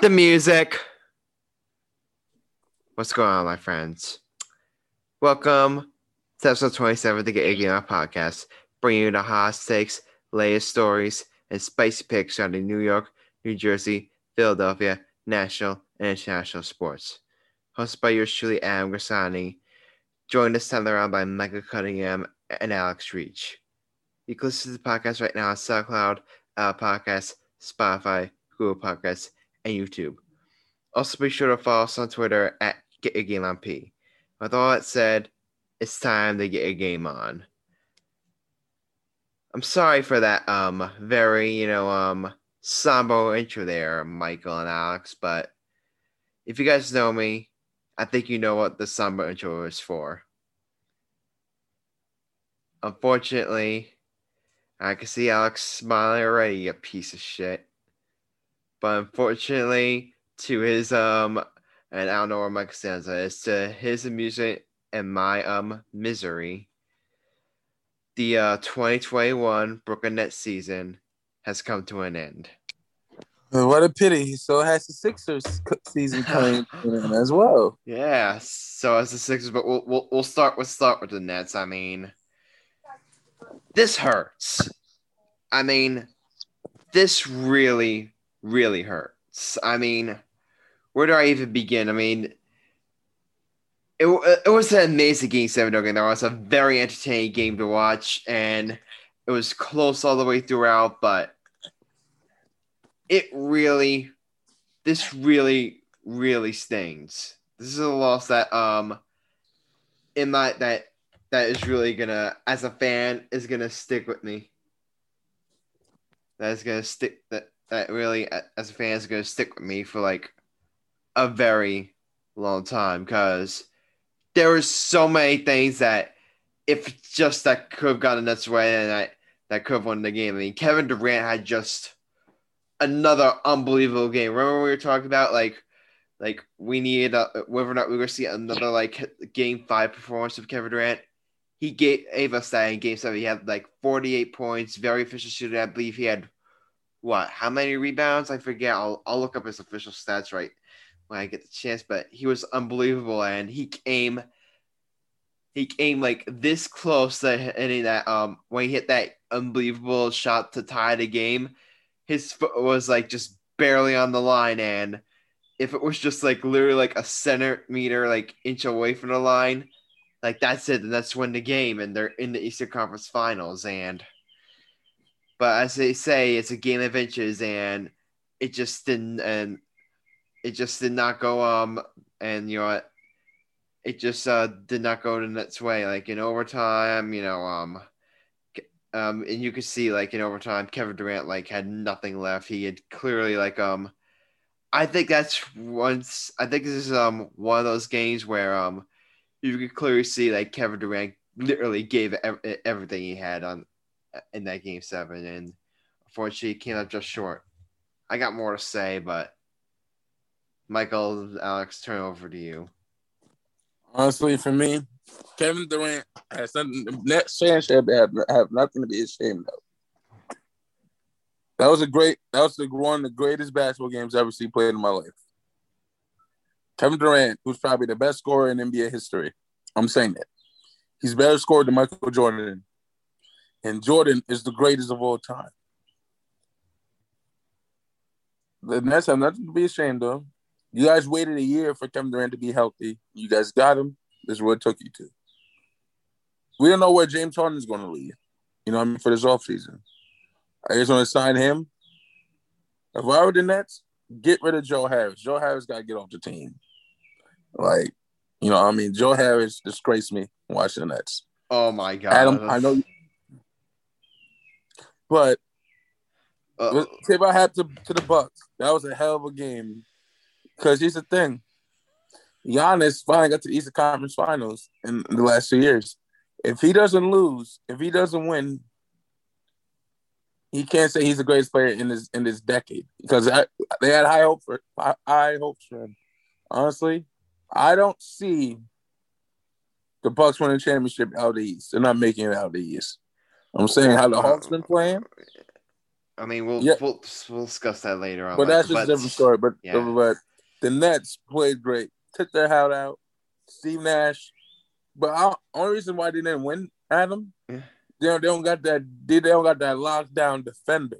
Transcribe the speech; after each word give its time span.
The 0.00 0.08
music. 0.08 0.78
What's 2.94 3.12
going 3.12 3.28
on, 3.28 3.44
my 3.44 3.56
friends? 3.56 4.20
Welcome 5.20 5.90
to 6.40 6.48
episode 6.50 6.74
27 6.74 7.18
of 7.18 7.24
the 7.24 7.32
Get 7.32 7.58
Iggy 7.58 7.68
On 7.68 7.82
podcast, 7.82 8.46
bringing 8.80 9.02
you 9.02 9.10
the 9.10 9.22
hot 9.22 9.60
takes, 9.66 10.00
latest 10.30 10.68
stories, 10.68 11.24
and 11.50 11.60
spicy 11.60 12.04
picks 12.08 12.36
surrounding 12.36 12.68
New 12.68 12.78
York, 12.78 13.10
New 13.44 13.56
Jersey, 13.56 14.12
Philadelphia, 14.36 15.00
national, 15.26 15.82
and 15.98 16.10
international 16.10 16.62
sports. 16.62 17.18
Hosted 17.76 18.00
by 18.00 18.10
yours 18.10 18.32
truly, 18.32 18.62
Adam 18.62 18.92
Grassani. 18.92 19.56
Joined 20.28 20.54
this 20.54 20.68
time 20.68 20.86
around 20.86 21.10
by 21.10 21.24
Michael 21.24 21.62
Cunningham 21.68 22.24
and 22.60 22.72
Alex 22.72 23.12
Reich. 23.12 23.58
You 24.28 24.36
can 24.36 24.46
listen 24.46 24.70
to 24.70 24.78
the 24.78 24.84
podcast 24.84 25.20
right 25.20 25.34
now 25.34 25.48
on 25.48 25.56
SoundCloud, 25.56 26.20
Apple 26.56 26.86
Podcasts, 26.86 27.34
Spotify, 27.60 28.30
Google 28.56 28.80
Podcasts, 28.80 29.30
and 29.64 29.74
YouTube. 29.74 30.16
Also, 30.94 31.18
be 31.18 31.30
sure 31.30 31.48
to 31.48 31.62
follow 31.62 31.84
us 31.84 31.98
on 31.98 32.08
Twitter 32.08 32.56
at 32.60 32.76
Get 33.02 33.14
Your 33.14 33.24
Game 33.24 33.44
On 33.44 33.56
P. 33.56 33.92
With 34.40 34.54
all 34.54 34.70
that 34.70 34.84
said, 34.84 35.30
it's 35.80 36.00
time 36.00 36.38
to 36.38 36.48
get 36.48 36.66
a 36.66 36.74
game 36.74 37.06
on. 37.06 37.44
I'm 39.54 39.62
sorry 39.62 40.02
for 40.02 40.20
that 40.20 40.48
um 40.48 40.90
very, 41.00 41.52
you 41.52 41.66
know, 41.66 41.88
um 41.88 42.32
somber 42.60 43.36
intro 43.36 43.64
there, 43.64 44.04
Michael 44.04 44.58
and 44.58 44.68
Alex, 44.68 45.14
but 45.14 45.50
if 46.46 46.58
you 46.58 46.64
guys 46.64 46.92
know 46.92 47.12
me, 47.12 47.50
I 47.98 48.06
think 48.06 48.28
you 48.28 48.38
know 48.38 48.56
what 48.56 48.78
the 48.78 48.86
somber 48.86 49.28
intro 49.28 49.64
is 49.64 49.78
for. 49.78 50.22
Unfortunately, 52.82 53.92
I 54.80 54.94
can 54.94 55.06
see 55.06 55.30
Alex 55.30 55.62
smiling 55.62 56.22
already, 56.22 56.68
a 56.68 56.74
piece 56.74 57.12
of 57.12 57.20
shit. 57.20 57.67
But 58.80 58.98
unfortunately, 58.98 60.14
to 60.38 60.60
his 60.60 60.92
um, 60.92 61.42
and 61.90 62.10
I 62.10 62.14
don't 62.20 62.28
know 62.28 62.40
where 62.40 62.50
Mike 62.50 62.72
stands 62.72 63.08
is 63.08 63.40
to 63.42 63.68
his 63.68 64.06
amusement 64.06 64.62
and 64.92 65.12
my 65.12 65.44
um 65.44 65.82
misery. 65.92 66.68
The 68.16 68.38
uh 68.38 68.56
2021 68.58 69.82
Brooklyn 69.84 70.16
Nets 70.16 70.36
season 70.36 70.98
has 71.42 71.62
come 71.62 71.84
to 71.84 72.02
an 72.02 72.16
end. 72.16 72.50
What 73.50 73.82
a 73.82 73.88
pity! 73.88 74.26
He 74.26 74.36
still 74.36 74.62
has 74.62 74.86
the 74.86 74.92
Sixers 74.92 75.62
season 75.86 76.22
coming 76.22 76.66
in 76.84 77.12
as 77.14 77.32
well. 77.32 77.78
Yeah, 77.86 78.38
so 78.42 78.98
as 78.98 79.10
the 79.10 79.18
Sixers, 79.18 79.50
but 79.50 79.66
we'll 79.66 79.82
we'll, 79.86 80.08
we'll 80.12 80.22
start 80.22 80.58
with 80.58 80.68
start 80.68 81.00
with 81.00 81.10
the 81.10 81.20
Nets. 81.20 81.54
I 81.54 81.64
mean, 81.64 82.12
this 83.74 83.96
hurts. 83.96 84.68
I 85.50 85.62
mean, 85.62 86.08
this 86.92 87.26
really, 87.26 88.12
really 88.42 88.82
hurts. 88.82 89.58
I 89.62 89.78
mean, 89.78 90.18
where 90.92 91.06
do 91.06 91.12
I 91.12 91.26
even 91.26 91.52
begin? 91.52 91.88
I 91.88 91.92
mean, 91.92 92.32
it, 93.98 94.06
it 94.46 94.50
was 94.50 94.72
an 94.72 94.90
amazing 94.90 95.28
game 95.28 95.48
seven. 95.48 95.72
Don't 95.72 95.84
get 95.84 95.94
There 95.94 96.04
was 96.04 96.22
a 96.22 96.30
very 96.30 96.80
entertaining 96.80 97.32
game 97.32 97.58
to 97.58 97.66
watch, 97.66 98.22
and 98.26 98.78
it 99.26 99.30
was 99.30 99.52
close 99.52 100.04
all 100.04 100.16
the 100.16 100.24
way 100.24 100.40
throughout. 100.40 101.00
But 101.00 101.34
it 103.08 103.28
really, 103.32 104.12
this 104.84 105.12
really, 105.12 105.82
really 106.04 106.52
stings. 106.52 107.34
This 107.58 107.68
is 107.68 107.78
a 107.78 107.88
loss 107.88 108.28
that 108.28 108.52
um, 108.52 108.98
in 110.14 110.30
my 110.30 110.52
that 110.60 110.86
that 111.30 111.50
is 111.50 111.66
really 111.66 111.94
gonna, 111.94 112.36
as 112.46 112.64
a 112.64 112.70
fan, 112.70 113.26
is 113.32 113.46
gonna 113.46 113.70
stick 113.70 114.06
with 114.06 114.22
me. 114.22 114.50
That 116.38 116.52
is 116.52 116.62
gonna 116.62 116.84
stick. 116.84 117.22
That 117.30 117.50
that 117.70 117.90
really, 117.90 118.28
as 118.56 118.70
a 118.70 118.74
fan, 118.74 118.96
is 118.96 119.06
gonna 119.06 119.24
stick 119.24 119.54
with 119.54 119.64
me 119.64 119.82
for 119.82 120.00
like 120.00 120.32
a 121.16 121.28
very 121.28 121.94
long 122.36 122.64
time 122.64 123.04
because 123.04 123.64
there 124.34 124.50
were 124.50 124.62
so 124.62 125.08
many 125.08 125.38
things 125.38 125.78
that 125.78 126.14
if 126.66 127.02
just 127.02 127.44
that 127.44 127.70
could 127.70 127.88
have 127.88 128.00
gotten 128.00 128.24
Nets 128.24 128.46
way 128.46 128.76
and 128.76 128.90
that 128.90 129.10
that 129.50 129.64
could 129.64 129.74
have 129.74 129.86
won 129.86 130.02
the 130.02 130.10
game. 130.10 130.36
I 130.36 130.38
mean, 130.38 130.52
Kevin 130.52 130.86
Durant 130.86 131.24
had 131.24 131.44
just 131.44 131.94
another 132.80 133.32
unbelievable 133.44 134.08
game. 134.08 134.32
Remember 134.32 134.62
we 134.62 134.68
were 134.68 134.76
talking 134.76 135.06
about 135.06 135.32
like 135.32 135.62
like 136.20 136.44
we 136.58 136.80
needed 136.80 137.14
uh, 137.14 137.28
whether 137.46 137.70
or 137.70 137.74
not 137.74 137.86
we 137.86 137.92
were 137.92 137.98
going 137.98 138.08
to 138.08 138.14
see 138.14 138.26
another 138.26 138.68
like 138.68 139.32
game 139.32 139.64
five 139.68 139.92
performance 139.92 140.38
of 140.38 140.48
Kevin 140.48 140.70
Durant. 140.70 141.00
He 141.60 141.70
gave 141.72 142.34
us 142.34 142.50
that 142.50 142.72
in 142.72 142.78
game 142.78 142.96
seven. 142.96 143.18
He 143.18 143.24
had 143.24 143.48
like 143.48 143.66
48 143.82 144.32
points, 144.32 144.76
very 144.76 145.02
efficient 145.02 145.32
shooter. 145.32 145.60
I 145.60 145.66
believe 145.66 145.96
he 145.96 146.04
had 146.04 146.28
what? 147.08 147.30
How 147.30 147.48
many 147.48 147.78
rebounds? 147.78 148.30
I 148.30 148.36
forget. 148.36 148.74
I'll, 148.74 149.02
I'll 149.06 149.18
look 149.18 149.34
up 149.34 149.46
his 149.46 149.60
official 149.60 149.92
stats 149.92 150.30
right 150.30 150.50
when 151.06 151.18
I 151.18 151.24
get 151.26 151.40
the 151.40 151.48
chance, 151.48 151.82
but 151.82 152.06
he 152.10 152.26
was 152.26 152.44
unbelievable 152.44 153.22
and 153.22 153.48
he 153.48 153.66
came 153.66 154.22
he 155.54 155.64
came 155.64 156.02
like 156.02 156.22
this 156.26 156.68
close 156.68 157.20
to 157.20 157.38
hitting 157.38 157.84
that 157.84 158.06
um 158.06 158.36
when 158.50 158.64
he 158.64 158.74
hit 158.74 158.88
that 158.88 159.16
unbelievable 159.30 160.10
shot 160.10 160.52
to 160.52 160.62
tie 160.62 160.96
the 160.96 161.06
game. 161.06 161.56
His 162.06 162.30
foot 162.30 162.62
was 162.62 162.90
like 162.90 163.08
just 163.08 163.38
barely 163.56 163.96
on 163.96 164.12
the 164.12 164.20
line 164.20 164.60
and 164.60 165.00
if 165.58 165.72
it 165.72 165.82
was 165.82 165.98
just 165.98 166.22
like 166.22 166.44
literally 166.44 166.74
like 166.74 166.98
a 166.98 167.04
centimeter 167.04 168.06
like 168.06 168.34
inch 168.44 168.66
away 168.66 168.92
from 168.92 169.08
the 169.08 169.18
line, 169.18 169.70
like 170.22 170.40
that's 170.40 170.68
it, 170.68 170.82
and 170.82 170.92
that's 170.92 171.16
win 171.16 171.32
the 171.32 171.40
game, 171.40 171.80
and 171.80 171.96
they're 171.96 172.08
in 172.08 172.32
the 172.32 172.40
Eastern 172.40 172.68
Conference 172.68 173.08
Finals. 173.08 173.64
And 173.64 174.04
but 175.38 175.62
as 175.62 175.74
they 175.74 175.92
say, 175.94 176.36
it's 176.36 176.50
a 176.50 176.56
game 176.56 176.80
of 176.80 176.96
inches, 176.96 177.42
and 177.42 177.90
it 178.40 178.52
just 178.52 178.86
didn't, 178.86 179.20
and 179.20 179.58
it 180.44 180.52
just 180.52 180.80
did 180.80 180.92
not 180.92 181.20
go 181.20 181.42
um 181.42 181.80
and 182.20 182.50
you 182.50 182.58
know 182.58 182.80
it 183.84 183.98
just 183.98 184.26
uh 184.28 184.46
did 184.46 184.82
not 184.82 185.02
go 185.02 185.20
the 185.20 185.26
Nets 185.26 185.60
way 185.60 185.86
like 185.86 186.08
in 186.08 186.18
overtime 186.18 187.12
you 187.12 187.22
know 187.22 187.40
um 187.42 187.80
um 188.94 189.22
and 189.22 189.42
you 189.42 189.52
could 189.52 189.64
see 189.64 189.92
like 189.92 190.14
in 190.14 190.20
overtime 190.20 190.66
Kevin 190.66 190.96
Durant 190.96 191.28
like 191.28 191.48
had 191.48 191.66
nothing 191.66 192.18
left. 192.18 192.48
He 192.48 192.64
had 192.64 192.80
clearly 192.90 193.36
like 193.36 193.58
um 193.58 193.90
I 194.72 194.86
think 194.86 195.08
that's 195.08 195.42
once 195.56 196.30
I 196.38 196.46
think 196.46 196.64
this 196.64 196.74
is 196.74 196.92
um 196.92 197.30
one 197.36 197.58
of 197.58 197.64
those 197.64 197.86
games 197.86 198.26
where 198.26 198.56
um 198.56 198.86
you 199.42 199.58
could 199.58 199.74
clearly 199.74 200.04
see 200.04 200.32
like 200.32 200.52
Kevin 200.52 200.80
Durant 200.80 201.14
literally 201.36 201.82
gave 201.82 202.14
ev- 202.14 202.40
everything 202.64 203.02
he 203.02 203.16
had 203.16 203.44
on 203.44 203.66
in 204.32 204.44
that 204.44 204.64
game 204.64 204.82
seven 204.82 205.24
and 205.24 205.52
unfortunately 206.06 206.54
came 206.54 206.76
up 206.76 206.88
just 206.88 207.06
short 207.06 207.42
I 208.10 208.18
got 208.18 208.34
more 208.34 208.56
to 208.56 208.62
say 208.62 208.98
but 208.98 209.34
Michael, 210.68 211.38
Alex, 211.40 211.80
turn 211.80 212.00
over 212.00 212.28
to 212.28 212.36
you. 212.36 212.68
Honestly, 213.94 214.36
for 214.36 214.52
me, 214.52 214.82
Kevin 215.38 215.66
Durant 215.66 216.04
has 216.30 216.54
nothing. 216.54 216.84
Net 217.04 217.32
championship 217.34 217.86
have, 217.90 218.10
have 218.28 218.52
nothing 218.52 218.82
to 218.82 218.88
be 218.88 219.02
ashamed 219.02 219.46
of. 219.48 220.36
That 221.58 221.68
was 221.68 221.80
a 221.80 221.86
great. 221.86 222.18
That 222.32 222.42
was 222.42 222.56
the, 222.56 222.68
one 222.70 222.96
of 222.96 223.02
the 223.04 223.10
greatest 223.10 223.54
basketball 223.54 223.88
games 223.88 224.14
I've 224.14 224.20
ever 224.20 224.30
seen 224.30 224.50
played 224.50 224.68
in 224.68 224.80
my 224.80 224.90
life. 224.90 225.06
Kevin 226.76 226.98
Durant, 226.98 227.40
who's 227.44 227.58
probably 227.58 227.86
the 227.86 227.96
best 227.96 228.18
scorer 228.18 228.50
in 228.50 228.58
NBA 228.58 228.90
history. 228.90 229.32
I'm 229.74 229.88
saying 229.88 230.12
that. 230.14 230.26
He's 231.00 231.14
better 231.14 231.38
scored 231.38 231.66
than 231.66 231.74
Michael 231.74 232.10
Jordan. 232.10 232.62
And 233.64 233.82
Jordan 233.82 234.22
is 234.28 234.42
the 234.42 234.52
greatest 234.52 234.90
of 234.90 235.02
all 235.02 235.18
time. 235.18 235.50
The 238.62 238.80
Nets 238.80 239.06
have 239.06 239.18
nothing 239.18 239.46
to 239.46 239.52
be 239.52 239.64
ashamed 239.64 240.02
of. 240.02 240.24
You 240.72 240.86
guys 240.86 241.08
waited 241.08 241.36
a 241.36 241.42
year 241.42 241.74
for 241.74 241.88
Kevin 241.88 242.10
Durant 242.10 242.32
to 242.32 242.38
be 242.38 242.52
healthy. 242.52 242.98
You 243.14 243.28
guys 243.28 243.52
got 243.52 243.78
him. 243.78 243.96
This 244.26 244.38
is 244.38 244.42
where 244.42 244.54
it 244.54 244.60
took 244.60 244.76
you 244.80 244.90
to. 244.96 245.08
We 246.60 246.68
don't 246.68 246.80
know 246.80 246.92
where 246.92 247.06
James 247.06 247.36
Harden 247.36 247.56
is 247.56 247.66
going 247.66 247.80
to 247.80 247.86
lead. 247.86 248.14
You 248.66 248.72
know, 248.72 248.80
I 248.80 248.84
mean, 248.84 248.98
for 248.98 249.10
this 249.10 249.24
offseason. 249.24 249.78
I 250.68 250.74
just 250.74 250.90
want 250.90 251.00
to 251.00 251.06
sign 251.06 251.36
him. 251.36 251.68
If 252.94 253.04
I 253.04 253.24
were 253.24 253.32
the 253.32 253.42
Nets, 253.42 253.82
get 254.20 254.42
rid 254.42 254.54
of 254.54 254.64
Joe 254.64 254.86
Harris. 254.86 255.20
Joe 255.20 255.38
Harris 255.38 255.66
got 255.66 255.78
to 255.78 255.84
get 255.84 255.96
off 255.96 256.10
the 256.10 256.18
team. 256.18 256.56
Like, 257.54 257.92
you 258.40 258.50
know, 258.50 258.58
I 258.62 258.72
mean, 258.72 258.92
Joe 258.92 259.14
Harris 259.14 259.60
disgraced 259.64 260.12
me 260.12 260.26
watching 260.48 260.86
the 260.86 260.94
Nets. 260.94 261.24
Oh 261.50 261.72
my 261.72 261.96
god, 261.96 262.12
Adam, 262.12 262.50
I 262.50 262.58
know. 262.58 262.82
But 265.08 265.38
uh, 266.58 266.84
tip 267.06 267.22
I 267.22 267.32
had 267.32 267.54
to 267.54 267.68
to 267.86 267.94
the 267.94 268.02
Bucks. 268.02 268.40
That 268.58 268.72
was 268.72 268.84
a 268.84 268.94
hell 268.94 269.16
of 269.16 269.24
a 269.24 269.32
game 269.32 269.84
because 270.56 270.80
here's 270.80 270.94
the 270.94 271.02
thing. 271.02 271.42
Giannis 272.46 273.04
finally 273.04 273.28
got 273.28 273.42
to 273.42 273.48
the 273.48 273.56
Eastern 273.56 273.72
Conference 273.72 274.14
Finals 274.14 274.70
in 274.84 275.04
the 275.08 275.22
last 275.22 275.48
two 275.48 275.60
years. 275.60 275.96
If 276.44 276.60
he 276.60 276.72
doesn't 276.72 277.10
lose, 277.10 277.60
if 277.68 277.80
he 277.80 277.90
doesn't 277.90 278.26
win, 278.26 278.60
he 280.52 280.64
can't 280.64 280.90
say 280.90 281.04
he's 281.04 281.18
the 281.18 281.24
greatest 281.24 281.52
player 281.52 281.66
in 281.66 281.88
this 281.88 282.08
in 282.14 282.24
this 282.24 282.40
decade 282.40 282.86
because 283.00 283.28
I, 283.28 283.46
they 283.80 283.90
had 283.90 284.06
high 284.06 284.22
hope 284.22 284.42
for 284.44 284.62
high 284.78 285.36
hopes 285.36 285.66
for 285.68 285.84
him. 285.84 285.96
Honestly, 286.50 287.04
I 287.52 287.74
don't 287.74 288.00
see 288.02 288.58
the 290.02 290.10
Bucks 290.10 290.40
winning 290.40 290.58
championship 290.58 291.10
out 291.16 291.30
of 291.30 291.34
the 291.36 291.44
East. 291.44 291.72
They're 291.72 291.80
not 291.80 291.98
making 291.98 292.26
it 292.26 292.34
out 292.34 292.46
of 292.46 292.52
the 292.52 292.64
East. 292.64 292.98
I'm 293.58 293.68
saying 293.68 293.90
how 293.90 294.08
the 294.08 294.20
Hawks 294.22 294.46
been 294.46 294.62
playing. 294.62 295.04
I 296.16 296.26
mean, 296.26 296.46
we'll 296.46 296.62
yeah. 296.62 296.74
we'll, 296.80 297.02
we'll 297.28 297.46
discuss 297.46 297.82
that 297.82 297.98
later 297.98 298.28
on. 298.28 298.36
But 298.36 298.48
that's 298.48 298.68
just 298.68 298.84
a 298.84 298.86
different 298.86 299.12
story. 299.12 299.38
But 299.38 299.54
yeah. 299.62 299.78
but 299.78 300.16
the 300.60 300.70
Nets 300.70 301.18
played 301.28 301.62
great, 301.62 301.90
took 302.14 302.30
their 302.32 302.48
hat 302.48 302.72
out. 302.72 302.98
Steve 303.48 303.80
Nash, 303.80 304.32
but 304.94 305.10
I, 305.10 305.32
only 305.54 305.74
reason 305.74 305.96
why 305.96 306.10
they 306.10 306.20
didn't 306.20 306.42
win, 306.42 306.70
Adam, 306.90 307.32
yeah. 307.48 307.60
they 308.00 308.06
don't, 308.06 308.20
they 308.20 308.28
don't 308.28 308.42
got 308.42 308.62
that 308.62 308.82
they 309.06 309.20
don't 309.20 309.44
got 309.44 309.58
that 309.58 309.76
lockdown 309.76 310.44
defender 310.44 310.98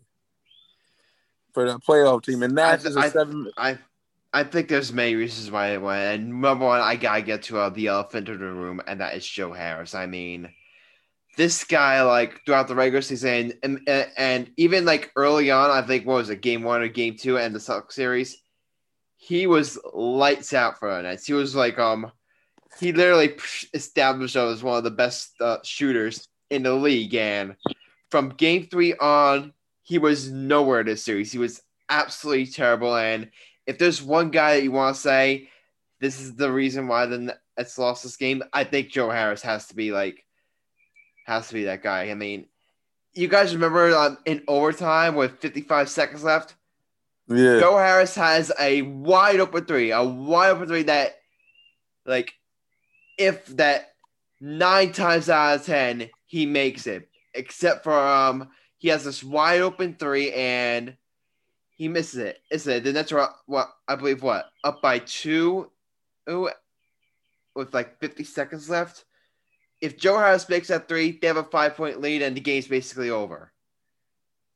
for 1.53 1.71
the 1.71 1.79
playoff 1.79 2.23
team, 2.23 2.43
and 2.43 2.55
Nash 2.55 2.85
I, 2.85 2.89
is 2.89 2.97
a 2.97 3.01
I, 3.01 3.09
seven. 3.11 3.51
I 3.57 3.79
I 4.33 4.45
think 4.45 4.69
there's 4.69 4.93
many 4.93 5.15
reasons 5.15 5.51
why 5.51 5.73
it 5.73 5.83
went. 5.83 6.21
And 6.21 6.41
number 6.41 6.65
one, 6.65 6.81
I 6.81 6.97
gotta 6.97 7.23
get 7.23 7.43
to 7.45 7.59
uh, 7.59 7.69
the 7.71 7.89
elephant 7.89 8.29
in 8.29 8.39
the 8.39 8.45
room, 8.45 8.81
and 8.87 9.01
that 9.01 9.15
is 9.15 9.27
Joe 9.27 9.53
Harris. 9.53 9.95
I 9.95 10.07
mean, 10.07 10.49
this 11.38 11.62
guy, 11.62 12.02
like 12.02 12.44
throughout 12.44 12.67
the 12.67 12.75
regular 12.75 13.00
season, 13.00 13.52
and, 13.62 13.81
and, 13.87 14.11
and 14.17 14.50
even 14.56 14.85
like 14.85 15.12
early 15.14 15.52
on, 15.52 15.70
I 15.70 15.87
think 15.87 16.05
what 16.05 16.17
was 16.17 16.31
it, 16.31 16.43
game 16.43 16.64
one 16.64 16.82
or 16.82 16.88
game 16.88 17.17
two, 17.17 17.38
and 17.38 17.55
the 17.55 17.61
Celtics 17.61 17.93
series, 17.93 18.43
he 19.17 19.46
was 19.46 19.79
lights 19.94 20.52
out 20.52 20.81
for 20.81 20.93
the 20.93 21.02
Nets. 21.02 21.26
He 21.26 21.35
was 21.35 21.55
like, 21.55 21.79
um, 21.79 22.11
he 22.81 22.93
literally 22.93 23.37
established 23.73 24.35
himself 24.35 24.52
as 24.52 24.64
one 24.64 24.79
of 24.79 24.85
the 24.85 24.90
best 24.90 25.40
uh, 25.40 25.58
shooters 25.62 26.26
in 26.50 26.64
the 26.64 26.75
league, 26.75 27.14
and 27.14 27.55
from 28.11 28.31
game 28.31 28.67
three 28.67 28.94
on, 28.94 29.52
he 29.82 29.99
was 29.99 30.32
nowhere 30.32 30.81
in 30.81 30.87
this 30.87 31.05
series. 31.05 31.31
He 31.31 31.38
was 31.38 31.62
absolutely 31.88 32.46
terrible, 32.46 32.96
and 32.96 33.31
if 33.64 33.79
there's 33.79 34.02
one 34.02 34.31
guy 34.31 34.56
that 34.56 34.64
you 34.64 34.73
want 34.73 34.96
to 34.96 35.00
say 35.00 35.50
this 36.00 36.20
is 36.20 36.35
the 36.35 36.50
reason 36.50 36.88
why 36.88 37.06
the 37.06 37.37
Nets 37.56 37.79
lost 37.79 38.02
this 38.02 38.17
game, 38.17 38.43
I 38.52 38.64
think 38.64 38.90
Joe 38.90 39.08
Harris 39.08 39.43
has 39.43 39.69
to 39.69 39.76
be 39.76 39.93
like 39.93 40.25
has 41.29 41.49
to 41.49 41.55
be 41.55 41.65
that 41.65 41.83
guy. 41.83 42.11
I 42.11 42.15
mean, 42.15 42.47
you 43.13 43.29
guys 43.29 43.55
remember 43.55 43.95
um, 43.95 44.19
in 44.25 44.43
overtime 44.49 45.15
with 45.15 45.39
55 45.39 45.89
seconds 45.89 46.25
left? 46.25 46.55
Yeah. 47.29 47.61
Joe 47.61 47.77
Harris 47.77 48.15
has 48.15 48.51
a 48.59 48.83
wide 48.83 49.39
open 49.39 49.67
three, 49.67 49.91
a 49.91 50.03
wide 50.03 50.51
open 50.51 50.67
three 50.67 50.85
that, 50.85 51.19
like, 52.07 52.33
if 53.19 53.47
that 53.57 53.93
nine 54.41 54.93
times 54.93 55.29
out 55.29 55.57
of 55.57 55.67
ten 55.67 56.09
he 56.27 56.47
makes 56.47 56.87
it, 56.87 57.09
except 57.35 57.85
for 57.85 57.99
um 57.99 58.49
he 58.79 58.89
has 58.89 59.05
this 59.05 59.23
wide 59.23 59.61
open 59.61 59.97
three 59.99 60.33
and 60.33 60.97
he 61.77 61.89
misses 61.89 62.21
it. 62.21 62.39
Is 62.51 62.67
it? 62.67 62.85
The 62.85 62.93
Nets 62.93 63.13
are 63.13 63.35
what 63.47 63.69
I 63.87 63.97
believe 63.97 64.23
what 64.23 64.47
up 64.65 64.81
by 64.81 65.01
two, 65.01 65.71
ooh, 66.31 66.49
with 67.55 67.75
like 67.75 68.01
50 68.01 68.25
seconds 68.25 68.71
left. 68.71 69.05
If 69.81 69.97
Joe 69.97 70.19
Harris 70.19 70.49
makes 70.49 70.69
that 70.69 70.89
three, 70.89 71.19
they 71.21 71.27
have 71.29 71.37
a 71.37 71.45
five 71.45 71.77
point 71.77 72.01
lead 72.01 72.23
and 72.23 72.37
the 72.37 72.41
game's 72.41 72.67
basically 72.67 73.11
over. 73.11 73.53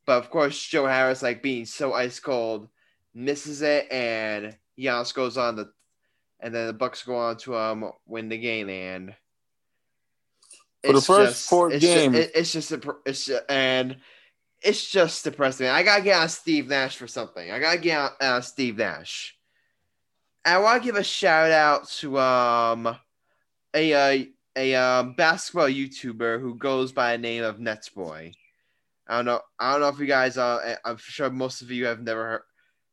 But 0.04 0.18
of 0.18 0.30
course, 0.30 0.60
Joe 0.60 0.86
Harris, 0.86 1.22
like 1.22 1.42
being 1.42 1.64
so 1.64 1.92
ice 1.92 2.18
cold, 2.18 2.68
misses 3.14 3.62
it, 3.62 3.90
and 3.92 4.56
Giannis 4.78 5.14
goes 5.14 5.38
on 5.38 5.54
the, 5.56 5.70
and 6.40 6.52
then 6.52 6.66
the 6.66 6.72
Bucks 6.72 7.04
go 7.04 7.16
on 7.16 7.36
to 7.38 7.56
um 7.56 7.92
win 8.06 8.28
the 8.28 8.38
game. 8.38 8.68
And 8.68 9.14
for 10.84 10.92
the 10.94 11.00
first 11.00 11.32
just, 11.32 11.48
four 11.48 11.70
it's 11.70 11.84
games, 11.84 12.16
just, 12.16 12.28
it, 12.28 12.32
it's 12.34 12.52
just 12.52 12.72
a, 12.72 12.96
it's 13.06 13.24
just, 13.26 13.44
and 13.48 13.96
it's 14.60 14.90
just 14.90 15.22
depressing. 15.22 15.68
I 15.68 15.84
gotta 15.84 16.02
get 16.02 16.20
on 16.20 16.28
Steve 16.28 16.68
Nash 16.68 16.96
for 16.96 17.06
something. 17.06 17.50
I 17.50 17.60
gotta 17.60 17.78
get 17.78 18.12
on 18.20 18.42
Steve 18.42 18.76
Nash. 18.78 19.36
I 20.44 20.58
want 20.58 20.82
to 20.82 20.86
give 20.86 20.96
a 20.96 21.04
shout 21.04 21.52
out 21.52 21.88
to 22.00 22.18
um 22.18 22.96
a 23.74 23.92
a, 23.92 24.28
a 24.56 24.74
um, 24.74 25.14
basketball 25.14 25.68
YouTuber 25.68 26.40
who 26.40 26.54
goes 26.56 26.92
by 26.92 27.12
the 27.12 27.22
name 27.22 27.44
of 27.44 27.58
Netsboy. 27.58 28.34
I 29.08 29.16
don't 29.16 29.24
know. 29.24 29.40
I 29.58 29.72
don't 29.72 29.80
know 29.80 29.88
if 29.88 29.98
you 29.98 30.06
guys. 30.06 30.38
Uh, 30.38 30.76
I'm 30.84 30.96
sure 30.96 31.30
most 31.30 31.62
of 31.62 31.70
you 31.70 31.86
have 31.86 32.02
never 32.02 32.24
heard, 32.24 32.42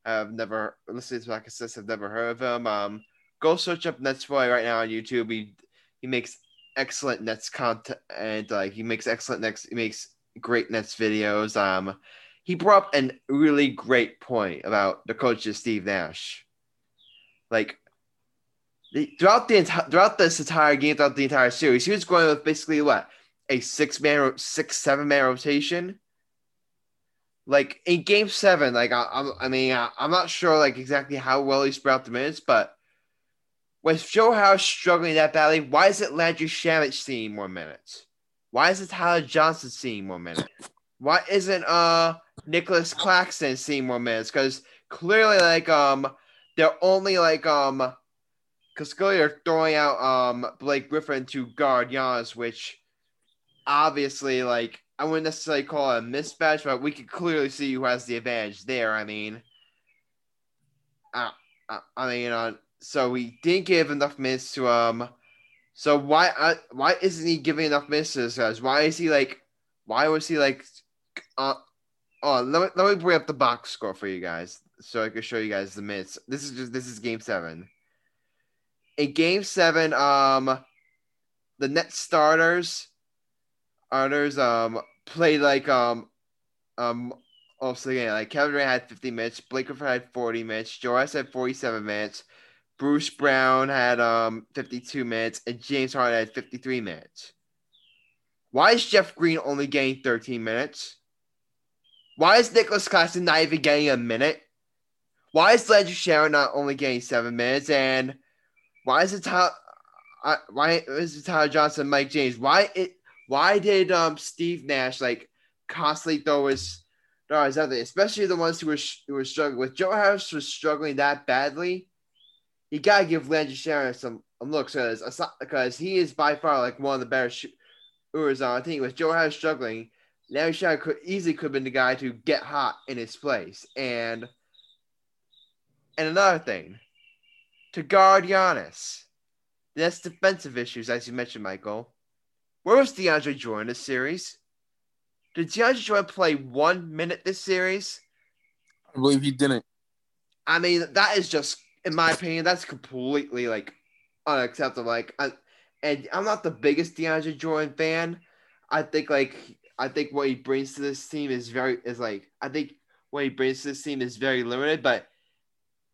have 0.05 0.31
never 0.31 0.77
listened 0.87 1.23
to 1.23 1.33
I 1.33 1.41
said, 1.47 1.71
have 1.75 1.87
never 1.87 2.09
heard 2.09 2.31
of 2.31 2.41
him. 2.41 2.67
Um, 2.67 3.03
go 3.39 3.55
search 3.55 3.85
up 3.85 3.99
Netsboy 3.99 4.51
right 4.51 4.65
now 4.65 4.79
on 4.79 4.89
YouTube. 4.89 5.31
He 5.31 5.55
he 6.01 6.07
makes 6.07 6.37
excellent 6.75 7.21
Nets 7.21 7.49
content, 7.49 7.99
and 8.15 8.49
like 8.49 8.73
he 8.73 8.83
makes 8.83 9.07
excellent 9.07 9.41
Nets. 9.41 9.63
He 9.63 9.75
makes 9.75 10.09
great 10.39 10.71
Nets 10.71 10.95
videos. 10.95 11.55
Um, 11.55 11.97
he 12.43 12.55
brought 12.55 12.87
up 12.87 12.95
a 12.95 13.11
really 13.29 13.69
great 13.69 14.19
point 14.19 14.61
about 14.65 15.05
the 15.05 15.13
coach 15.13 15.45
of 15.45 15.55
Steve 15.55 15.85
Nash. 15.85 16.45
Like 17.51 17.77
throughout 19.17 19.47
the 19.47 19.57
entire 19.57 19.89
throughout 19.89 20.17
this 20.17 20.39
entire 20.39 20.75
game, 20.75 20.95
throughout 20.95 21.15
the 21.15 21.23
entire 21.23 21.51
series, 21.51 21.85
he 21.85 21.91
was 21.91 22.05
going 22.05 22.27
with 22.27 22.43
basically 22.43 22.81
what 22.81 23.09
a 23.49 23.59
six 23.59 23.99
man, 23.99 24.33
six 24.37 24.77
seven 24.77 25.07
man 25.07 25.25
rotation. 25.25 25.99
Like 27.45 27.81
in 27.85 28.03
Game 28.03 28.29
Seven, 28.29 28.73
like 28.73 28.91
I, 28.91 29.01
I, 29.01 29.45
I 29.45 29.47
mean, 29.47 29.73
I, 29.73 29.89
am 29.99 30.11
not 30.11 30.29
sure 30.29 30.57
like 30.57 30.77
exactly 30.77 31.17
how 31.17 31.41
well 31.41 31.63
he 31.63 31.71
spread 31.71 31.95
out 31.95 32.05
the 32.05 32.11
minutes, 32.11 32.39
but 32.39 32.75
with 33.81 34.07
Joe 34.07 34.31
Harris 34.31 34.61
struggling 34.61 35.15
that 35.15 35.33
badly, 35.33 35.61
why 35.61 35.87
is 35.87 36.01
it 36.01 36.13
Landry 36.13 36.47
Shamet 36.47 36.93
seeing 36.93 37.33
more 37.33 37.47
minutes? 37.47 38.05
Why 38.51 38.69
is 38.69 38.81
it 38.81 38.89
Tyler 38.89 39.25
Johnson 39.25 39.69
seeing 39.69 40.05
more 40.05 40.19
minutes? 40.19 40.47
Why 40.99 41.21
isn't 41.29 41.63
uh 41.65 42.15
Nicholas 42.45 42.93
Claxton 42.93 43.55
seeing 43.55 43.87
more 43.87 43.99
minutes? 43.99 44.29
Because 44.29 44.61
clearly, 44.89 45.37
like 45.37 45.69
um, 45.69 46.07
they're 46.57 46.75
only 46.81 47.17
like 47.17 47.45
um, 47.45 47.93
clearly 48.83 49.17
they're 49.17 49.41
throwing 49.45 49.75
out 49.75 50.01
um 50.01 50.45
Blake 50.59 50.89
Griffin 50.89 51.25
to 51.27 51.47
guard 51.47 51.91
Giannis, 51.91 52.35
which 52.35 52.79
obviously 53.67 54.43
like 54.43 54.79
I 54.97 55.05
wouldn't 55.05 55.25
necessarily 55.25 55.63
call 55.63 55.91
it 55.91 55.99
a 55.99 56.01
mismatch, 56.01 56.63
but 56.63 56.81
we 56.81 56.91
could 56.91 57.09
clearly 57.09 57.49
see 57.49 57.73
who 57.73 57.85
has 57.85 58.05
the 58.05 58.17
advantage 58.17 58.65
there. 58.65 58.93
I 58.93 59.03
mean, 59.05 59.41
uh, 61.13 61.31
uh 61.69 61.79
I 61.95 62.07
mean, 62.07 62.31
uh, 62.31 62.53
so 62.81 63.09
we 63.09 63.39
didn't 63.43 63.65
give 63.65 63.91
enough 63.91 64.19
minutes 64.19 64.53
to 64.53 64.67
um 64.67 65.09
so 65.79 65.97
why 65.97 66.27
uh, 66.37 66.55
why 66.73 66.95
isn't 67.01 67.25
he 67.25 67.37
giving 67.37 67.65
enough 67.65 67.87
misses, 67.87 68.37
guys? 68.37 68.61
Why 68.61 68.81
is 68.81 68.97
he 68.97 69.09
like? 69.09 69.39
Why 69.85 70.09
was 70.09 70.27
he 70.27 70.37
like? 70.37 70.65
Uh, 71.37 71.53
oh, 72.21 72.41
let 72.41 72.61
me 72.61 72.67
let 72.75 72.89
me 72.89 73.01
bring 73.01 73.15
up 73.15 73.27
the 73.27 73.33
box 73.33 73.69
score 73.69 73.93
for 73.93 74.05
you 74.05 74.19
guys 74.19 74.59
so 74.81 75.05
I 75.05 75.07
can 75.07 75.21
show 75.21 75.37
you 75.37 75.49
guys 75.49 75.73
the 75.73 75.81
minutes. 75.81 76.17
This 76.27 76.43
is 76.43 76.51
just 76.51 76.73
this 76.73 76.85
is 76.85 76.99
game 76.99 77.21
seven. 77.21 77.69
In 78.99 79.13
game 79.13 79.43
seven, 79.43 79.93
um, 79.93 80.59
the 81.57 81.69
net 81.69 81.93
starters, 81.93 82.89
starters 83.85 84.37
um 84.37 84.81
played 85.05 85.39
like 85.39 85.69
um 85.69 86.09
um 86.77 87.13
also 87.61 87.91
again 87.91 88.11
like 88.11 88.29
Kevin 88.29 88.51
Durant 88.51 88.69
had 88.69 88.89
50 88.89 89.11
minutes, 89.11 89.39
Blake 89.39 89.67
Griffin 89.67 89.87
had 89.87 90.13
40 90.13 90.43
minutes, 90.43 90.77
Joe 90.77 90.97
had 90.97 91.31
47 91.31 91.85
minutes. 91.85 92.25
Bruce 92.77 93.09
Brown 93.09 93.69
had 93.69 94.01
um 94.01 94.45
52 94.53 95.05
minutes 95.05 95.39
and 95.47 95.61
James 95.61 95.93
Harden 95.93 96.19
had 96.19 96.33
53 96.33 96.81
minutes. 96.81 97.31
Why 98.51 98.71
is 98.71 98.85
Jeff 98.85 99.15
Green 99.15 99.39
only 99.45 99.67
getting 99.67 100.01
13 100.03 100.43
minutes? 100.43 100.97
Why 102.17 102.35
is 102.35 102.53
Nicholas 102.53 102.89
Claxton 102.89 103.23
not 103.23 103.43
even 103.43 103.61
getting 103.61 103.89
a 103.91 103.95
minute? 103.95 104.41
Why 105.31 105.53
is 105.53 105.69
Landry 105.69 105.93
Shamet 105.93 106.31
not 106.31 106.51
only 106.53 106.75
getting 106.75 106.99
seven 106.99 107.37
minutes? 107.37 107.69
And 107.69 108.15
why 108.83 109.03
is 109.03 109.13
it 109.13 109.23
Tyler, 109.23 109.51
why 110.49 110.83
is 110.87 111.17
it 111.17 111.25
Tyler 111.25 111.49
Johnson, 111.49 111.89
Mike 111.89 112.09
James? 112.09 112.37
Why 112.37 112.69
it? 112.75 112.93
Why 113.27 113.59
did 113.59 113.91
um 113.91 114.17
Steve 114.17 114.65
Nash 114.65 115.01
like 115.01 115.29
constantly 115.67 116.21
throw 116.21 116.47
his 116.47 116.83
throw 117.27 117.45
his 117.45 117.57
other, 117.57 117.75
especially 117.75 118.25
the 118.25 118.35
ones 118.35 118.59
who 118.59 118.67
were 118.67 118.77
who 119.07 119.13
were 119.13 119.25
struggling 119.25 119.59
with 119.59 119.75
Joe 119.75 119.91
Harris 119.91 120.31
was 120.31 120.47
struggling 120.47 120.95
that 120.95 121.27
badly 121.27 121.87
you 122.71 122.79
gotta 122.79 123.05
give 123.05 123.29
Landry 123.29 123.55
Shamet 123.55 123.95
some 123.95 124.23
looks 124.41 124.73
because 124.73 125.21
because 125.39 125.77
he 125.77 125.97
is 125.97 126.13
by 126.13 126.35
far 126.35 126.59
like 126.59 126.79
one 126.79 126.95
of 126.95 126.99
the 126.99 127.05
better 127.05 127.29
shooters 127.29 128.41
on 128.41 128.61
the 128.61 128.69
team. 128.69 128.81
With 128.81 128.95
Joe 128.95 129.11
Harris 129.11 129.35
struggling, 129.35 129.89
Landry 130.29 130.53
Shamet 130.53 130.81
could 130.81 130.97
easily 131.03 131.33
could 131.33 131.45
have 131.45 131.51
been 131.53 131.63
the 131.63 131.71
guy 131.71 131.95
to 131.95 132.13
get 132.13 132.43
hot 132.43 132.75
in 132.87 132.97
his 132.97 133.15
place. 133.15 133.65
And 133.75 134.27
and 135.97 136.07
another 136.07 136.39
thing, 136.39 136.79
to 137.73 137.83
guard 137.83 138.25
Giannis, 138.25 139.03
that's 139.75 140.01
defensive 140.01 140.57
issues, 140.57 140.89
as 140.89 141.07
you 141.07 141.13
mentioned, 141.13 141.43
Michael. 141.43 141.93
Where 142.63 142.77
was 142.77 142.93
DeAndre 142.93 143.37
Jordan 143.37 143.67
this 143.67 143.79
series? 143.79 144.37
Did 145.35 145.47
DeAndre 145.47 145.81
Jordan 145.81 146.05
play 146.05 146.35
one 146.35 146.95
minute 146.95 147.21
this 147.23 147.39
series? 147.39 147.99
I 148.89 148.99
believe 148.99 149.21
he 149.21 149.31
didn't. 149.31 149.63
I 150.45 150.59
mean, 150.59 150.85
that 150.93 151.17
is 151.17 151.29
just 151.29 151.57
in 151.85 151.95
my 151.95 152.11
opinion, 152.11 152.43
that's 152.43 152.65
completely 152.65 153.47
like 153.47 153.73
unacceptable. 154.27 154.87
Like, 154.87 155.13
I, 155.19 155.31
and 155.81 156.07
I'm 156.11 156.25
not 156.25 156.43
the 156.43 156.51
biggest 156.51 156.95
DeAndre 156.95 157.37
Jordan 157.37 157.73
fan. 157.77 158.19
I 158.69 158.83
think 158.83 159.09
like 159.09 159.35
I 159.77 159.87
think 159.87 160.11
what 160.11 160.27
he 160.27 160.35
brings 160.35 160.73
to 160.75 160.81
this 160.81 161.07
team 161.07 161.31
is 161.31 161.49
very 161.49 161.77
is 161.85 161.99
like 161.99 162.29
I 162.41 162.49
think 162.49 162.73
what 163.11 163.23
he 163.23 163.29
brings 163.29 163.61
to 163.61 163.69
this 163.69 163.81
team 163.81 164.01
is 164.01 164.17
very 164.17 164.43
limited. 164.43 164.83
But 164.83 165.07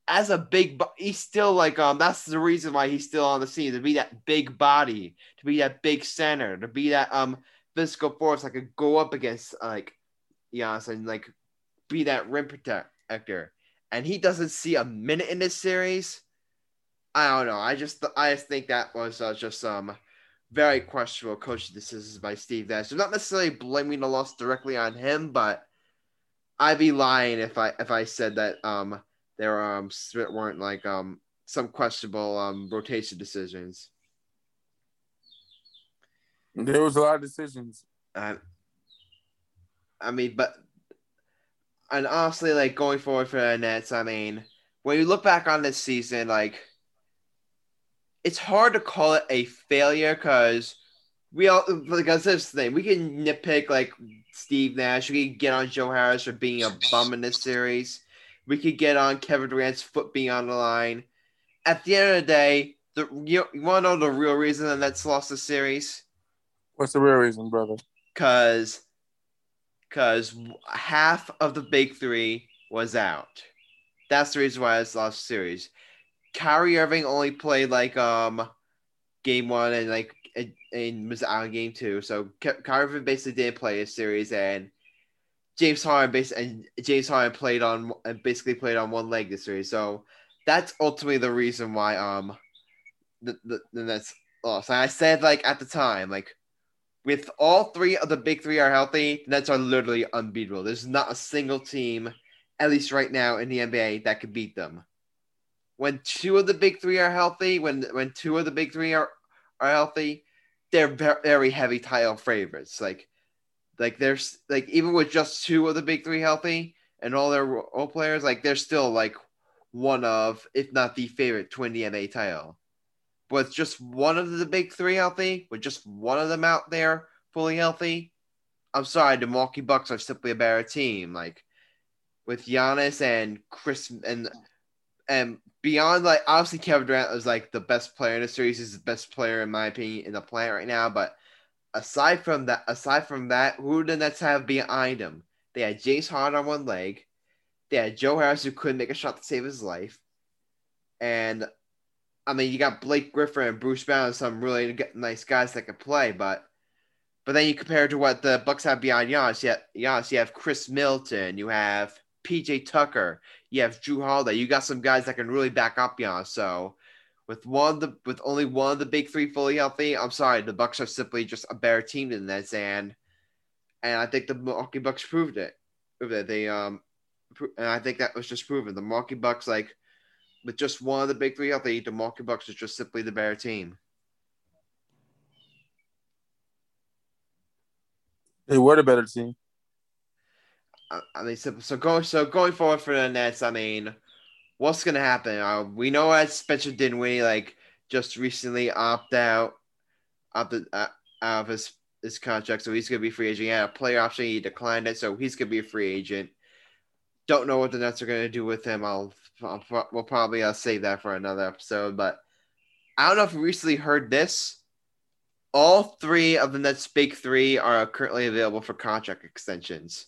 as 0.08 0.30
a 0.30 0.38
big, 0.38 0.82
he's 0.98 1.20
still 1.20 1.54
like 1.54 1.80
um 1.80 1.98
that's 1.98 2.26
the 2.26 2.40
reason 2.40 2.74
why 2.74 2.88
he's 2.88 3.06
still 3.06 3.26
on 3.26 3.40
the 3.40 3.48
scene 3.48 3.74
to 3.74 3.80
be 3.80 3.94
that 3.94 4.26
big 4.26 4.58
body, 4.58 5.16
to 5.38 5.46
be 5.46 5.58
that 5.58 5.82
big 5.82 6.04
center, 6.04 6.58
to 6.58 6.68
be 6.68 6.90
that 6.90 7.14
um 7.14 7.38
physical 7.76 8.12
force 8.12 8.44
that 8.44 8.52
could 8.52 8.76
go 8.76 8.98
up 8.98 9.14
against 9.14 9.56
like 9.62 9.94
Giannis 10.54 10.88
and 10.88 11.06
like 11.06 11.30
be 11.90 12.04
that 12.04 12.30
rim 12.30 12.48
protector, 12.48 13.52
and 13.92 14.06
he 14.06 14.18
doesn't 14.18 14.50
see 14.50 14.76
a 14.76 14.86
minute 14.86 15.30
in 15.30 15.40
this 15.40 15.56
series. 15.56 16.22
I 17.16 17.38
don't 17.38 17.48
know. 17.48 17.60
I 17.60 17.76
just 17.76 18.06
I 18.16 18.34
just 18.34 18.48
think 18.48 18.68
that 18.68 18.94
was 18.94 19.22
uh, 19.22 19.34
just 19.34 19.62
some 19.62 19.90
um, 19.90 19.98
very 20.52 20.82
questionable 20.82 21.40
coaching 21.40 21.74
decisions 21.74 22.18
by 22.20 22.36
Steve 22.36 22.70
Nash. 22.70 22.92
I'm 22.92 22.98
not 22.98 23.12
necessarily 23.12 23.50
blaming 23.50 24.02
the 24.02 24.08
loss 24.08 24.36
directly 24.36 24.78
on 24.78 24.94
him, 24.94 25.32
but 25.32 25.64
I'd 26.60 26.78
be 26.78 26.92
lying 26.92 27.40
if 27.40 27.58
I 27.58 27.74
if 27.80 27.90
I 27.90 28.04
said 28.04 28.36
that 28.36 28.58
um 28.64 29.02
there 29.38 29.62
um 29.62 29.90
weren't 30.14 30.60
like 30.60 30.86
um 30.86 31.20
some 31.46 31.68
questionable 31.68 32.38
um 32.38 32.70
rotation 32.72 33.18
decisions. 33.18 33.90
There 36.56 36.82
was 36.82 36.96
a 36.96 37.02
lot 37.02 37.16
of 37.16 37.22
decisions. 37.22 37.84
Uh, 38.14 38.36
I 40.00 40.12
mean, 40.12 40.34
but 40.36 40.56
and 41.92 42.08
honestly, 42.08 42.54
like 42.54 42.76
going 42.76 43.00
forward 43.00 43.28
for 43.28 43.40
the 43.40 43.58
Nets, 43.58 43.92
I 43.92 44.04
mean, 44.04 44.44
when 44.84 44.98
you 44.98 45.06
look 45.06 45.24
back 45.24 45.48
on 45.48 45.62
this 45.62 45.78
season, 45.78 46.28
like 46.28 46.60
it's 48.24 48.38
hard 48.38 48.74
to 48.74 48.80
call 48.80 49.14
it 49.16 49.24
a 49.30 49.46
failure 49.46 50.16
because 50.16 50.76
we 51.34 51.48
all 51.48 51.64
because 51.90 52.24
this 52.24 52.50
thing 52.50 52.74
we 52.74 52.84
can 52.84 53.24
nitpick 53.24 53.70
like 53.70 53.92
Steve 54.32 54.76
Nash, 54.76 55.12
we 55.12 55.30
could 55.30 55.40
get 55.40 55.54
on 55.54 55.70
Joe 55.70 55.92
Harris 55.92 56.24
for 56.24 56.32
being 56.32 56.64
a 56.64 56.72
bum 56.92 57.14
in 57.14 57.22
this 57.22 57.42
series, 57.42 58.02
we 58.48 58.58
could 58.58 58.78
get 58.78 58.98
on 58.98 59.20
Kevin 59.20 59.50
Durant's 59.50 59.82
foot 59.82 60.14
being 60.14 60.30
on 60.30 60.48
the 60.48 60.56
line. 60.56 61.04
At 61.66 61.84
the 61.84 61.96
end 61.96 62.10
of 62.10 62.22
the 62.22 62.28
day, 62.28 62.76
the 62.96 63.08
you, 63.26 63.46
you 63.54 63.62
want 63.62 63.86
to 63.86 63.90
know 63.90 63.98
the 63.98 64.12
real 64.12 64.36
reason 64.36 64.68
the 64.68 64.76
Nets 64.76 65.06
lost 65.06 65.30
the 65.30 65.38
series? 65.38 66.04
What's 66.76 66.94
the 66.94 67.00
real 67.00 67.16
reason, 67.16 67.50
brother? 67.50 67.76
Because 68.14 68.82
because 69.90 70.36
half 70.68 71.32
of 71.40 71.54
the 71.54 71.62
big 71.62 71.96
three 71.96 72.48
was 72.70 72.96
out. 72.96 73.44
That's 74.10 74.34
the 74.34 74.40
reason 74.40 74.62
why 74.62 74.80
it's 74.80 74.96
lost 74.96 75.22
the 75.22 75.34
series. 75.34 75.70
Kyrie 76.34 76.78
Irving 76.78 77.06
only 77.06 77.32
played 77.32 77.70
like 77.70 77.98
um 77.98 78.48
game 79.24 79.50
one 79.50 79.74
and 79.74 79.90
like 79.90 80.14
and 80.74 81.10
was 81.10 81.24
out 81.24 81.46
in 81.46 81.52
game 81.52 81.74
two. 81.74 82.02
So 82.02 82.30
Kyrie 82.42 82.86
Irving 82.86 83.04
basically 83.06 83.44
didn't 83.44 83.60
play 83.60 83.82
a 83.82 83.88
series, 83.88 84.32
and 84.32 84.70
James 85.58 85.84
Harden 85.84 86.12
basically 86.12 86.44
and 86.44 86.68
James 86.82 87.08
Harden 87.08 87.32
played 87.32 87.62
on 87.62 87.92
and 88.04 88.22
basically 88.24 88.56
played 88.56 88.78
on 88.78 88.92
one 88.92 89.10
leg 89.10 89.30
this 89.30 89.46
series. 89.46 89.70
So 89.70 90.04
that's 90.46 90.74
ultimately 90.80 91.18
the 91.18 91.32
reason 91.32 91.74
why 91.74 91.98
um 91.98 92.38
the 93.22 93.38
the, 93.46 93.60
the 93.74 93.84
Nets 93.84 94.14
lost. 94.44 94.70
And 94.70 94.78
I 94.78 94.88
said 94.88 95.22
like 95.22 95.46
at 95.48 95.60
the 95.60 95.66
time 95.66 96.10
like 96.10 96.36
with 97.06 97.30
all 97.38 97.66
three 97.66 97.96
of 97.98 98.10
the 98.10 98.18
big 98.18 98.42
three 98.42 98.60
are 98.60 98.72
healthy, 98.72 99.24
the 99.26 99.32
Nets 99.32 99.50
are 99.50 99.58
literally 99.58 100.06
unbeatable. 100.12 100.64
There's 100.64 100.88
not 100.88 101.12
a 101.12 101.16
single 101.16 101.60
team, 101.60 102.12
at 102.60 102.72
least 102.72 102.92
right 102.92 103.12
now 103.12 103.38
in 103.38 103.48
the 103.48 103.60
NBA, 103.60 104.06
that 104.06 104.20
could 104.20 104.34
beat 104.34 104.56
them. 104.56 104.84
When 105.78 106.02
two 106.04 106.38
of 106.38 106.48
the 106.48 106.54
big 106.56 106.82
three 106.82 107.00
are 107.00 107.12
healthy, 107.12 107.60
when 107.60 107.84
when 107.92 108.12
two 108.12 108.38
of 108.38 108.46
the 108.46 108.52
big 108.52 108.74
three 108.74 108.94
are, 108.94 109.10
are 109.60 109.70
healthy, 109.70 110.24
they're 110.72 110.88
very 110.88 111.52
heavy 111.52 111.80
title 111.80 112.16
favorites. 112.18 112.82
Like 112.82 113.08
like 113.80 113.98
there's 113.98 114.38
like 114.50 114.70
even 114.70 114.94
with 114.94 115.12
just 115.12 115.46
two 115.46 115.68
of 115.68 115.76
the 115.76 115.82
big 115.82 116.04
three 116.04 116.22
healthy 116.22 116.76
and 117.02 117.14
all 117.14 117.30
their 117.30 117.46
role 117.46 117.88
players, 117.88 118.24
like 118.24 118.44
they're 118.44 118.56
still 118.56 118.90
like 118.92 119.16
one 119.72 120.04
of, 120.04 120.46
if 120.54 120.72
not 120.72 120.96
the 120.96 121.08
favorite, 121.08 121.52
to 121.52 121.62
win 121.62 122.10
title 122.10 122.58
with 123.30 123.54
just 123.54 123.82
one 123.82 124.18
of 124.18 124.32
the 124.32 124.46
big 124.46 124.74
three 124.74 124.96
healthy, 124.96 125.48
with 125.50 125.62
just 125.62 125.86
one 125.86 126.20
of 126.20 126.30
them 126.30 126.44
out 126.44 126.70
there 126.70 127.08
fully 127.34 127.58
healthy, 127.58 128.12
I'm 128.74 128.86
sorry, 128.86 129.18
the 129.18 129.28
Milwaukee 129.28 129.62
Bucks 129.62 129.92
are 129.92 129.98
simply 129.98 130.32
a 130.32 130.36
better 130.36 130.64
team. 130.64 131.14
Like 131.14 131.44
with 132.26 132.46
Giannis 132.46 133.02
and 133.02 133.40
Chris 133.50 133.92
and 134.06 134.30
and 135.08 135.38
beyond 135.62 136.04
like 136.04 136.22
obviously 136.28 136.60
Kevin 136.60 136.88
Durant 136.88 137.12
is 137.16 137.26
like 137.26 137.52
the 137.52 137.60
best 137.60 137.96
player 137.96 138.16
in 138.16 138.22
the 138.22 138.28
series, 138.28 138.58
He's 138.58 138.74
the 138.74 138.80
best 138.80 139.14
player 139.14 139.42
in 139.42 139.52
my 139.52 139.68
opinion 139.68 140.06
in 140.06 140.14
the 140.14 140.22
planet 140.22 140.54
right 140.54 140.68
now. 140.68 140.90
But 140.90 141.16
aside 141.76 142.24
from 142.24 142.48
that, 142.48 142.64
aside 142.68 143.08
from 143.08 143.28
that, 143.28 143.56
who 143.56 143.84
did 143.84 143.94
the 143.94 143.98
Nets 143.98 144.20
have 144.22 144.48
behind 144.48 145.00
him? 145.00 145.24
They 145.54 145.62
had 145.62 145.82
James 145.82 146.08
Harden 146.08 146.40
on 146.40 146.46
one 146.46 146.66
leg. 146.66 147.06
They 147.70 147.78
had 147.78 147.98
Joe 147.98 148.18
Harris 148.18 148.44
who 148.44 148.52
couldn't 148.52 148.78
make 148.78 148.90
a 148.90 148.96
shot 148.96 149.18
to 149.18 149.24
save 149.24 149.44
his 149.44 149.62
life. 149.62 150.00
And 151.00 151.46
I 152.26 152.34
mean, 152.34 152.52
you 152.52 152.58
got 152.58 152.82
Blake 152.82 153.12
Griffin 153.14 153.48
and 153.48 153.60
Bruce 153.60 153.84
Brown, 153.84 154.14
some 154.14 154.44
really 154.44 154.78
nice 154.96 155.24
guys 155.24 155.54
that 155.54 155.64
can 155.64 155.76
play, 155.76 156.12
but 156.12 156.46
but 157.26 157.34
then 157.34 157.48
you 157.48 157.56
compare 157.56 157.88
to 157.88 157.98
what 157.98 158.22
the 158.22 158.44
Bucks 158.46 158.64
have 158.66 158.82
beyond 158.82 159.10
Giannis. 159.10 159.44
You 159.44 159.84
Giannis, 159.84 160.12
you 160.12 160.20
have 160.20 160.34
Khris 160.34 160.70
Middleton, 160.70 161.38
you 161.38 161.48
have 161.48 161.94
PJ 162.24 162.68
Tucker, 162.68 163.22
you 163.50 163.62
have 163.62 163.82
Jrue 163.82 164.02
Holiday. 164.04 164.34
You 164.38 164.48
got 164.48 164.64
some 164.64 164.82
guys 164.82 165.06
that 165.06 165.16
can 165.16 165.30
really 165.30 165.50
back 165.50 165.78
up 165.78 165.98
Giannis. 165.98 166.28
So 166.28 166.76
with 167.28 167.46
one 167.46 167.80
the 167.80 167.98
with 168.06 168.20
only 168.24 168.46
one 168.46 168.74
of 168.74 168.80
the 168.80 168.86
big 168.86 169.10
three 169.10 169.32
fully 169.32 169.58
healthy, 169.58 169.98
I'm 169.98 170.12
sorry, 170.12 170.42
the 170.42 170.54
Bucks 170.54 170.80
are 170.80 170.86
simply 170.86 171.26
just 171.26 171.46
a 171.50 171.56
better 171.56 171.82
team 171.82 172.10
than 172.10 172.26
this, 172.26 172.54
and 172.54 172.96
and 173.84 174.00
I 174.00 174.06
think 174.06 174.28
the 174.28 174.36
Milwaukee 174.36 174.80
Bucks 174.80 175.06
proved 175.06 175.38
it. 175.38 175.54
Proved 176.00 176.14
it. 176.14 176.28
They 176.28 176.48
um, 176.48 176.82
and 177.58 177.68
I 177.68 177.80
think 177.80 177.98
that 177.98 178.16
was 178.16 178.28
just 178.28 178.48
proven. 178.48 178.76
The 178.76 178.82
Milwaukee 178.82 179.16
Bucks 179.16 179.48
like 179.48 179.76
with 180.44 180.58
just 180.58 180.82
one 180.82 181.02
of 181.02 181.08
the 181.08 181.16
big 181.16 181.36
three 181.36 181.50
healthy, 181.50 181.80
the 181.80 181.92
Milwaukee 181.92 182.24
Bucks 182.24 182.48
is 182.50 182.56
just 182.56 182.78
simply 182.78 183.02
the 183.02 183.12
better 183.12 183.36
team. 183.36 183.78
They 188.48 188.60
were 188.60 188.76
the 188.76 188.84
better 188.84 189.06
team. 189.06 189.36
I 190.92 191.24
mean, 191.24 191.36
so, 191.36 191.56
so 191.60 191.78
going 191.78 192.04
so 192.04 192.26
going 192.26 192.52
forward 192.52 192.80
for 192.80 192.94
the 192.94 193.10
Nets, 193.10 193.42
I 193.42 193.50
mean, 193.50 193.96
what's 194.58 194.84
gonna 194.84 195.00
happen? 195.00 195.40
Uh, 195.40 195.64
we 195.64 195.90
know 195.90 196.12
that 196.12 196.32
Spencer 196.32 196.72
Dinwiddie 196.72 197.24
like 197.24 197.56
just 197.90 198.18
recently 198.18 198.72
opt 198.72 199.14
out, 199.14 199.54
opted 200.34 200.66
uh, 200.74 200.88
out 201.22 201.42
of 201.42 201.48
his 201.48 201.74
his 202.02 202.20
contract, 202.20 202.64
so 202.64 202.74
he's 202.74 202.90
gonna 202.90 203.00
be 203.00 203.10
free 203.10 203.30
agent. 203.30 203.46
He 203.46 203.48
had 203.48 203.66
a 203.66 203.74
player 203.74 204.00
option, 204.00 204.26
he 204.26 204.40
declined 204.40 204.88
it, 204.88 204.98
so 204.98 205.16
he's 205.16 205.36
gonna 205.36 205.50
be 205.52 205.60
a 205.60 205.64
free 205.64 205.92
agent. 205.92 206.30
Don't 207.28 207.48
know 207.48 207.58
what 207.58 207.72
the 207.72 207.80
Nets 207.80 208.02
are 208.02 208.06
gonna 208.06 208.30
do 208.30 208.46
with 208.46 208.64
him. 208.64 208.86
I'll 208.86 209.14
I'll, 209.42 209.64
we'll 209.92 210.04
probably 210.04 210.44
uh, 210.44 210.54
save 210.54 210.84
that 210.84 211.02
for 211.02 211.16
another 211.16 211.46
episode. 211.46 211.98
But 211.98 212.20
I 212.98 213.08
don't 213.08 213.18
know 213.18 213.24
if 213.24 213.34
you 213.34 213.42
recently 213.42 213.76
heard 213.76 214.10
this. 214.10 214.58
All 215.54 215.84
three 215.84 216.38
of 216.38 216.52
the 216.52 216.60
Nets' 216.60 216.88
big 216.88 217.16
three 217.16 217.58
are 217.58 217.86
currently 217.88 218.28
available 218.28 218.62
for 218.62 218.74
contract 218.74 219.24
extensions. 219.24 220.08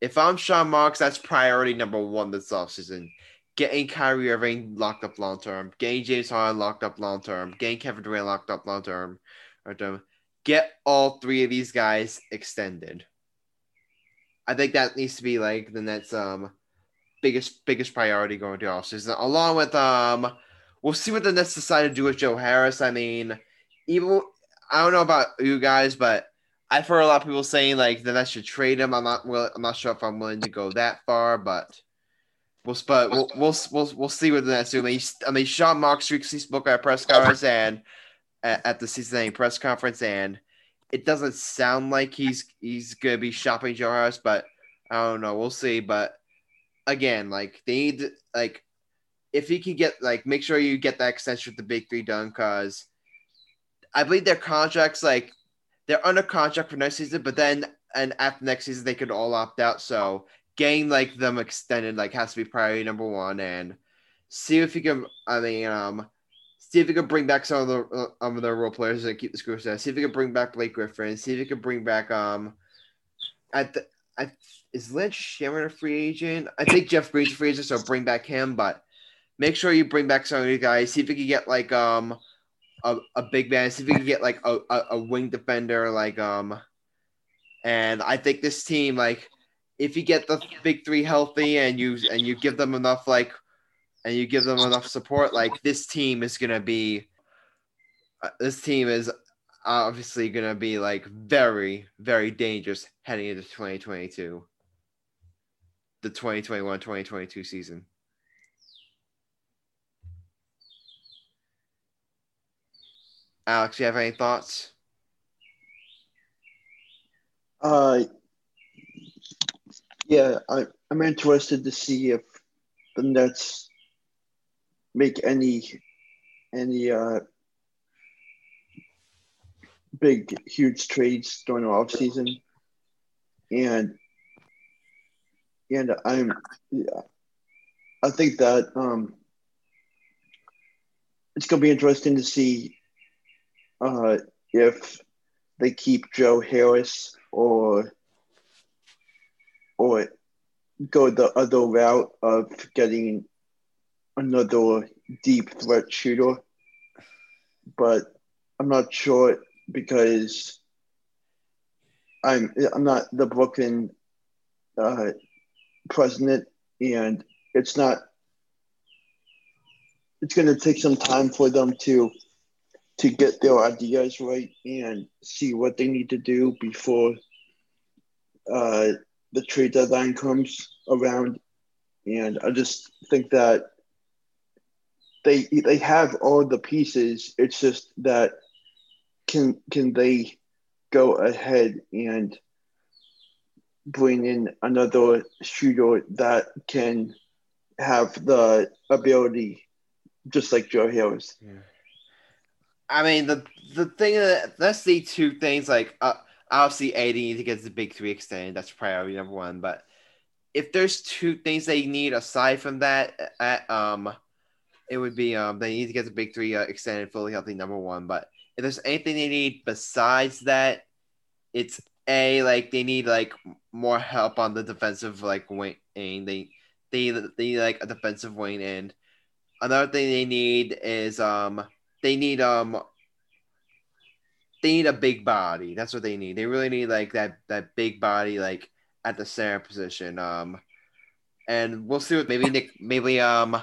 If 0.00 0.18
I'm 0.18 0.36
Sean 0.36 0.68
Marks, 0.68 0.98
that's 0.98 1.18
priority 1.18 1.74
number 1.74 2.00
one 2.00 2.30
this 2.30 2.52
offseason. 2.52 3.10
Getting 3.56 3.88
Kyrie 3.88 4.30
Irving 4.30 4.74
locked 4.76 5.04
up 5.04 5.18
long 5.18 5.40
term, 5.40 5.72
getting 5.78 6.04
James 6.04 6.28
Harden 6.28 6.58
locked 6.58 6.84
up 6.84 6.98
long 6.98 7.22
term, 7.22 7.54
getting 7.58 7.78
Kevin 7.78 8.02
Durant 8.02 8.26
locked 8.26 8.50
up 8.50 8.66
long 8.66 8.82
term. 8.82 9.18
Get 10.44 10.72
all 10.84 11.18
three 11.18 11.42
of 11.42 11.50
these 11.50 11.72
guys 11.72 12.20
extended. 12.30 13.06
I 14.46 14.54
think 14.54 14.74
that 14.74 14.96
needs 14.96 15.16
to 15.16 15.22
be 15.22 15.38
like 15.38 15.72
the 15.72 15.82
Nets' 15.82 16.12
um 16.12 16.52
biggest 17.22 17.64
biggest 17.64 17.94
priority 17.94 18.36
going 18.36 18.60
to 18.60 18.66
offseason. 18.66 19.16
Along 19.18 19.56
with 19.56 19.74
um, 19.74 20.32
we'll 20.82 20.92
see 20.92 21.10
what 21.10 21.24
the 21.24 21.32
Nets 21.32 21.54
decide 21.54 21.82
to 21.82 21.94
do 21.94 22.04
with 22.04 22.18
Joe 22.18 22.36
Harris. 22.36 22.80
I 22.80 22.90
mean, 22.90 23.38
even 23.88 24.20
I 24.70 24.82
don't 24.82 24.92
know 24.92 25.00
about 25.00 25.28
you 25.40 25.58
guys, 25.58 25.96
but 25.96 26.26
I've 26.70 26.86
heard 26.86 27.00
a 27.00 27.06
lot 27.06 27.22
of 27.22 27.28
people 27.28 27.44
saying 27.44 27.76
like 27.76 28.02
that 28.04 28.16
I 28.16 28.24
should 28.24 28.44
trade 28.44 28.80
him. 28.80 28.92
I'm 28.92 29.04
not 29.04 29.24
I'm 29.24 29.62
not 29.62 29.76
sure 29.76 29.92
if 29.92 30.02
I'm 30.02 30.18
willing 30.18 30.40
to 30.40 30.50
go 30.50 30.70
that 30.72 31.00
far, 31.06 31.38
but 31.38 31.80
we'll 32.64 32.76
but 32.86 33.10
we'll 33.10 33.30
we'll 33.36 33.54
we'll, 33.70 33.92
we'll 33.96 34.08
see 34.08 34.32
what 34.32 34.44
the 34.44 34.50
Nets 34.50 34.72
do. 34.72 34.80
I 34.80 34.82
mean, 34.82 35.00
I 35.26 35.30
mean 35.30 35.46
Sean 35.46 36.00
spoke 36.00 36.68
at 36.68 36.74
a 36.74 36.78
press 36.78 37.06
conference 37.06 37.44
and 37.44 37.82
at, 38.42 38.66
at 38.66 38.80
the 38.80 38.88
season 38.88 39.18
ending 39.18 39.32
press 39.32 39.58
conference, 39.58 40.02
and 40.02 40.40
it 40.92 41.04
doesn't 41.04 41.34
sound 41.34 41.90
like 41.90 42.14
he's 42.14 42.52
he's 42.60 42.94
gonna 42.94 43.18
be 43.18 43.30
shopping 43.30 43.74
Joe 43.74 43.90
Harris, 43.90 44.18
but 44.22 44.44
I 44.90 45.04
don't 45.04 45.20
know. 45.20 45.36
We'll 45.36 45.50
see, 45.50 45.80
but 45.80 46.18
again, 46.86 47.30
like 47.30 47.62
they 47.66 47.74
need 47.74 48.10
like 48.34 48.64
if 49.32 49.48
he 49.48 49.60
can 49.60 49.76
get 49.76 49.94
like 50.00 50.26
make 50.26 50.42
sure 50.42 50.58
you 50.58 50.78
get 50.78 50.98
that 50.98 51.10
extension 51.10 51.52
with 51.52 51.58
the 51.58 51.62
big 51.62 51.88
three 51.88 52.02
done 52.02 52.28
because 52.28 52.86
I 53.94 54.02
believe 54.02 54.24
their 54.24 54.36
contracts 54.36 55.02
like 55.02 55.32
they're 55.86 56.06
under 56.06 56.22
contract 56.22 56.70
for 56.70 56.76
next 56.76 56.96
season, 56.96 57.22
but 57.22 57.36
then 57.36 57.64
and 57.94 58.14
after 58.18 58.44
next 58.44 58.64
season 58.66 58.84
they 58.84 58.94
could 58.94 59.10
all 59.10 59.34
opt 59.34 59.60
out. 59.60 59.80
So 59.80 60.26
getting 60.56 60.88
like 60.88 61.16
them 61.16 61.38
extended 61.38 61.96
like 61.96 62.12
has 62.12 62.32
to 62.32 62.44
be 62.44 62.50
priority 62.50 62.82
number 62.84 63.06
one 63.06 63.40
and 63.40 63.76
see 64.28 64.58
if 64.58 64.74
you 64.74 64.82
can 64.82 65.06
I 65.26 65.40
mean 65.40 65.66
um 65.66 66.08
see 66.58 66.80
if 66.80 66.88
you 66.88 66.94
can 66.94 67.06
bring 67.06 67.26
back 67.26 67.44
some 67.44 67.62
of 67.62 67.68
the 67.68 67.84
uh, 67.84 68.06
of 68.20 68.40
their 68.42 68.56
role 68.56 68.70
players 68.70 69.04
and 69.04 69.18
keep 69.18 69.32
the 69.32 69.38
screws 69.38 69.64
down. 69.64 69.78
See 69.78 69.90
if 69.90 69.96
you 69.96 70.02
can 70.02 70.12
bring 70.12 70.32
back 70.32 70.54
Blake 70.54 70.74
Griffin. 70.74 71.16
See 71.16 71.32
if 71.32 71.38
you 71.38 71.46
can 71.46 71.60
bring 71.60 71.84
back 71.84 72.10
um 72.10 72.54
at 73.54 73.72
the 73.72 73.86
I 74.18 74.32
is 74.72 74.92
Lynch 74.92 75.14
Sharon 75.14 75.66
a 75.66 75.70
free 75.70 76.08
agent? 76.08 76.48
I 76.58 76.64
think 76.64 76.88
Jeff 76.88 77.12
Green's 77.12 77.32
a 77.32 77.34
free 77.34 77.50
agent, 77.50 77.66
so 77.66 77.82
bring 77.82 78.04
back 78.04 78.26
him. 78.26 78.56
But 78.56 78.82
make 79.38 79.56
sure 79.56 79.72
you 79.72 79.84
bring 79.84 80.06
back 80.06 80.26
some 80.26 80.40
of 80.40 80.46
these 80.46 80.60
guys. 80.60 80.92
See 80.92 81.00
if 81.00 81.08
you 81.08 81.14
can 81.14 81.26
get 81.26 81.48
like 81.48 81.72
um 81.72 82.18
a, 82.84 82.98
a 83.14 83.22
big 83.22 83.50
man. 83.50 83.70
See 83.70 83.82
if 83.82 83.88
you 83.88 83.94
can 83.94 84.06
get 84.06 84.22
like 84.22 84.40
a, 84.44 84.58
a, 84.70 84.82
a 84.92 84.98
wing 84.98 85.30
defender 85.30 85.90
like 85.90 86.18
um. 86.18 86.58
And 87.64 88.02
I 88.02 88.16
think 88.16 88.42
this 88.42 88.64
team 88.64 88.96
like 88.96 89.28
if 89.78 89.96
you 89.96 90.02
get 90.02 90.26
the 90.26 90.40
big 90.62 90.84
three 90.84 91.02
healthy 91.02 91.58
and 91.58 91.78
you 91.78 91.98
and 92.10 92.20
you 92.20 92.36
give 92.36 92.56
them 92.56 92.74
enough 92.74 93.06
like 93.06 93.32
and 94.04 94.14
you 94.14 94.26
give 94.26 94.44
them 94.44 94.58
enough 94.60 94.86
support, 94.86 95.34
like 95.34 95.60
this 95.62 95.86
team 95.86 96.22
is 96.22 96.38
gonna 96.38 96.60
be 96.60 97.08
uh, 98.22 98.30
this 98.38 98.60
team 98.62 98.88
is 98.88 99.10
obviously 99.64 100.28
gonna 100.28 100.54
be 100.54 100.78
like 100.78 101.04
very 101.06 101.88
very 101.98 102.30
dangerous 102.30 102.86
heading 103.02 103.26
into 103.26 103.42
2022 103.42 104.44
the 106.02 106.10
2021-2022 106.10 107.44
season 107.44 107.84
alex 113.46 113.78
you 113.78 113.86
have 113.86 113.96
any 113.96 114.10
thoughts? 114.10 114.72
Uh 117.60 118.04
yeah 120.06 120.38
I, 120.48 120.66
i'm 120.90 121.02
interested 121.02 121.64
to 121.64 121.70
see 121.70 122.10
if 122.10 122.22
the 122.94 123.02
nets 123.02 123.68
make 124.94 125.20
any 125.24 125.80
any 126.54 126.90
uh 126.90 127.20
big 129.98 130.34
huge 130.46 130.88
trades 130.88 131.42
during 131.46 131.64
the 131.64 131.70
off 131.70 131.90
season 131.90 132.40
and 133.50 133.98
and 135.70 135.94
I'm 136.04 136.32
yeah, 136.70 137.00
I 138.02 138.10
think 138.10 138.38
that 138.38 138.70
um, 138.76 139.14
it's 141.34 141.46
to 141.48 141.56
be 141.56 141.70
interesting 141.70 142.16
to 142.16 142.22
see 142.22 142.75
uh, 143.80 144.18
if 144.52 144.98
they 145.58 145.70
keep 145.72 146.12
Joe 146.12 146.40
Harris 146.40 147.16
or 147.32 147.92
or 149.78 150.08
go 150.90 151.10
the 151.10 151.32
other 151.32 151.60
route 151.60 152.10
of 152.22 152.50
getting 152.74 153.24
another 154.16 154.88
deep 155.22 155.50
threat 155.60 155.92
shooter. 155.92 156.36
But 157.76 158.02
I'm 158.58 158.68
not 158.68 158.92
sure 158.92 159.38
because 159.70 160.60
I'm 162.24 162.52
I'm 162.74 162.84
not 162.84 163.04
the 163.12 163.26
Brooklyn 163.26 163.90
uh, 164.78 165.12
president, 165.90 166.46
and 166.80 167.24
it's 167.54 167.76
not. 167.76 167.98
It's 170.22 170.34
going 170.34 170.48
to 170.48 170.56
take 170.56 170.78
some 170.78 170.96
time 170.96 171.28
for 171.28 171.50
them 171.50 171.74
to 171.82 172.10
to 172.98 173.10
get 173.10 173.40
their 173.40 173.58
ideas 173.58 174.20
right 174.20 174.50
and 174.64 175.06
see 175.22 175.54
what 175.54 175.76
they 175.76 175.88
need 175.88 176.10
to 176.10 176.18
do 176.18 176.56
before 176.60 177.14
uh, 178.52 178.88
the 179.32 179.42
trade 179.42 179.72
deadline 179.72 180.14
comes 180.14 180.68
around. 180.88 181.38
And 182.06 182.38
I 182.38 182.50
just 182.52 182.90
think 183.10 183.30
that 183.30 183.64
they 185.24 185.48
they 185.52 185.78
have 185.78 186.14
all 186.16 186.46
the 186.46 186.58
pieces. 186.58 187.34
It's 187.36 187.60
just 187.60 187.92
that 187.98 188.32
can 189.26 189.60
can 189.70 189.92
they 189.92 190.38
go 190.92 191.14
ahead 191.14 191.80
and 191.92 192.38
bring 193.84 194.24
in 194.24 194.54
another 194.62 195.24
shooter 195.42 196.04
that 196.10 196.46
can 196.66 197.14
have 197.78 198.14
the 198.24 198.70
ability 198.88 199.62
just 200.28 200.52
like 200.52 200.68
Joe 200.68 200.90
Harris. 200.90 201.36
Yeah. 201.40 201.52
I 202.88 203.02
mean 203.02 203.26
the 203.26 203.44
the 203.74 203.86
thing 203.86 204.14
that 204.14 204.56
that's 204.58 204.84
the 204.84 205.00
two 205.00 205.38
things 205.38 205.68
like 205.68 205.96
uh, 206.00 206.14
obviously 206.50 206.94
AD 206.94 207.14
needs 207.14 207.38
to 207.38 207.44
get 207.44 207.62
the 207.62 207.70
big 207.70 207.94
three 207.94 208.10
extended. 208.10 208.54
That's 208.54 208.70
priority 208.70 209.14
number 209.14 209.32
one. 209.32 209.60
But 209.60 209.82
if 210.54 210.72
there's 210.72 211.02
two 211.02 211.36
things 211.36 211.66
they 211.66 211.86
need 211.86 212.12
aside 212.12 212.60
from 212.60 212.78
that, 212.80 213.34
at, 213.40 213.68
um, 213.70 214.12
it 214.88 214.98
would 214.98 215.16
be 215.16 215.34
um 215.36 215.58
they 215.58 215.70
need 215.74 215.86
to 215.86 215.92
get 215.92 216.04
the 216.04 216.10
big 216.10 216.34
three 216.34 216.54
uh, 216.54 216.62
extended, 216.62 217.12
fully 217.12 217.32
healthy. 217.32 217.54
Number 217.54 217.78
one. 217.78 218.06
But 218.06 218.28
if 218.56 218.62
there's 218.62 218.80
anything 218.84 219.16
they 219.16 219.28
need 219.28 219.62
besides 219.64 220.40
that, 220.40 220.86
it's 221.52 221.80
a 222.06 222.42
like 222.42 222.70
they 222.70 222.84
need 222.84 223.06
like 223.06 223.34
more 223.72 223.98
help 223.98 224.38
on 224.38 224.54
the 224.54 224.62
defensive 224.62 225.22
like 225.22 225.50
wing. 225.50 225.76
They 225.94 226.50
they 226.92 227.10
they 227.10 227.30
need 227.38 227.58
like 227.58 227.82
a 227.82 227.86
defensive 227.86 228.34
wing, 228.34 228.62
and 228.62 228.94
another 229.60 229.90
thing 229.90 230.08
they 230.08 230.24
need 230.24 230.78
is 230.82 231.18
um 231.18 231.66
they 232.06 232.14
need 232.14 232.40
um 232.40 232.80
they 234.62 234.72
need 234.72 234.86
a 234.86 234.92
big 234.92 235.24
body. 235.24 235.74
That's 235.74 235.92
what 235.92 236.04
they 236.04 236.16
need. 236.16 236.36
They 236.36 236.46
really 236.46 236.68
need 236.68 236.86
like 236.86 237.12
that 237.14 237.38
that 237.48 237.74
big 237.74 238.00
body 238.00 238.38
like 238.38 238.70
at 239.04 239.16
the 239.16 239.26
center 239.26 239.58
position. 239.58 240.18
Um, 240.18 240.60
and 241.48 241.88
we'll 241.88 242.00
see 242.00 242.16
what 242.16 242.28
maybe 242.28 242.48
Nick 242.48 242.70
maybe 242.80 243.18
um 243.20 243.60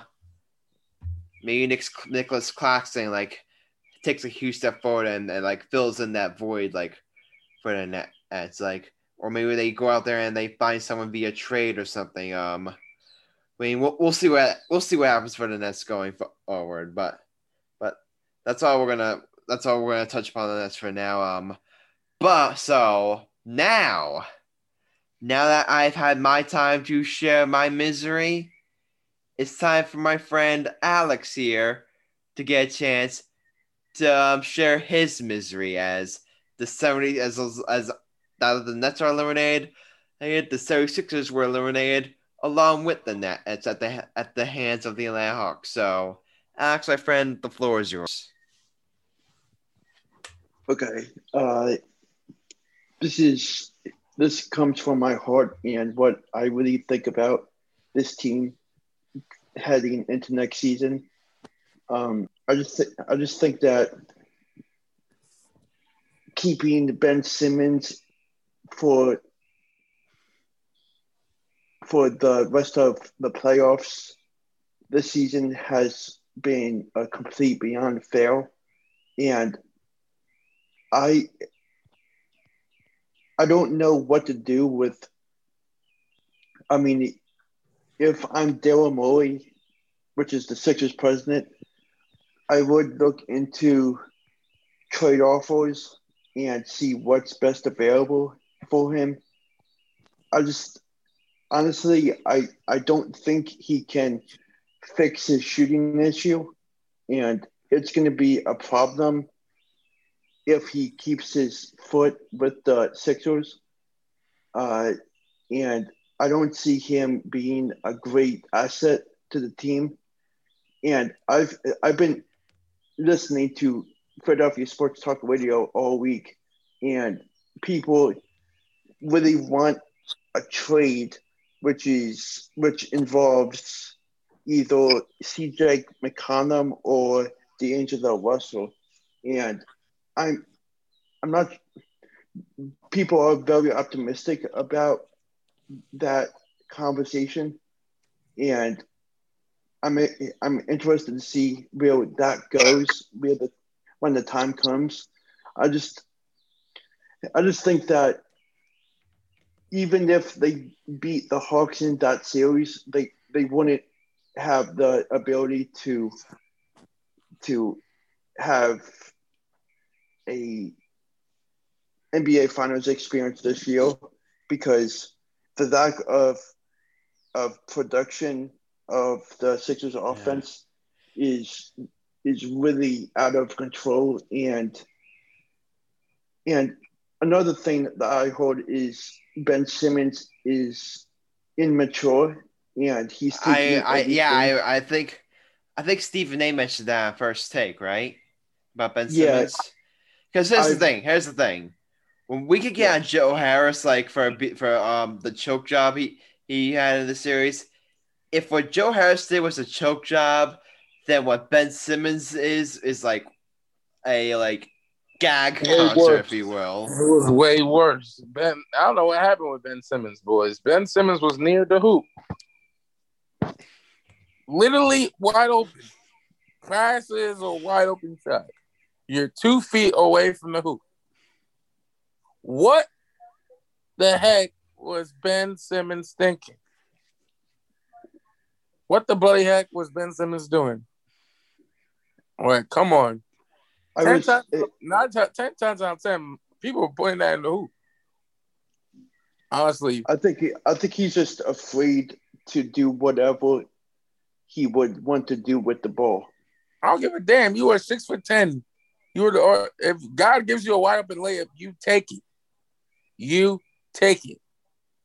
maybe 1.41 1.67
Nick 1.67 1.85
Nicholas 2.07 2.51
Claxton 2.51 3.11
like 3.11 3.39
takes 4.03 4.25
a 4.25 4.29
huge 4.29 4.57
step 4.57 4.81
forward 4.81 5.07
and, 5.07 5.31
and 5.31 5.43
like 5.43 5.69
fills 5.71 6.01
in 6.01 6.13
that 6.13 6.37
void 6.37 6.73
like 6.73 6.97
for 7.61 7.73
the 7.73 7.87
net. 7.87 8.09
It's 8.29 8.59
like, 8.59 8.91
or 9.17 9.29
maybe 9.29 9.55
they 9.55 9.71
go 9.71 9.89
out 9.89 10.03
there 10.03 10.19
and 10.19 10.35
they 10.35 10.49
find 10.49 10.81
someone 10.81 11.13
via 11.13 11.31
trade 11.31 11.77
or 11.77 11.85
something. 11.85 12.33
Um, 12.33 12.67
I 12.67 12.73
mean, 13.63 13.79
we'll, 13.79 13.95
we'll 13.99 14.11
see 14.11 14.27
what 14.27 14.57
we'll 14.69 14.81
see 14.81 14.97
what 14.97 15.07
happens 15.07 15.35
for 15.35 15.47
the 15.47 15.57
Nets 15.57 15.85
going 15.85 16.13
forward. 16.45 16.93
But 16.93 17.22
that's 18.45 18.63
all 18.63 18.79
we're 18.79 18.95
gonna 18.95 19.21
that's 19.47 19.65
all 19.65 19.83
we're 19.83 19.93
gonna 19.93 20.09
touch 20.09 20.29
upon 20.29 20.49
the 20.49 20.61
Nets 20.61 20.75
for 20.75 20.91
now. 20.91 21.21
Um, 21.21 21.57
but 22.19 22.55
so 22.55 23.23
now, 23.45 24.25
now 25.21 25.45
that 25.45 25.69
I've 25.69 25.95
had 25.95 26.19
my 26.19 26.43
time 26.43 26.83
to 26.85 27.03
share 27.03 27.45
my 27.45 27.69
misery, 27.69 28.51
it's 29.37 29.57
time 29.57 29.85
for 29.85 29.97
my 29.97 30.17
friend 30.17 30.69
Alex 30.81 31.33
here 31.33 31.85
to 32.35 32.43
get 32.43 32.67
a 32.67 32.71
chance 32.71 33.23
to 33.95 34.17
um, 34.17 34.41
share 34.41 34.79
his 34.79 35.21
misery 35.21 35.77
as 35.77 36.19
the 36.57 36.65
70 36.65 37.19
as 37.19 37.39
as 37.67 37.91
that 38.39 38.65
the 38.65 38.75
Nets 38.75 39.01
are 39.01 39.11
eliminated, 39.11 39.71
and 40.19 40.47
the 40.49 40.57
76ers 40.57 41.31
were 41.31 41.43
eliminated 41.43 42.13
along 42.43 42.83
with 42.83 43.05
the 43.05 43.15
Nets 43.15 43.67
at 43.67 43.79
the 43.79 44.07
at 44.17 44.35
the 44.35 44.45
hands 44.45 44.85
of 44.85 44.95
the 44.95 45.05
Atlanta 45.05 45.35
Hawks. 45.35 45.69
So, 45.69 46.19
Alex, 46.57 46.87
my 46.87 46.97
friend, 46.97 47.39
the 47.41 47.49
floor 47.49 47.79
is 47.79 47.91
yours. 47.91 48.32
Okay, 50.69 51.07
uh, 51.33 51.75
this 53.01 53.19
is 53.19 53.71
this 54.17 54.47
comes 54.47 54.79
from 54.79 54.99
my 54.99 55.15
heart 55.15 55.57
and 55.65 55.95
what 55.95 56.21
I 56.33 56.43
really 56.45 56.77
think 56.87 57.07
about 57.07 57.49
this 57.93 58.15
team 58.15 58.53
heading 59.57 60.05
into 60.07 60.33
next 60.35 60.57
season. 60.57 61.09
Um, 61.89 62.29
I 62.47 62.55
just 62.55 62.77
th- 62.77 62.89
I 63.07 63.15
just 63.17 63.39
think 63.39 63.59
that 63.61 63.89
keeping 66.35 66.95
Ben 66.95 67.23
Simmons 67.23 68.01
for 68.71 69.21
for 71.85 72.09
the 72.09 72.47
rest 72.49 72.77
of 72.77 72.97
the 73.19 73.29
playoffs 73.31 74.11
this 74.89 75.11
season 75.11 75.53
has 75.53 76.17
been 76.39 76.87
a 76.95 77.05
complete 77.07 77.59
beyond 77.59 78.05
fail 78.05 78.47
and 79.17 79.57
I 80.93 81.29
I 83.39 83.47
don't 83.47 83.79
know 83.79 83.95
what 83.95 84.27
to 84.27 84.33
do 84.33 84.67
with 84.67 85.09
I 86.69 86.77
mean 86.77 87.15
if 87.97 88.25
I'm 88.31 88.59
Daryl 88.59 88.93
Morey, 88.93 89.53
which 90.15 90.33
is 90.33 90.45
the 90.45 90.55
Sixers 90.55 90.93
president, 90.93 91.47
I 92.49 92.61
would 92.61 92.99
look 92.99 93.23
into 93.27 93.99
trade 94.91 95.21
offers 95.21 95.97
and 96.35 96.67
see 96.67 96.93
what's 96.93 97.37
best 97.39 97.65
available 97.65 98.35
for 98.69 98.93
him. 98.93 99.17
I 100.31 100.43
just 100.43 100.79
honestly 101.49 102.13
I 102.25 102.49
I 102.67 102.77
don't 102.77 103.15
think 103.15 103.49
he 103.49 103.83
can 103.83 104.21
fix 104.95 105.25
his 105.25 105.43
shooting 105.43 105.99
issue 105.99 106.51
and 107.09 107.47
it's 107.71 107.93
going 107.93 108.05
to 108.05 108.11
be 108.11 108.43
a 108.45 108.53
problem 108.53 109.27
if 110.45 110.67
he 110.67 110.89
keeps 110.89 111.33
his 111.33 111.73
foot 111.87 112.17
with 112.31 112.63
the 112.63 112.91
Sixers. 112.93 113.59
Uh, 114.53 114.93
and 115.51 115.89
I 116.19 116.27
don't 116.27 116.55
see 116.55 116.79
him 116.79 117.21
being 117.27 117.71
a 117.83 117.93
great 117.93 118.45
asset 118.53 119.01
to 119.31 119.39
the 119.39 119.51
team. 119.51 119.97
And 120.83 121.13
I've 121.27 121.57
I've 121.81 121.97
been 121.97 122.23
listening 122.97 123.55
to 123.55 123.85
Philadelphia 124.25 124.67
Sports 124.67 125.01
Talk 125.01 125.19
Radio 125.23 125.65
all 125.73 125.97
week, 125.97 126.37
and 126.81 127.21
people 127.61 128.13
really 129.01 129.35
want 129.35 129.79
a 130.35 130.41
trade, 130.41 131.17
which 131.61 131.87
is 131.87 132.49
which 132.55 132.91
involves 132.91 133.95
either 134.45 135.01
CJ 135.23 135.85
McCollum 136.03 136.77
or 136.83 137.31
D'Angelo 137.59 138.19
Russell, 138.19 138.73
and 139.23 139.63
I'm 140.15 140.45
I'm 141.23 141.31
not. 141.31 141.51
People 142.91 143.19
are 143.19 143.35
very 143.35 143.71
optimistic 143.71 144.45
about 144.53 145.07
that 145.93 146.29
conversation, 146.69 147.59
and 148.37 148.83
I'm 149.83 149.97
I'm 150.41 150.61
interested 150.69 151.13
to 151.13 151.19
see 151.19 151.65
where 151.71 152.05
that 152.17 152.49
goes, 152.49 153.07
where 153.17 153.35
the 153.35 153.51
when 153.99 154.13
the 154.13 154.23
time 154.23 154.53
comes. 154.53 155.07
I 155.55 155.69
just 155.69 156.01
I 157.35 157.41
just 157.41 157.63
think 157.63 157.87
that 157.87 158.21
even 159.71 160.09
if 160.09 160.35
they 160.35 160.69
beat 160.99 161.29
the 161.29 161.39
Hawks 161.39 161.81
in 161.81 161.97
that 161.97 162.25
series, 162.25 162.83
they 162.87 163.11
they 163.33 163.45
wouldn't 163.45 163.81
have 164.37 164.75
the 164.75 165.05
ability 165.11 165.69
to 165.83 166.11
to 167.43 167.77
have 168.37 168.81
a 170.29 170.71
NBA 172.13 172.51
Finals 172.51 172.87
experience 172.87 173.41
this 173.41 173.67
year 173.67 173.91
because 174.47 175.13
the 175.57 175.65
lack 175.65 175.95
of 176.07 176.37
of 177.35 177.65
production 177.67 178.51
of 178.87 179.21
the 179.39 179.57
Sixers 179.57 179.95
offense 179.95 180.65
yeah. 181.15 181.39
is 181.39 181.71
is 182.23 182.45
really 182.45 183.11
out 183.15 183.35
of 183.35 183.55
control. 183.55 184.21
And 184.31 184.79
and 186.45 186.75
another 187.21 187.53
thing 187.53 187.87
that 187.97 188.11
I 188.11 188.29
heard 188.29 188.65
is 188.67 189.11
Ben 189.35 189.65
Simmons 189.65 190.29
is 190.45 191.05
immature 191.57 192.45
and 192.75 193.11
he's 193.11 193.37
I, 193.45 193.83
I 193.85 194.01
yeah 194.01 194.31
I, 194.31 194.77
I 194.77 194.79
think 194.79 195.21
I 195.77 195.83
think 195.83 196.01
Stephen 196.01 196.41
A 196.41 196.51
mentioned 196.51 196.87
that 196.87 197.17
first 197.17 197.51
take 197.51 197.81
right? 197.81 198.17
About 198.75 198.95
Ben 198.95 199.09
Simmons 199.09 199.55
because 200.33 200.49
here's 200.49 200.65
I, 200.65 200.69
the 200.69 200.75
thing 200.75 201.03
here's 201.03 201.25
the 201.25 201.33
thing 201.33 201.73
when 202.27 202.47
we 202.47 202.59
could 202.59 202.73
get 202.73 202.89
yeah. 202.89 202.95
on 202.95 203.03
Joe 203.03 203.35
Harris 203.35 203.85
like 203.85 204.09
for 204.09 204.27
a, 204.27 204.55
for 204.55 204.75
um 204.75 205.19
the 205.21 205.31
choke 205.31 205.67
job 205.67 205.95
he 205.95 206.17
he 206.47 206.73
had 206.73 207.01
in 207.01 207.07
the 207.07 207.15
series 207.15 207.67
if 208.31 208.49
what 208.49 208.71
Joe 208.71 208.91
Harris 208.91 209.27
did 209.27 209.41
was 209.41 209.59
a 209.59 209.65
choke 209.65 210.05
job 210.05 210.57
then 211.07 211.25
what 211.25 211.49
Ben 211.49 211.71
Simmons 211.71 212.33
is 212.33 212.77
is 212.77 213.03
like 213.03 213.25
a 214.05 214.35
like 214.35 214.69
gag 215.19 215.55
concert, 215.55 216.25
if 216.25 216.31
you 216.31 216.47
will. 216.47 216.85
It 216.85 217.09
was 217.09 217.31
way 217.31 217.61
worse. 217.61 218.21
Ben, 218.27 218.61
I 218.77 218.85
don't 218.85 218.95
know 218.95 219.05
what 219.05 219.19
happened 219.19 219.51
with 219.51 219.63
Ben 219.63 219.81
Simmons, 219.81 220.19
boys. 220.19 220.59
Ben 220.59 220.85
Simmons 220.85 221.21
was 221.21 221.37
near 221.37 221.65
the 221.65 221.79
hoop, 221.79 222.03
literally 224.47 225.11
wide 225.19 225.49
open. 225.49 225.81
Passes 226.67 227.41
a 227.41 227.51
wide 227.51 227.87
open 227.87 228.17
shot. 228.23 228.45
You're 229.07 229.27
two 229.27 229.61
feet 229.61 229.93
away 229.95 230.33
from 230.33 230.53
the 230.53 230.61
hoop. 230.61 230.81
What 232.41 232.87
the 233.97 234.17
heck 234.17 234.51
was 234.77 235.11
Ben 235.11 235.57
Simmons 235.57 236.13
thinking? 236.17 236.55
What 238.87 239.07
the 239.07 239.15
bloody 239.15 239.43
heck 239.43 239.69
was 239.71 239.89
Ben 239.89 240.11
Simmons 240.11 240.47
doing? 240.47 240.85
All 242.37 242.47
right, 242.47 242.67
come 242.69 242.93
on. 242.93 243.21
I 243.95 244.03
ten 244.03 244.21
times, 244.21 244.45
it, 244.51 244.65
t- 245.11 245.21
ten 245.35 245.55
times 245.55 245.81
out 245.81 245.93
of 245.93 246.01
ten, 246.01 246.37
people 246.61 246.83
are 246.83 246.93
putting 246.95 247.19
that 247.19 247.35
in 247.35 247.43
the 247.43 247.49
hoop. 247.49 247.71
Honestly, 249.51 250.03
I 250.09 250.15
think 250.15 250.39
he, 250.39 250.51
I 250.65 250.73
think 250.73 250.93
he's 250.93 251.13
just 251.13 251.39
afraid 251.41 252.17
to 252.47 252.63
do 252.63 252.89
whatever 252.89 253.63
he 254.47 254.67
would 254.67 255.03
want 255.03 255.27
to 255.27 255.35
do 255.35 255.59
with 255.59 255.83
the 255.83 255.89
ball. 255.89 256.25
I 256.81 256.87
don't 256.87 257.01
give 257.01 257.13
a 257.13 257.19
damn. 257.19 257.55
You 257.55 257.69
are 257.69 257.77
six 257.77 258.05
foot 258.05 258.25
ten. 258.25 258.63
You 259.13 259.27
are 259.27 259.31
the 259.31 259.69
if 259.79 259.97
God 260.15 260.47
gives 260.47 260.65
you 260.65 260.73
a 260.73 260.79
wide 260.79 260.99
open 260.99 261.19
layup, 261.19 261.47
you 261.55 261.75
take 261.79 262.11
it. 262.11 262.21
You 263.17 263.59
take 263.93 264.25
it. 264.25 264.39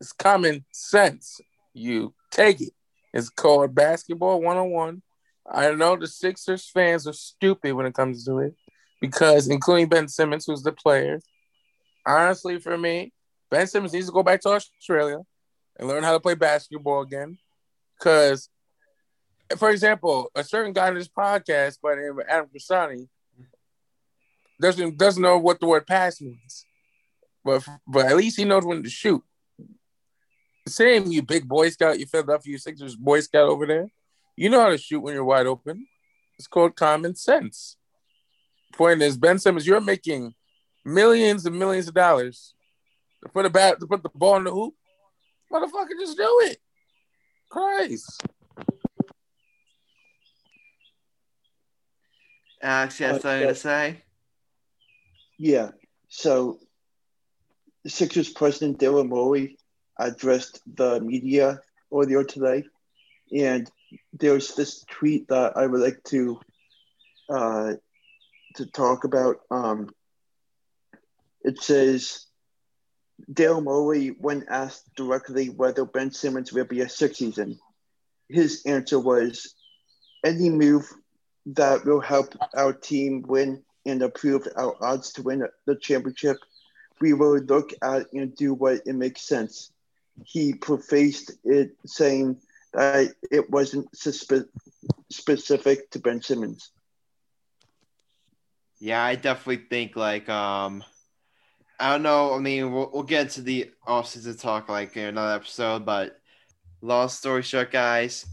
It's 0.01 0.12
common 0.12 0.64
sense. 0.73 1.40
You 1.75 2.14
take 2.31 2.61
it. 2.61 2.73
It's 3.12 3.29
called 3.29 3.75
basketball 3.75 4.40
one 4.40 4.57
on 4.57 4.71
one. 4.71 5.03
I 5.51 5.73
know 5.73 5.97
the 5.97 6.07
Sixers 6.07 6.68
fans 6.68 7.07
are 7.07 7.12
stupid 7.12 7.73
when 7.73 7.87
it 7.87 7.94
comes 7.94 8.25
to 8.25 8.38
it 8.38 8.55
because, 9.01 9.49
including 9.49 9.88
Ben 9.88 10.09
Simmons, 10.09 10.44
who's 10.47 10.62
the 10.62 10.73
player, 10.73 11.21
honestly, 12.07 12.59
for 12.59 12.77
me, 12.77 13.12
Ben 13.51 13.66
Simmons 13.66 13.92
needs 13.92 14.07
to 14.07 14.12
go 14.12 14.23
back 14.23 14.40
to 14.42 14.51
Australia 14.51 15.21
and 15.79 15.88
learn 15.88 16.03
how 16.03 16.12
to 16.12 16.21
play 16.21 16.35
basketball 16.35 17.03
again. 17.03 17.38
Because, 17.99 18.51
for 19.57 19.71
example, 19.71 20.31
a 20.35 20.44
certain 20.44 20.73
guy 20.73 20.88
in 20.88 20.94
this 20.94 21.09
podcast 21.09 21.81
by 21.81 21.94
the 21.94 22.03
name 22.03 22.18
of 22.18 22.27
Adam 22.29 22.49
Grassani 22.55 23.09
doesn't 24.61 24.99
doesn't 24.99 25.23
know 25.23 25.38
what 25.38 25.61
the 25.61 25.66
word 25.66 25.87
pass 25.87 26.21
means, 26.21 26.64
but 27.44 27.66
but 27.87 28.07
at 28.07 28.16
least 28.16 28.37
he 28.37 28.44
knows 28.44 28.64
when 28.64 28.83
to 28.83 28.90
shoot. 28.90 29.23
Same, 30.66 31.07
you 31.07 31.23
big 31.23 31.49
Boy 31.49 31.71
Scout, 31.71 31.99
you 31.99 32.07
Philadelphia 32.07 32.59
Sixers 32.59 32.97
Boy 32.97 33.21
Scout 33.21 33.49
over 33.49 33.66
there. 33.66 33.88
You 34.37 34.51
know 34.51 34.61
how 34.61 34.68
to 34.68 34.79
shoot 34.79 35.01
when 35.01 35.14
you're 35.14 35.25
wide 35.25 35.47
open. 35.47 35.87
It's 36.38 36.47
called 36.47 36.77
common 36.77 37.14
sense. 37.14 37.77
Point 38.75 39.03
is, 39.03 39.16
Ben 39.16 39.38
Simmons, 39.38 39.66
you're 39.66 39.81
making 39.81 40.35
millions 40.85 41.47
and 41.47 41.59
millions 41.59 41.88
of 41.88 41.94
dollars 41.94 42.55
to 43.23 43.29
put 43.29 43.47
a 43.47 43.51
bat 43.51 43.81
to 43.81 43.87
put 43.87 44.03
the 44.03 44.11
ball 44.14 44.37
in 44.37 44.44
the 44.44 44.51
hoop. 44.51 44.75
Motherfucker, 45.53 45.99
just 45.99 46.16
do 46.16 46.40
it. 46.44 46.59
Christ. 47.49 48.23
Alex, 52.61 53.01
you 53.01 53.07
have 53.07 53.21
something 53.21 53.49
to 53.49 53.55
say? 53.55 54.03
Yeah. 55.38 55.70
So, 56.09 56.59
the 57.85 57.90
Sixers 57.90 58.29
president 58.29 58.79
Daryl 58.81 59.09
Morey 59.09 59.57
addressed 59.98 60.61
the 60.77 61.01
media 61.01 61.61
earlier 61.92 62.24
today, 62.24 62.64
and 63.37 63.70
there's 64.12 64.55
this 64.55 64.85
tweet 64.90 65.29
that 65.29 65.57
I 65.57 65.66
would 65.66 65.81
like 65.81 66.03
to 66.09 66.40
uh, 67.31 67.72
to 68.57 68.66
talk 68.66 69.05
about. 69.05 69.37
Um, 69.51 69.90
it 71.42 71.62
says 71.62 72.27
Dale 73.33 73.61
Morey, 73.61 74.09
when 74.09 74.46
asked 74.48 74.94
directly 74.96 75.51
whether 75.51 75.85
Ben 75.85 76.11
Simmons 76.11 76.53
will 76.53 76.64
be 76.64 76.81
a 76.81 76.88
six 76.88 77.18
season, 77.18 77.59
his 78.29 78.62
answer 78.66 78.98
was 78.98 79.55
any 80.24 80.51
move 80.51 80.90
that 81.46 81.85
will 81.85 82.01
help 82.01 82.35
our 82.55 82.72
team 82.72 83.22
win 83.27 83.62
and 83.88 84.03
improve 84.03 84.46
our 84.57 84.77
odds 84.83 85.12
to 85.12 85.22
win 85.22 85.46
the 85.66 85.77
championship, 85.77 86.37
we 87.01 87.12
will 87.12 87.38
look 87.38 87.72
at 87.83 88.12
and 88.12 88.35
do 88.37 88.55
what 88.55 88.83
it 88.87 88.94
makes 88.94 89.22
sense. 89.22 89.72
He 90.24 90.55
prefaced 90.55 91.33
it 91.44 91.77
saying 91.87 92.40
that 92.72 93.14
it 93.31 93.48
wasn't 93.51 93.90
suspe- 93.92 94.48
specific 95.11 95.90
to 95.90 96.01
Ben 96.01 96.20
Simmons. 96.20 96.70
Yeah, 98.81 99.03
I 99.03 99.16
definitely 99.16 99.64
think 99.68 99.96
like 99.96 100.29
um 100.29 100.85
I 101.81 101.92
don't 101.92 102.03
know. 102.03 102.35
I 102.35 102.38
mean, 102.38 102.72
we'll, 102.72 102.90
we'll 102.92 103.05
get 103.05 103.31
to 103.31 103.42
the 103.42 103.70
offseason 103.87 104.40
talk 104.40 104.68
like 104.68 104.96
in 104.96 105.05
another 105.05 105.37
episode, 105.37 105.85
but 105.85 106.18
long 106.81 107.09
story 107.09 107.42
short, 107.42 107.70
guys, 107.70 108.27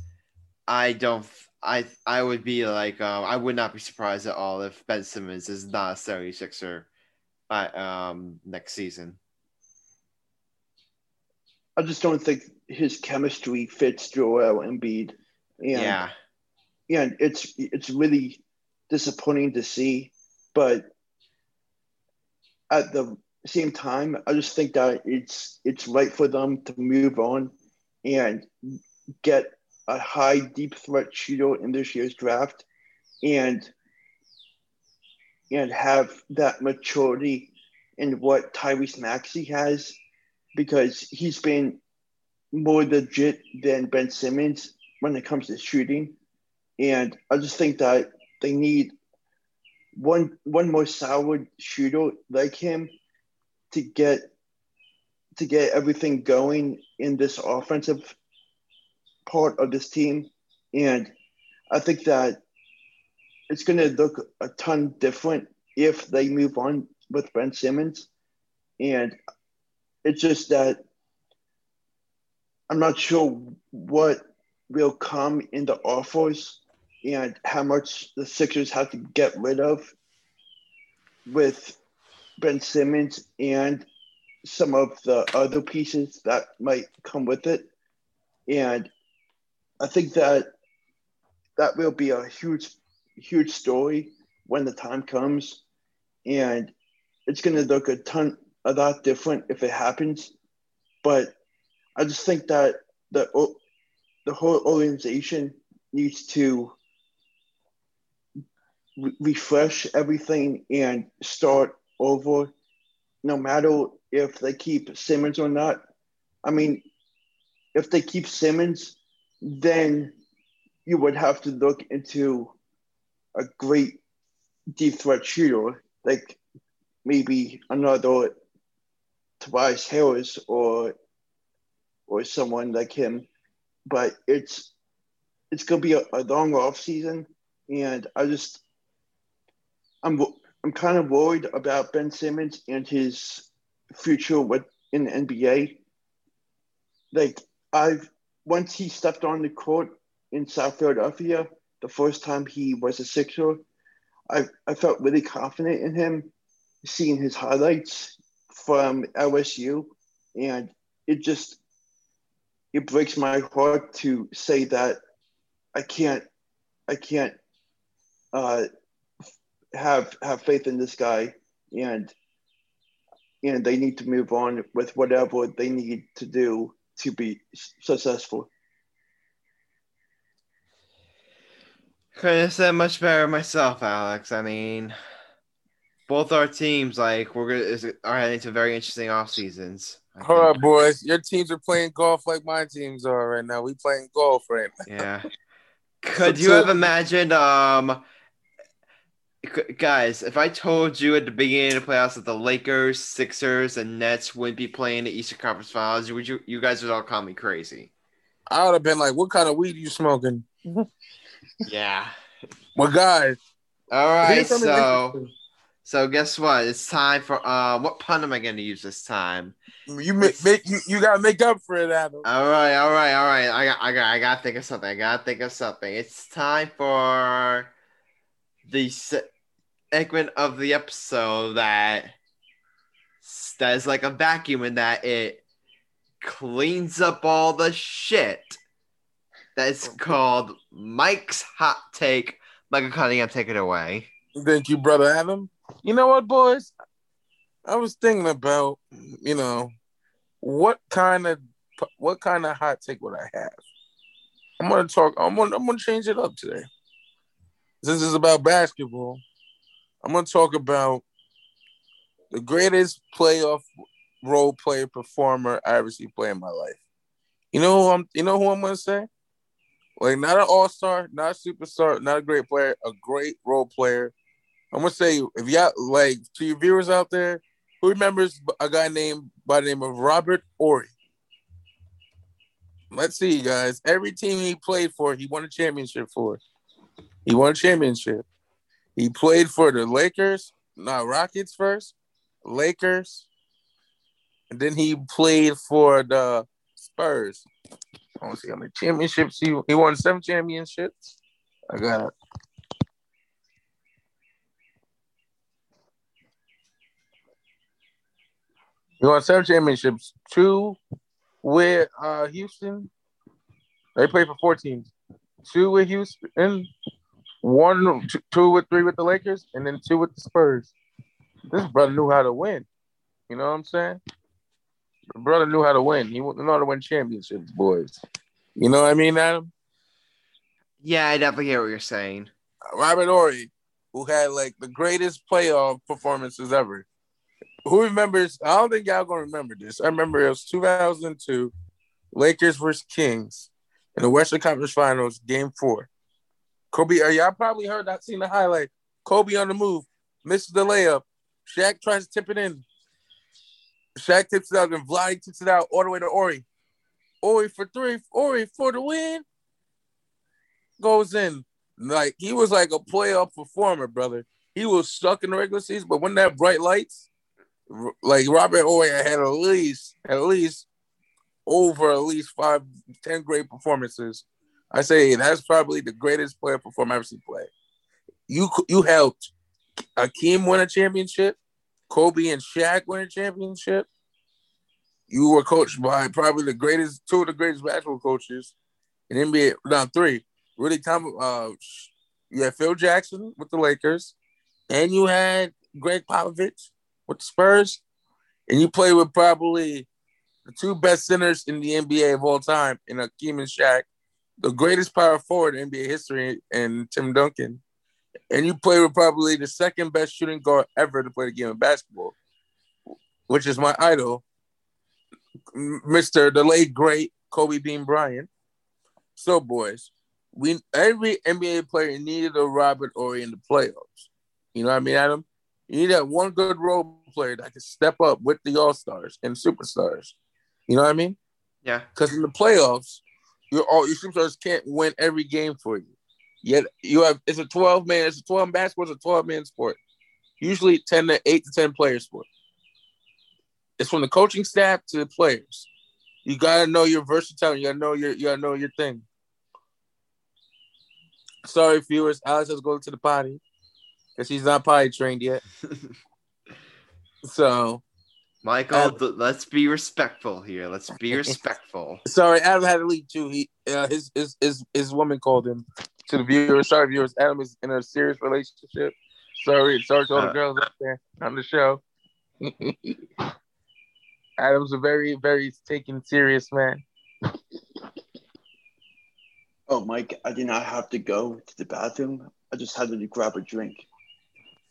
I 0.67 0.93
don't. 0.93 1.25
I 1.61 1.85
I 2.05 2.21
would 2.21 2.43
be 2.43 2.65
like 2.65 3.01
um, 3.01 3.23
I 3.23 3.35
would 3.35 3.55
not 3.55 3.73
be 3.73 3.79
surprised 3.79 4.27
at 4.27 4.35
all 4.35 4.61
if 4.61 4.85
Ben 4.87 5.03
Simmons 5.03 5.49
is 5.49 5.65
not 5.65 5.93
a 5.93 5.95
76er 5.95 6.83
by 7.49 7.67
um 7.69 8.39
next 8.45 8.73
season. 8.73 9.17
I 11.77 11.81
just 11.81 12.01
don't 12.01 12.21
think 12.21 12.43
his 12.67 12.99
chemistry 12.99 13.65
fits 13.65 14.09
Joel 14.09 14.59
Embiid. 14.59 15.11
And, 15.59 15.71
yeah. 15.71 16.09
And 16.89 17.17
it's 17.19 17.53
it's 17.57 17.89
really 17.89 18.43
disappointing 18.89 19.53
to 19.53 19.63
see, 19.63 20.11
but 20.53 20.85
at 22.71 22.93
the 22.93 23.17
same 23.45 23.71
time, 23.71 24.17
I 24.25 24.33
just 24.33 24.55
think 24.55 24.73
that 24.73 25.01
it's 25.05 25.59
it's 25.65 25.87
right 25.87 26.11
for 26.11 26.27
them 26.27 26.61
to 26.63 26.73
move 26.77 27.19
on 27.19 27.51
and 28.03 28.45
get 29.21 29.51
a 29.87 29.99
high 29.99 30.39
deep 30.39 30.75
threat 30.75 31.07
shooter 31.15 31.55
in 31.55 31.71
this 31.71 31.95
year's 31.95 32.15
draft 32.15 32.65
and 33.23 33.69
and 35.51 35.71
have 35.71 36.11
that 36.31 36.61
maturity 36.61 37.51
in 37.97 38.19
what 38.19 38.53
Tyrese 38.53 38.99
Maxey 38.99 39.43
has 39.45 39.93
because 40.55 41.01
he's 41.01 41.39
been 41.39 41.79
more 42.51 42.83
legit 42.83 43.41
than 43.61 43.85
Ben 43.85 44.09
Simmons 44.09 44.73
when 45.01 45.15
it 45.15 45.25
comes 45.25 45.47
to 45.47 45.57
shooting. 45.57 46.15
And 46.79 47.15
I 47.29 47.37
just 47.37 47.57
think 47.57 47.77
that 47.79 48.11
they 48.41 48.53
need 48.53 48.91
one 49.95 50.37
one 50.43 50.71
more 50.71 50.85
solid 50.85 51.47
shooter 51.57 52.11
like 52.29 52.55
him 52.55 52.89
to 53.71 53.81
get 53.81 54.19
to 55.37 55.45
get 55.45 55.71
everything 55.71 56.23
going 56.23 56.81
in 56.99 57.17
this 57.17 57.37
offensive 57.37 58.15
part 59.25 59.59
of 59.59 59.71
this 59.71 59.89
team. 59.89 60.29
And 60.73 61.11
I 61.71 61.79
think 61.79 62.03
that 62.05 62.41
it's 63.49 63.63
going 63.63 63.77
to 63.77 63.89
look 63.89 64.29
a 64.41 64.49
ton 64.49 64.95
different 64.99 65.47
if 65.75 66.07
they 66.07 66.29
move 66.29 66.57
on 66.57 66.87
with 67.09 67.31
Ben 67.33 67.53
Simmons. 67.53 68.07
And 68.79 69.15
it's 70.03 70.21
just 70.21 70.49
that 70.49 70.83
I'm 72.69 72.79
not 72.79 72.97
sure 72.97 73.41
what 73.71 74.21
will 74.69 74.91
come 74.91 75.47
in 75.51 75.65
the 75.65 75.75
offers 75.75 76.59
and 77.03 77.35
how 77.45 77.63
much 77.63 78.13
the 78.15 78.25
Sixers 78.25 78.71
have 78.71 78.89
to 78.91 78.97
get 78.97 79.37
rid 79.37 79.59
of 79.59 79.93
with 81.31 81.77
Ben 82.39 82.59
Simmons 82.59 83.27
and 83.39 83.85
some 84.45 84.73
of 84.73 84.99
the 85.03 85.25
other 85.35 85.61
pieces 85.61 86.21
that 86.25 86.45
might 86.59 86.85
come 87.03 87.25
with 87.25 87.47
it. 87.47 87.67
And 88.47 88.89
I 89.79 89.87
think 89.87 90.13
that 90.13 90.47
that 91.57 91.77
will 91.77 91.91
be 91.91 92.11
a 92.11 92.25
huge, 92.25 92.69
huge 93.15 93.51
story 93.51 94.09
when 94.47 94.65
the 94.65 94.73
time 94.73 95.03
comes. 95.03 95.63
And 96.25 96.71
it's 97.27 97.41
going 97.41 97.55
to 97.55 97.63
look 97.63 97.89
a 97.89 97.97
ton, 97.97 98.37
a 98.63 98.73
lot 98.73 99.03
different 99.03 99.45
if 99.49 99.63
it 99.63 99.71
happens. 99.71 100.31
But 101.03 101.33
I 101.95 102.03
just 102.05 102.25
think 102.25 102.47
that 102.47 102.75
the 103.11 103.29
the 104.25 104.33
whole 104.33 104.59
organization 104.65 105.53
needs 105.93 106.25
to 106.25 106.71
re- 108.97 109.15
refresh 109.19 109.85
everything 109.93 110.65
and 110.69 111.05
start 111.21 111.77
over, 111.99 112.51
no 113.23 113.37
matter 113.37 113.85
if 114.11 114.39
they 114.39 114.53
keep 114.53 114.97
Simmons 114.97 115.37
or 115.37 115.47
not. 115.47 115.81
I 116.43 116.51
mean, 116.51 116.81
if 117.75 117.89
they 117.91 118.01
keep 118.01 118.27
Simmons, 118.27 118.95
then 119.41 120.13
you 120.85 120.97
would 120.97 121.15
have 121.15 121.41
to 121.41 121.49
look 121.49 121.83
into 121.89 122.51
a 123.35 123.43
great 123.57 123.99
deep 124.73 124.95
threat 124.95 125.25
shooter, 125.25 125.83
like 126.03 126.37
maybe 127.03 127.61
another 127.69 128.35
Tobias 129.39 129.87
Harris 129.87 130.39
or 130.47 130.95
or 132.07 132.23
someone 132.23 132.71
like 132.71 132.93
him. 132.93 133.27
But 133.85 134.13
it's 134.27 134.71
it's 135.51 135.63
gonna 135.63 135.81
be 135.81 135.93
a, 135.93 136.03
a 136.13 136.23
long 136.23 136.53
off 136.55 136.77
season, 136.77 137.27
and 137.69 138.07
I 138.15 138.25
just 138.25 138.59
I'm 140.03 140.21
I'm 140.63 140.71
kind 140.71 140.97
of 140.97 141.09
worried 141.09 141.45
about 141.53 141.93
Ben 141.93 142.11
Simmons 142.11 142.61
and 142.67 142.87
his 142.87 143.49
future 143.93 144.41
with 144.41 144.65
in 144.91 145.05
the 145.05 145.11
NBA. 145.11 145.77
Like 147.13 147.39
I've 147.71 148.09
once 148.45 148.75
he 148.75 148.89
stepped 148.89 149.23
on 149.23 149.41
the 149.41 149.49
court 149.49 149.89
in 150.31 150.47
South 150.47 150.79
Philadelphia, 150.79 151.47
the 151.81 151.89
first 151.89 152.23
time 152.23 152.45
he 152.45 152.73
was 152.75 152.99
a 152.99 153.05
Sixer, 153.05 153.55
I 154.29 154.45
I 154.65 154.75
felt 154.75 155.01
really 155.01 155.21
confident 155.21 155.81
in 155.81 155.95
him, 155.95 156.31
seeing 156.85 157.17
his 157.17 157.35
highlights 157.35 158.17
from 158.53 159.05
LSU, 159.15 159.85
and 160.39 160.69
it 161.07 161.21
just 161.21 161.57
it 162.73 162.87
breaks 162.87 163.17
my 163.17 163.39
heart 163.39 163.93
to 163.95 164.29
say 164.33 164.65
that 164.65 164.97
I 165.73 165.81
can't 165.81 166.23
I 166.87 166.95
can't 166.95 167.33
uh, 168.33 168.65
have 169.73 170.15
have 170.21 170.41
faith 170.41 170.67
in 170.67 170.77
this 170.77 170.95
guy 170.95 171.33
and 171.71 172.13
and 173.43 173.63
they 173.63 173.77
need 173.77 173.99
to 173.99 174.09
move 174.09 174.33
on 174.33 174.63
with 174.73 174.95
whatever 174.97 175.47
they 175.47 175.69
need 175.69 176.05
to 176.15 176.25
do 176.25 176.74
to 176.99 177.11
be 177.11 177.39
successful. 177.53 178.49
Couldn't 182.15 182.41
have 182.41 182.53
said 182.53 182.71
much 182.71 183.01
better 183.01 183.27
myself, 183.27 183.83
Alex. 183.83 184.31
I 184.31 184.41
mean, 184.41 184.93
both 186.07 186.31
our 186.31 186.47
teams 186.47 186.97
like 186.97 187.35
we're 187.35 187.49
gonna 187.49 187.93
are 188.03 188.19
heading 188.19 188.39
to 188.41 188.51
very 188.51 188.75
interesting 188.75 189.09
off 189.09 189.29
seasons. 189.29 189.99
All 190.27 190.51
right, 190.51 190.61
boys. 190.61 191.03
Your 191.03 191.19
teams 191.19 191.51
are 191.51 191.59
playing 191.59 191.91
golf 191.93 192.25
like 192.25 192.45
my 192.45 192.65
teams 192.71 193.05
are 193.05 193.31
right 193.31 193.45
now. 193.45 193.61
We 193.61 193.73
playing 193.73 194.07
golf 194.15 194.45
right 194.49 194.69
now. 194.87 194.95
Yeah. 194.95 195.21
Could 196.01 196.39
you 196.39 196.51
have 196.51 196.69
imagined, 196.69 197.33
um, 197.33 198.03
guys, 199.77 200.23
if 200.23 200.37
I 200.37 200.49
told 200.49 200.99
you 200.99 201.15
at 201.15 201.25
the 201.25 201.31
beginning 201.31 201.77
of 201.77 201.85
the 201.85 201.91
playoffs 201.91 202.15
that 202.15 202.25
the 202.25 202.35
Lakers, 202.35 202.99
Sixers, 203.03 203.77
and 203.77 203.99
Nets 203.99 204.35
wouldn't 204.35 204.57
be 204.57 204.67
playing 204.67 205.05
the 205.05 205.11
Eastern 205.11 205.39
Conference 205.39 205.71
Finals, 205.71 206.11
would 206.11 206.27
you? 206.27 206.39
You 206.45 206.61
guys 206.61 206.81
would 206.81 206.91
all 206.91 207.03
call 207.03 207.21
me 207.21 207.33
crazy. 207.33 207.91
I 208.49 208.65
would 208.65 208.73
have 208.73 208.83
been 208.83 208.99
like, 208.99 209.15
"What 209.15 209.31
kind 209.31 209.49
of 209.49 209.57
weed 209.57 209.75
are 209.75 209.79
you 209.79 209.89
smoking?" 209.89 210.43
yeah. 211.67 212.07
Well, 212.75 212.91
guys. 212.91 213.37
All 213.91 214.07
right, 214.07 214.45
so 214.45 215.27
so 215.83 216.07
guess 216.07 216.39
what? 216.39 216.65
It's 216.65 216.89
time 216.89 217.21
for 217.21 217.45
uh, 217.45 217.79
what 217.79 217.99
pun 217.99 218.23
am 218.23 218.33
I 218.33 218.39
going 218.39 218.55
to 218.55 218.61
use 218.63 218.81
this 218.81 219.03
time? 219.03 219.53
You 219.87 220.15
make, 220.15 220.43
make 220.43 220.67
you, 220.67 220.79
you 220.87 220.99
gotta 220.99 221.21
make 221.21 221.43
up 221.43 221.61
for 221.61 221.75
it, 221.75 221.91
Adam. 221.91 222.21
All 222.25 222.49
right, 222.49 222.75
all 222.75 222.91
right, 222.91 223.13
all 223.13 223.27
right. 223.27 223.49
I 223.49 223.65
got 223.65 223.77
I 223.79 223.93
got 223.93 224.05
I 224.05 224.19
gotta 224.19 224.41
think 224.41 224.57
of 224.57 224.65
something. 224.65 224.89
I 224.89 224.95
gotta 224.95 225.23
think 225.23 225.41
of 225.41 225.51
something. 225.51 225.93
It's 225.93 226.27
time 226.27 226.71
for 226.75 227.67
the 228.71 228.89
segment 229.95 230.29
of 230.35 230.57
the 230.57 230.73
episode 230.73 231.53
that 231.53 232.03
that 233.59 233.77
is 233.77 233.87
like 233.87 234.03
a 234.03 234.09
vacuum 234.09 234.65
in 234.65 234.75
that 234.75 235.05
it 235.05 235.41
cleans 236.21 236.99
up 236.99 237.23
all 237.23 237.53
the 237.53 237.71
shit. 237.71 238.43
That's 239.55 239.87
called 239.87 240.51
Mike's 240.69 241.43
Hot 241.43 241.77
Take. 241.93 242.39
Michael 242.69 242.91
Cunningham, 242.91 243.29
take 243.29 243.47
it 243.47 243.55
away. 243.55 244.07
Thank 244.43 244.67
you, 244.67 244.77
brother 244.77 245.05
Adam. 245.05 245.49
You 245.81 245.93
know 245.93 246.07
what, 246.07 246.27
boys? 246.27 246.73
I 247.65 247.77
was 247.77 247.93
thinking 247.93 248.27
about, 248.27 248.79
you 249.21 249.35
know, 249.35 249.69
what 250.41 250.81
kind 250.89 251.25
of 251.25 251.39
what 251.97 252.19
kind 252.19 252.45
of 252.45 252.57
hot 252.57 252.81
take 252.81 253.01
would 253.01 253.17
I 253.17 253.29
have? 253.33 253.53
I'm 254.59 254.67
gonna 254.67 254.89
talk. 254.89 255.13
I'm 255.17 255.35
gonna 255.35 255.55
I'm 255.55 255.65
gonna 255.65 255.77
change 255.77 256.09
it 256.09 256.19
up 256.19 256.35
today. 256.35 256.63
This 257.81 258.01
is 258.01 258.13
about 258.13 258.43
basketball. 258.43 259.19
I'm 260.05 260.13
gonna 260.13 260.25
talk 260.27 260.53
about 260.53 261.03
the 262.31 262.39
greatest 262.39 263.01
playoff 263.17 263.61
role 264.23 264.53
player 264.53 264.85
performer 264.85 265.59
I 265.65 265.77
ever 265.77 265.89
see 265.89 266.07
play 266.07 266.29
in 266.29 266.39
my 266.39 266.49
life. 266.49 266.79
You 267.51 267.59
know 267.59 267.81
who 267.81 267.89
I'm. 267.89 268.07
You 268.13 268.23
know 268.23 268.37
who 268.37 268.49
I'm 268.49 268.61
gonna 268.61 268.77
say? 268.77 269.07
Like 269.99 270.19
not 270.19 270.37
an 270.37 270.45
all 270.47 270.69
star, 270.69 271.07
not 271.11 271.31
a 271.31 271.33
superstar, 271.33 271.99
not 272.01 272.19
a 272.19 272.21
great 272.21 272.47
player, 272.47 272.75
a 272.85 272.91
great 273.01 273.37
role 273.43 273.65
player. 273.65 274.13
I'm 274.71 274.81
gonna 274.81 274.91
say 274.91 275.21
if 275.35 275.49
y'all 275.49 275.71
like 275.77 276.17
to 276.35 276.45
your 276.45 276.59
viewers 276.59 276.89
out 276.89 277.09
there, 277.09 277.41
who 277.81 277.89
remembers 277.89 278.39
a 278.59 278.69
guy 278.69 278.89
named 278.89 279.31
by 279.45 279.61
the 279.61 279.67
name 279.67 279.81
of 279.81 279.97
Robert 279.97 280.43
Horry? 280.59 280.87
Let's 282.91 283.17
see, 283.17 283.41
guys. 283.41 283.81
Every 283.85 284.11
team 284.11 284.37
he 284.37 284.55
played 284.55 284.91
for, 284.93 285.15
he 285.15 285.25
won 285.25 285.43
a 285.43 285.49
championship 285.49 286.09
for. 286.13 286.39
He 287.25 287.33
won 287.33 287.51
a 287.51 287.55
championship. 287.55 288.25
He 288.95 289.09
played 289.09 289.49
for 289.49 289.71
the 289.71 289.85
Lakers, 289.85 290.53
not 290.77 291.05
Rockets 291.05 291.53
first, 291.53 291.95
Lakers, 292.45 293.27
and 294.49 294.59
then 294.59 294.75
he 294.75 294.95
played 295.09 295.57
for 295.57 296.03
the 296.03 296.45
Spurs. 296.75 297.43
I 298.21 298.25
want 298.25 298.39
to 298.39 298.41
see 298.41 298.49
how 298.49 298.55
many 298.55 298.71
championships 298.73 299.39
he 299.39 299.53
he 299.67 299.73
won. 299.73 299.95
Seven 299.95 300.21
championships. 300.21 301.17
I 301.69 301.77
got 301.77 302.07
it. 302.07 302.13
He 308.99 309.05
won 309.05 309.21
seven 309.21 309.43
championships. 309.43 310.13
Two 310.31 310.75
with 311.43 311.89
uh, 312.01 312.27
Houston. 312.27 312.89
They 313.95 314.07
played 314.07 314.27
for 314.27 314.35
four 314.39 314.55
teams. 314.55 314.91
Two 315.51 315.71
with 315.71 315.87
Houston, 315.87 316.65
one, 317.45 318.07
two 318.31 318.49
with 318.49 318.65
three 318.69 318.83
with 318.83 318.95
the 318.95 319.03
Lakers, 319.03 319.45
and 319.53 319.65
then 319.65 319.79
two 319.85 319.97
with 319.97 320.13
the 320.15 320.21
Spurs. 320.21 320.73
This 321.51 321.67
brother 321.67 321.93
knew 321.93 322.09
how 322.09 322.23
to 322.23 322.33
win. 322.33 322.65
You 323.29 323.37
know 323.37 323.45
what 323.45 323.55
I'm 323.55 323.63
saying? 323.63 324.01
The 325.13 325.19
brother 325.19 325.45
knew 325.45 325.63
how 325.63 325.73
to 325.73 325.81
win. 325.81 326.07
He 326.07 326.19
knew 326.19 326.45
how 326.45 326.57
to 326.57 326.65
win 326.65 326.81
championships, 326.81 327.51
boys. 327.51 327.99
You 328.55 328.69
know 328.69 328.81
what 328.81 328.91
I 328.91 328.93
mean, 328.93 329.17
Adam? 329.17 329.51
Yeah, 330.81 331.07
I 331.07 331.17
definitely 331.17 331.45
hear 331.45 331.61
what 331.61 331.69
you're 331.69 331.79
saying. 331.79 332.29
Robert 332.73 333.07
Horry, 333.07 333.51
who 333.93 334.05
had 334.05 334.31
like 334.31 334.55
the 334.59 334.67
greatest 334.67 335.23
playoff 335.31 335.79
performances 335.87 336.51
ever 336.51 336.85
who 337.65 337.81
remembers? 337.81 338.37
I 338.43 338.55
don't 338.57 338.69
think 338.69 338.85
y'all 338.85 339.03
gonna 339.03 339.21
remember 339.21 339.55
this. 339.59 339.81
I 339.81 339.87
remember 339.87 340.25
it 340.25 340.29
was 340.29 340.45
2002, 340.45 341.51
Lakers 342.13 342.57
versus 342.57 342.85
Kings 342.87 343.49
in 343.97 344.03
the 344.03 344.09
Western 344.09 344.39
Conference 344.39 344.71
Finals, 344.71 345.19
Game 345.19 345.51
Four. 345.59 345.89
Kobe, 346.75 346.99
are 346.99 347.09
y'all 347.09 347.31
probably 347.31 347.67
heard 347.67 347.85
that? 347.85 348.03
Seen 348.03 348.19
the 348.19 348.27
highlight. 348.27 348.67
Kobe 349.05 349.35
on 349.35 349.47
the 349.47 349.53
move, 349.53 349.85
misses 350.25 350.51
the 350.51 350.65
layup. 350.65 351.03
Shaq 351.57 351.81
tries 351.81 352.05
to 352.05 352.11
tip 352.11 352.29
it 352.29 352.37
in. 352.37 352.65
Shaq 353.97 354.27
tips 354.27 354.51
it 354.51 354.57
out, 354.57 354.73
and 354.73 354.85
Vlade 354.85 355.21
tips 355.21 355.41
it 355.41 355.47
out 355.47 355.67
all 355.71 355.85
the 355.85 355.89
way 355.89 355.99
to 355.99 356.09
Horry. 356.09 356.43
Horry 357.23 357.47
for 357.47 357.65
three. 357.73 357.99
Horry 358.11 358.47
for 358.57 358.73
the 358.73 358.81
win. 358.81 359.23
Goes 360.81 361.13
in. 361.13 361.45
Like 361.79 362.15
he 362.17 362.33
was 362.33 362.51
like 362.51 362.73
a 362.73 362.79
playoff 362.79 363.33
performer, 363.33 363.87
brother. 363.87 364.25
He 364.53 364.65
was 364.65 364.91
stuck 364.91 365.23
in 365.23 365.29
the 365.29 365.37
regular 365.37 365.61
season, 365.61 365.87
but 365.87 366.01
when 366.01 366.15
that 366.15 366.35
bright 366.35 366.59
lights, 366.59 367.09
like 368.03 368.27
Robert 368.27 368.63
Horry 368.63 368.89
had 368.89 369.21
at 369.21 369.29
least 369.29 369.95
at 370.05 370.23
least 370.23 370.67
over 371.47 371.93
at 371.93 372.01
least 372.01 372.31
five, 372.31 372.63
ten 373.01 373.21
great 373.21 373.49
performances. 373.49 374.25
I 374.71 374.81
say 374.81 375.15
that's 375.15 375.41
probably 375.41 375.81
the 375.81 375.93
greatest 375.93 376.39
player 376.39 376.57
performance 376.57 376.91
I've 376.91 376.95
ever 376.97 377.03
seen 377.03 377.21
play. 377.27 377.45
You 378.27 378.49
you 378.67 378.81
helped 378.81 379.31
Akeem 379.97 380.47
win 380.47 380.59
a 380.59 380.67
championship, 380.67 381.37
Kobe 381.89 382.29
and 382.29 382.41
Shaq 382.41 382.83
win 382.87 383.01
a 383.01 383.07
championship. 383.07 383.87
You 385.07 385.29
were 385.29 385.43
coached 385.43 385.81
by 385.81 386.07
probably 386.07 386.45
the 386.45 386.53
greatest, 386.53 387.07
two 387.07 387.21
of 387.21 387.27
the 387.27 387.33
greatest 387.33 387.63
basketball 387.63 387.99
coaches 387.99 388.55
in 389.09 389.17
NBA. 389.17 389.55
Now 389.65 389.85
three, 389.85 390.25
really 390.57 390.79
time. 390.79 391.05
Uh, 391.19 391.49
you 392.29 392.43
had 392.43 392.55
Phil 392.55 392.75
Jackson 392.75 393.33
with 393.37 393.49
the 393.49 393.57
Lakers, 393.57 394.15
and 394.69 394.91
you 394.91 395.05
had 395.05 395.53
Gregg 395.79 396.05
Popovich 396.09 396.69
with 397.07 397.19
the 397.19 397.23
Spurs, 397.23 397.81
and 398.49 398.59
you 398.59 398.69
played 398.69 398.93
with 398.93 399.13
probably 399.13 399.87
the 400.45 400.53
two 400.59 400.75
best 400.75 401.05
centers 401.05 401.43
in 401.47 401.59
the 401.59 401.71
NBA 401.71 402.15
of 402.15 402.23
all 402.23 402.39
time 402.39 402.79
in 402.87 402.97
Akeem 402.97 403.39
and 403.39 403.47
Shaq, 403.47 403.83
the 404.39 404.51
greatest 404.51 404.93
power 404.93 405.19
forward 405.19 405.55
in 405.55 405.69
NBA 405.69 405.87
history, 405.87 406.41
and 406.51 406.89
Tim 406.91 407.13
Duncan. 407.13 407.61
And 408.31 408.45
you 408.45 408.55
play 408.55 408.79
with 408.79 408.93
probably 408.93 409.35
the 409.35 409.47
second 409.47 409.93
best 409.93 410.13
shooting 410.13 410.39
guard 410.39 410.65
ever 410.77 411.03
to 411.03 411.09
play 411.09 411.25
the 411.25 411.31
game 411.31 411.49
of 411.49 411.59
basketball, 411.59 412.15
which 413.27 413.45
is 413.45 413.57
my 413.57 413.75
idol, 413.79 414.23
Mr. 415.55 416.33
the 416.33 416.43
late 416.43 416.73
great 416.73 417.13
Kobe 417.29 417.59
Bean 417.59 417.83
Bryant. 417.83 418.29
So, 419.15 419.39
boys, 419.39 419.91
we 420.33 420.59
every 420.73 421.17
NBA 421.25 421.69
player 421.69 421.97
needed 421.97 422.35
a 422.35 422.45
Robert 422.45 422.91
Horry 422.95 423.23
in 423.23 423.31
the 423.31 423.39
playoffs. 423.49 424.09
You 424.53 424.63
know 424.63 424.69
what 424.69 424.77
I 424.77 424.79
mean, 424.79 424.95
Adam? 424.95 425.25
You 425.67 425.79
need 425.79 425.91
that 425.91 426.07
one 426.07 426.31
good 426.31 426.57
role 426.59 427.01
player 427.13 427.35
that 427.37 427.51
can 427.51 427.61
step 427.61 427.95
up 428.01 428.21
with 428.21 428.37
the 428.43 428.59
All 428.59 428.73
Stars 428.73 429.17
and 429.23 429.35
superstars. 429.35 430.09
You 430.67 430.75
know 430.75 430.83
what 430.83 430.89
I 430.89 430.93
mean? 430.93 431.17
Yeah. 431.63 431.81
Because 431.89 432.13
in 432.13 432.21
the 432.21 432.27
playoffs, 432.27 432.99
your 433.55 433.65
all 433.71 433.87
your 433.87 433.95
superstars 433.95 434.37
can't 434.41 434.63
win 434.65 434.93
every 434.97 435.23
game 435.23 435.55
for 435.55 435.77
you. 435.77 435.87
Yet 436.43 436.65
you 436.83 437.03
have 437.03 437.19
it's 437.25 437.39
a 437.39 437.45
12 437.45 437.87
man, 437.87 438.07
it's 438.07 438.19
a 438.19 438.23
12 438.23 438.51
basketball, 438.51 438.91
it's 438.91 438.99
a 439.03 439.07
12 439.07 439.25
man 439.25 439.45
sport. 439.45 439.77
Usually 440.39 440.79
10 440.79 441.07
to 441.07 441.21
8 441.25 441.43
to 441.45 441.51
10 441.51 441.73
player 441.73 441.99
sport. 441.99 442.27
It's 443.79 443.89
from 443.89 444.01
the 444.01 444.07
coaching 444.07 444.43
staff 444.43 444.81
to 444.89 444.97
the 444.97 445.05
players. 445.05 445.67
You 446.25 446.37
gotta 446.37 446.69
know 446.69 446.83
your 446.83 447.05
versatile, 447.05 447.55
you 447.55 447.63
gotta 447.63 447.79
know 447.79 447.93
your 447.93 448.11
you 448.11 448.23
gotta 448.25 448.41
know 448.41 448.53
your 448.53 448.71
thing. 448.77 449.03
Sorry, 451.45 451.79
viewers, 451.79 452.21
Alex 452.25 452.49
has 452.49 452.59
to 452.59 452.63
go 452.63 452.77
to 452.77 452.91
the 452.91 452.97
potty 452.97 453.39
because 454.15 454.27
he's 454.27 454.43
not 454.43 454.63
potty 454.63 454.89
trained 454.89 455.21
yet. 455.21 455.43
so 457.23 457.83
Michael, 458.45 458.77
uh, 458.77 458.91
th- 458.91 459.13
let's 459.15 459.43
be 459.45 459.67
respectful 459.67 460.39
here. 460.39 460.67
Let's 460.67 460.91
be 460.99 461.15
respectful. 461.17 461.99
Sorry, 462.07 462.39
Adam 462.41 462.63
had 462.63 462.77
to 462.77 462.85
leave 462.85 463.07
too. 463.07 463.27
He 463.29 463.49
uh, 463.67 463.87
his 463.87 464.11
his 464.13 464.37
his 464.39 464.63
his 464.71 464.93
woman 464.93 465.17
called 465.19 465.47
him 465.47 465.65
to 466.09 466.19
the 466.19 466.23
viewers. 466.23 466.69
Sorry, 466.69 466.87
viewers. 466.87 467.15
Adam 467.19 467.41
is 467.41 467.57
in 467.63 467.71
a 467.71 467.81
serious 467.81 468.19
relationship. 468.21 468.93
Sorry, 469.43 469.81
sorry 469.81 470.05
to 470.05 470.13
all 470.13 470.21
the 470.21 470.27
uh, 470.27 470.33
girls 470.33 470.59
out 470.61 470.73
there 470.79 471.01
on 471.23 471.33
the 471.35 471.41
show. 471.41 471.81
Adam's 474.37 474.73
a 474.73 474.77
very 474.77 475.17
very 475.19 475.51
taken 475.67 476.05
serious 476.05 476.51
man. 476.51 476.83
Oh, 479.67 479.83
Mike, 479.83 480.19
I 480.23 480.33
did 480.33 480.45
not 480.45 480.63
have 480.63 480.89
to 480.89 480.99
go 480.99 481.39
to 481.43 481.57
the 481.57 481.65
bathroom. 481.65 482.29
I 482.53 482.57
just 482.57 482.77
had 482.77 482.89
to 482.89 483.07
grab 483.07 483.35
a 483.35 483.41
drink. 483.41 483.87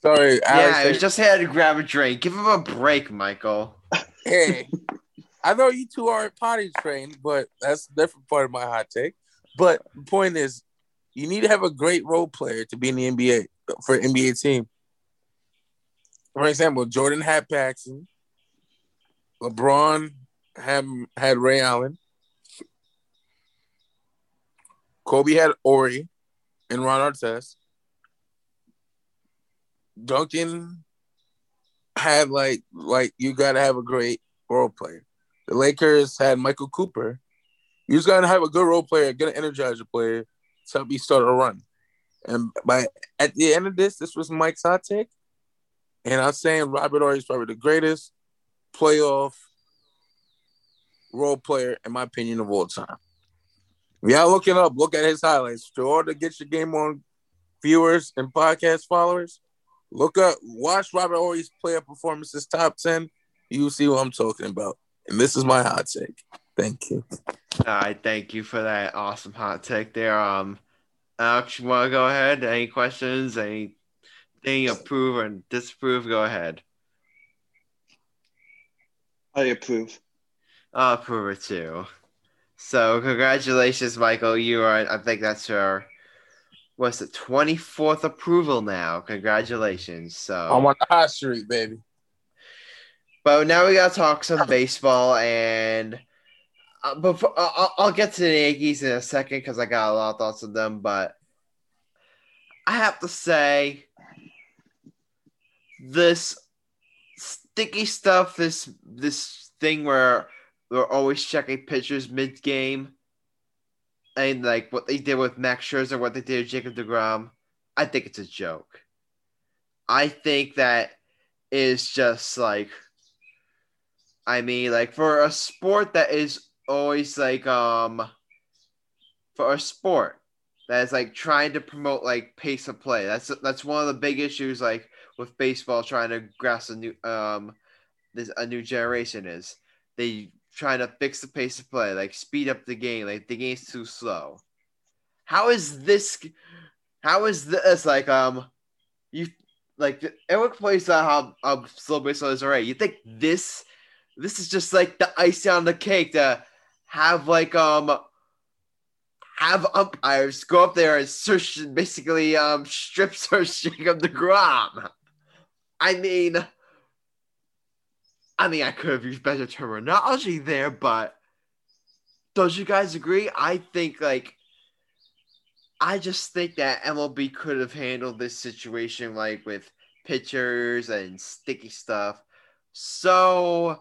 Sorry, 0.05 0.35
yeah, 0.43 0.83
I 0.85 0.93
just 0.93 1.17
had 1.17 1.38
to 1.38 1.47
grab 1.47 1.79
a 1.79 1.83
drink. 1.83 2.21
Give 2.21 2.35
him 2.35 2.45
a 2.45 2.59
break, 2.59 3.11
Michael. 3.11 3.75
hey, 4.27 4.69
I 5.45 5.55
know 5.55 5.69
you 5.69 5.87
two 5.87 6.09
aren't 6.09 6.37
potty 6.37 6.71
trained, 6.79 7.17
but 7.23 7.49
that's 7.59 7.88
a 7.88 7.95
different 7.95 8.29
part 8.29 8.45
of 8.45 8.51
my 8.51 8.67
hot 8.67 8.90
take. 8.90 9.14
But 9.57 9.81
the 9.95 10.03
point 10.03 10.37
is, 10.37 10.62
you 11.14 11.27
need 11.27 11.40
to 11.43 11.49
have 11.49 11.62
a 11.62 11.71
great 11.71 12.05
role 12.05 12.29
player 12.29 12.67
to 12.67 12.77
be 12.77 12.90
in 12.90 12.97
the 12.97 13.11
NBA 13.11 13.47
for 13.87 13.95
an 13.95 14.03
NBA 14.03 14.38
team. 14.38 14.69
For 16.35 16.47
example, 16.49 16.85
Jordan 16.85 17.23
had 17.23 17.49
Paxson, 17.49 18.07
LeBron 19.43 20.11
had 20.57 20.87
had 21.17 21.38
Ray 21.38 21.61
Allen, 21.61 21.97
Kobe 25.05 25.33
had 25.33 25.53
Horry 25.64 26.09
and 26.69 26.85
Ron 26.85 27.12
Artest. 27.12 27.57
Duncan 30.02 30.85
had 31.96 32.30
like 32.30 32.62
like 32.72 33.12
you 33.18 33.35
gotta 33.35 33.61
have 33.61 33.76
a 33.76 33.83
great 33.83 34.20
role 34.48 34.68
player. 34.68 35.04
The 35.46 35.54
Lakers 35.54 36.18
had 36.18 36.38
Michael 36.38 36.68
Cooper. 36.68 37.20
You 37.88 37.96
just 37.96 38.09
gotta 38.09 38.26
have 38.26 38.42
a 38.42 38.48
good 38.48 38.66
role 38.66 38.83
player, 38.83 39.12
gonna 39.12 39.33
energize 39.33 39.80
a 39.80 39.85
player 39.85 40.22
to 40.68 40.78
help 40.78 40.90
you 40.90 40.98
start 40.98 41.22
a 41.22 41.26
run. 41.26 41.62
And 42.26 42.50
by 42.64 42.87
at 43.18 43.35
the 43.35 43.54
end 43.54 43.66
of 43.66 43.76
this, 43.76 43.96
this 43.96 44.16
was 44.16 44.30
Mike's 44.30 44.62
hot. 44.62 44.88
And 44.90 46.20
I'm 46.20 46.33
saying 46.33 46.64
Robert 46.64 47.00
Horry 47.00 47.18
is 47.18 47.24
probably 47.24 47.46
the 47.46 47.54
greatest 47.54 48.12
playoff 48.74 49.33
role 51.12 51.37
player, 51.37 51.76
in 51.85 51.92
my 51.92 52.02
opinion, 52.02 52.40
of 52.40 52.50
all 52.50 52.66
time. 52.66 52.96
Y'all, 54.02 54.30
looking 54.30 54.57
up, 54.57 54.72
look 54.76 54.94
at 54.94 55.04
his 55.04 55.22
highlights. 55.22 55.70
To 55.70 55.83
order 55.83 56.12
to 56.12 56.18
get 56.18 56.38
your 56.38 56.48
game 56.48 56.74
on 56.74 57.02
viewers 57.62 58.12
and 58.16 58.33
podcast 58.33 58.87
followers, 58.87 59.40
Look 59.94 60.18
up, 60.18 60.37
watch 60.42 60.92
Robert 60.92 61.16
Horry's 61.16 61.50
player 61.61 61.80
performances 61.80 62.46
top 62.46 62.76
10. 62.76 63.09
You'll 63.48 63.70
see 63.70 63.87
what 63.87 64.04
I'm 64.04 64.11
talking 64.11 64.46
about. 64.46 64.76
And 65.07 65.20
this 65.20 65.37
is 65.37 65.44
my 65.44 65.62
hot 65.62 65.87
take. 65.87 66.20
Thank 66.57 66.90
you. 66.90 67.04
All 67.64 67.80
right, 67.80 68.02
thank 68.02 68.35
you 68.35 68.42
for 68.42 68.61
that 68.62 68.96
awesome 68.96 69.33
hot 69.33 69.62
take 69.62 69.94
there. 69.94 70.18
Um, 70.18 70.59
Alex, 71.16 71.61
you 71.61 71.68
want 71.68 71.87
to 71.87 71.90
go 71.90 72.09
ahead? 72.09 72.42
Any 72.42 72.66
questions? 72.66 73.38
Anything 73.38 74.68
approve 74.68 75.16
or 75.16 75.28
disapprove? 75.48 76.09
Go 76.09 76.24
ahead. 76.24 76.61
I 79.33 79.44
approve. 79.44 79.96
I'll 80.72 80.94
approve 80.94 81.37
it 81.37 81.42
too. 81.42 81.87
So, 82.57 83.00
congratulations, 83.00 83.96
Michael. 83.96 84.37
You 84.37 84.62
are, 84.62 84.90
I 84.90 84.98
think 84.98 85.20
that's 85.20 85.48
your 85.48 85.87
what's 86.76 86.98
the 86.98 87.06
24th 87.06 88.04
approval 88.04 88.62
now. 88.62 89.00
Congratulations. 89.00 90.16
So 90.16 90.34
I'm 90.34 90.66
on 90.66 90.74
the 90.78 90.87
high 90.88 91.06
street, 91.06 91.48
baby. 91.48 91.78
But 93.24 93.46
now 93.46 93.66
we 93.66 93.74
gotta 93.74 93.94
talk 93.94 94.22
some 94.22 94.46
baseball, 94.46 95.16
and 95.16 95.98
uh, 96.82 96.94
before 96.96 97.32
uh, 97.37 97.68
I'll 97.78 97.92
get 97.92 98.12
to 98.14 98.22
the 98.22 98.30
Yankees 98.30 98.82
in 98.82 98.92
a 98.92 99.02
second 99.02 99.38
because 99.38 99.58
I 99.58 99.64
got 99.64 99.92
a 99.92 99.94
lot 99.94 100.10
of 100.10 100.18
thoughts 100.18 100.44
on 100.44 100.52
them. 100.52 100.80
But 100.80 101.14
I 102.66 102.72
have 102.72 102.98
to 103.00 103.08
say, 103.08 103.87
this 105.80 106.38
sticky 107.16 107.87
stuff, 107.87 108.37
this 108.37 108.68
this 108.84 109.50
thing 109.58 109.84
where 109.84 110.28
we're 110.70 110.87
always 110.87 111.22
checking 111.24 111.64
pitchers 111.64 112.10
mid 112.10 112.42
game 112.42 112.94
and 114.17 114.44
like 114.44 114.73
what 114.73 114.87
they 114.87 114.98
did 114.98 115.17
with 115.17 115.38
Max 115.38 115.65
Scherzer, 115.65 115.98
what 115.98 116.15
they 116.15 116.21
did 116.21 116.40
with 116.40 116.48
Jacob 116.48 116.75
DeGrom, 116.75 117.31
I 117.77 117.87
think 117.87 118.06
it's 118.06 118.19
a 118.19 118.25
joke. 118.25 118.81
I 119.88 120.08
think 120.08 120.56
that 120.56 120.92
is 121.50 121.90
just 121.90 122.38
like, 122.38 122.71
I 124.27 124.40
mean, 124.40 124.71
like 124.71 124.94
for 124.94 125.23
a 125.23 125.31
sport 125.31 125.94
that 125.94 126.10
is 126.10 126.46
always 126.69 127.19
like, 127.19 127.46
um, 127.46 128.08
for 129.35 129.52
a 129.52 129.60
sport 129.60 130.21
that 130.69 130.83
is 130.83 130.92
like 130.92 131.15
trying 131.15 131.52
to 131.52 131.60
promote 131.60 132.02
like 132.02 132.37
pace 132.37 132.69
of 132.69 132.81
play. 132.81 133.04
That's 133.04 133.31
that's 133.42 133.65
one 133.65 133.81
of 133.81 133.88
the 133.88 134.00
big 134.00 134.21
issues 134.21 134.60
like 134.60 134.88
with 135.19 135.37
baseball 135.37 135.83
trying 135.83 136.10
to 136.10 136.25
grasp 136.38 136.71
a 136.71 136.77
new 136.77 136.94
um 137.04 137.54
this 138.15 138.31
a 138.37 138.46
new 138.46 138.62
generation 138.62 139.27
is 139.27 139.56
they 139.96 140.31
trying 140.55 140.79
to 140.79 140.88
fix 140.98 141.21
the 141.21 141.29
pace 141.29 141.59
of 141.59 141.71
play, 141.71 141.92
like 141.92 142.15
speed 142.15 142.48
up 142.48 142.65
the 142.65 142.75
game, 142.75 143.07
like 143.07 143.29
the 143.29 143.37
game's 143.37 143.67
too 143.67 143.85
slow. 143.85 144.38
How 145.25 145.50
is 145.50 145.85
this? 145.85 146.25
How 147.02 147.25
is 147.27 147.46
this 147.46 147.85
like 147.85 148.09
um, 148.09 148.46
you 149.11 149.29
like 149.79 150.05
everyone 150.29 150.57
plays 150.57 150.87
that 150.87 151.05
how, 151.05 151.35
how 151.42 151.65
slow 151.67 152.00
baseball 152.00 152.31
is 152.31 152.42
already. 152.42 152.67
You 152.67 152.75
think 152.75 152.96
this 153.05 153.65
this 154.17 154.38
is 154.38 154.48
just 154.48 154.73
like 154.73 154.98
the 154.98 155.13
icing 155.19 155.52
on 155.52 155.65
the 155.65 155.75
cake 155.75 156.13
to 156.13 156.42
have 156.87 157.27
like 157.27 157.55
um 157.55 157.98
have 159.37 159.67
umpires 159.75 160.44
go 160.44 160.63
up 160.63 160.75
there 160.75 160.98
and 160.98 161.09
search 161.09 161.59
basically 161.75 162.37
um 162.37 162.65
strip 162.67 163.15
search 163.15 163.63
Jacob 163.63 164.00
DeGrom. 164.00 164.88
I 165.81 165.94
mean 165.94 166.46
I 168.38 168.48
mean, 168.48 168.62
I 168.62 168.72
could 168.72 168.90
have 168.90 169.04
used 169.04 169.22
better 169.22 169.46
terminology 169.46 170.38
there, 170.38 170.70
but 170.70 171.14
don't 172.35 172.56
you 172.56 172.64
guys 172.64 172.94
agree? 172.94 173.30
I 173.35 173.58
think 173.58 174.00
like 174.00 174.35
I 175.80 175.98
just 175.98 176.32
think 176.32 176.56
that 176.56 176.82
MLB 176.82 177.32
could 177.35 177.58
have 177.58 177.72
handled 177.72 178.18
this 178.18 178.38
situation 178.38 179.14
like 179.14 179.44
with 179.46 179.70
pitchers 180.04 180.90
and 180.90 181.20
sticky 181.20 181.68
stuff 181.68 182.22
so 182.72 183.80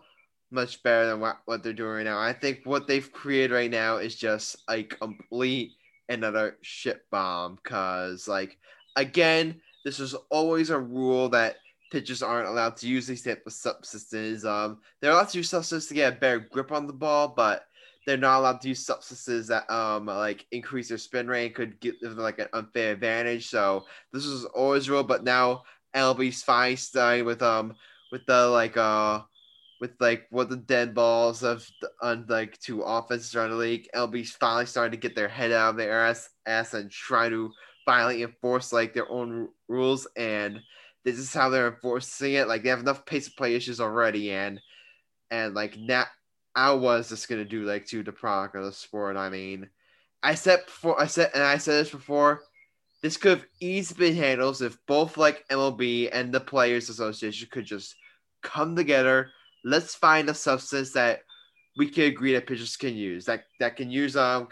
much 0.51 0.83
better 0.83 1.07
than 1.07 1.19
what, 1.19 1.39
what 1.45 1.63
they're 1.63 1.73
doing 1.73 1.91
right 1.91 2.03
now. 2.03 2.19
I 2.19 2.33
think 2.33 2.61
what 2.63 2.87
they've 2.87 3.11
created 3.11 3.53
right 3.53 3.71
now 3.71 3.97
is 3.97 4.15
just 4.15 4.57
a 4.69 4.83
complete 4.83 5.71
another 6.09 6.57
shit 6.61 7.01
bomb. 7.09 7.57
Cause 7.63 8.27
like 8.27 8.57
again, 8.95 9.61
this 9.83 9.99
is 9.99 10.13
always 10.29 10.69
a 10.69 10.79
rule 10.79 11.29
that 11.29 11.55
pitchers 11.93 12.23
aren't 12.23 12.49
allowed 12.49 12.75
to 12.75 12.87
use 12.87 13.05
these 13.05 13.21
type 13.21 13.43
of 13.45 13.53
substances. 13.53 14.45
Um, 14.45 14.79
they're 14.99 15.11
allowed 15.11 15.29
to 15.29 15.37
use 15.37 15.51
substances 15.51 15.87
to 15.89 15.93
get 15.93 16.13
a 16.13 16.15
better 16.15 16.39
grip 16.39 16.71
on 16.71 16.87
the 16.87 16.93
ball, 16.93 17.27
but 17.27 17.67
they're 18.07 18.17
not 18.17 18.39
allowed 18.39 18.61
to 18.61 18.69
use 18.69 18.83
substances 18.83 19.47
that 19.47 19.69
um 19.71 20.07
like 20.07 20.45
increase 20.51 20.89
their 20.89 20.97
spin 20.97 21.27
rate 21.27 21.55
could 21.55 21.79
give 21.79 21.99
them 22.01 22.17
like 22.17 22.39
an 22.39 22.47
unfair 22.53 22.93
advantage. 22.93 23.47
So 23.47 23.85
this 24.11 24.25
was 24.25 24.43
always 24.45 24.89
rule, 24.89 25.03
but 25.03 25.23
now 25.23 25.63
LB's 25.95 26.41
fine 26.41 26.77
starting 26.77 27.25
with 27.25 27.43
um 27.43 27.75
with 28.11 28.25
the 28.25 28.47
like 28.47 28.75
uh 28.75 29.21
with 29.79 29.91
like 29.99 30.25
what 30.31 30.49
the 30.49 30.57
dead 30.57 30.95
balls 30.95 31.43
of 31.43 31.69
the, 31.79 31.89
on 32.01 32.25
like 32.27 32.57
two 32.59 32.81
offenses 32.81 33.35
around 33.35 33.51
the 33.51 33.55
league. 33.55 33.87
LB's 33.95 34.31
finally 34.31 34.65
starting 34.65 34.99
to 34.99 35.07
get 35.07 35.15
their 35.15 35.29
head 35.29 35.51
out 35.51 35.69
of 35.69 35.77
their 35.77 36.07
ass 36.07 36.27
ass 36.47 36.73
and 36.73 36.89
try 36.89 37.29
to 37.29 37.51
finally 37.85 38.23
enforce 38.23 38.73
like 38.73 38.95
their 38.95 39.09
own 39.11 39.47
rules 39.67 40.07
and 40.17 40.59
this 41.03 41.17
is 41.17 41.33
how 41.33 41.49
they're 41.49 41.73
enforcing 41.73 42.33
it. 42.33 42.47
Like 42.47 42.63
they 42.63 42.69
have 42.69 42.79
enough 42.79 43.05
pace 43.05 43.27
of 43.27 43.35
play 43.35 43.55
issues 43.55 43.81
already 43.81 44.31
and 44.31 44.59
and 45.31 45.53
like 45.53 45.77
now 45.77 46.05
I 46.55 46.71
was 46.73 47.09
just 47.09 47.27
gonna 47.27 47.45
do 47.45 47.65
like 47.65 47.85
to 47.87 48.03
the 48.03 48.11
product 48.11 48.55
of 48.55 48.65
the 48.65 48.71
sport. 48.71 49.17
I 49.17 49.29
mean, 49.29 49.69
I 50.21 50.35
said 50.35 50.65
before, 50.65 50.99
I 51.01 51.07
said, 51.07 51.31
and 51.33 51.43
I 51.43 51.57
said 51.57 51.73
this 51.73 51.91
before. 51.91 52.41
This 53.01 53.17
could 53.17 53.39
have 53.39 53.47
easily 53.59 54.11
been 54.11 54.17
handled 54.17 54.61
if 54.61 54.77
both 54.87 55.17
like 55.17 55.45
MLB 55.49 56.09
and 56.13 56.31
the 56.31 56.39
Players 56.39 56.87
Association 56.87 57.49
could 57.51 57.65
just 57.65 57.95
come 58.43 58.77
together. 58.77 59.29
Let's 59.65 59.93
find 59.93 60.29
a 60.29 60.33
substance 60.33 60.93
that 60.93 61.23
we 61.75 61.89
can 61.89 62.05
agree 62.05 62.33
that 62.33 62.47
pitchers 62.47 62.77
can 62.77 62.95
use. 62.95 63.25
That 63.25 63.43
that 63.59 63.75
can 63.75 63.89
use 63.89 64.15
um. 64.15 64.47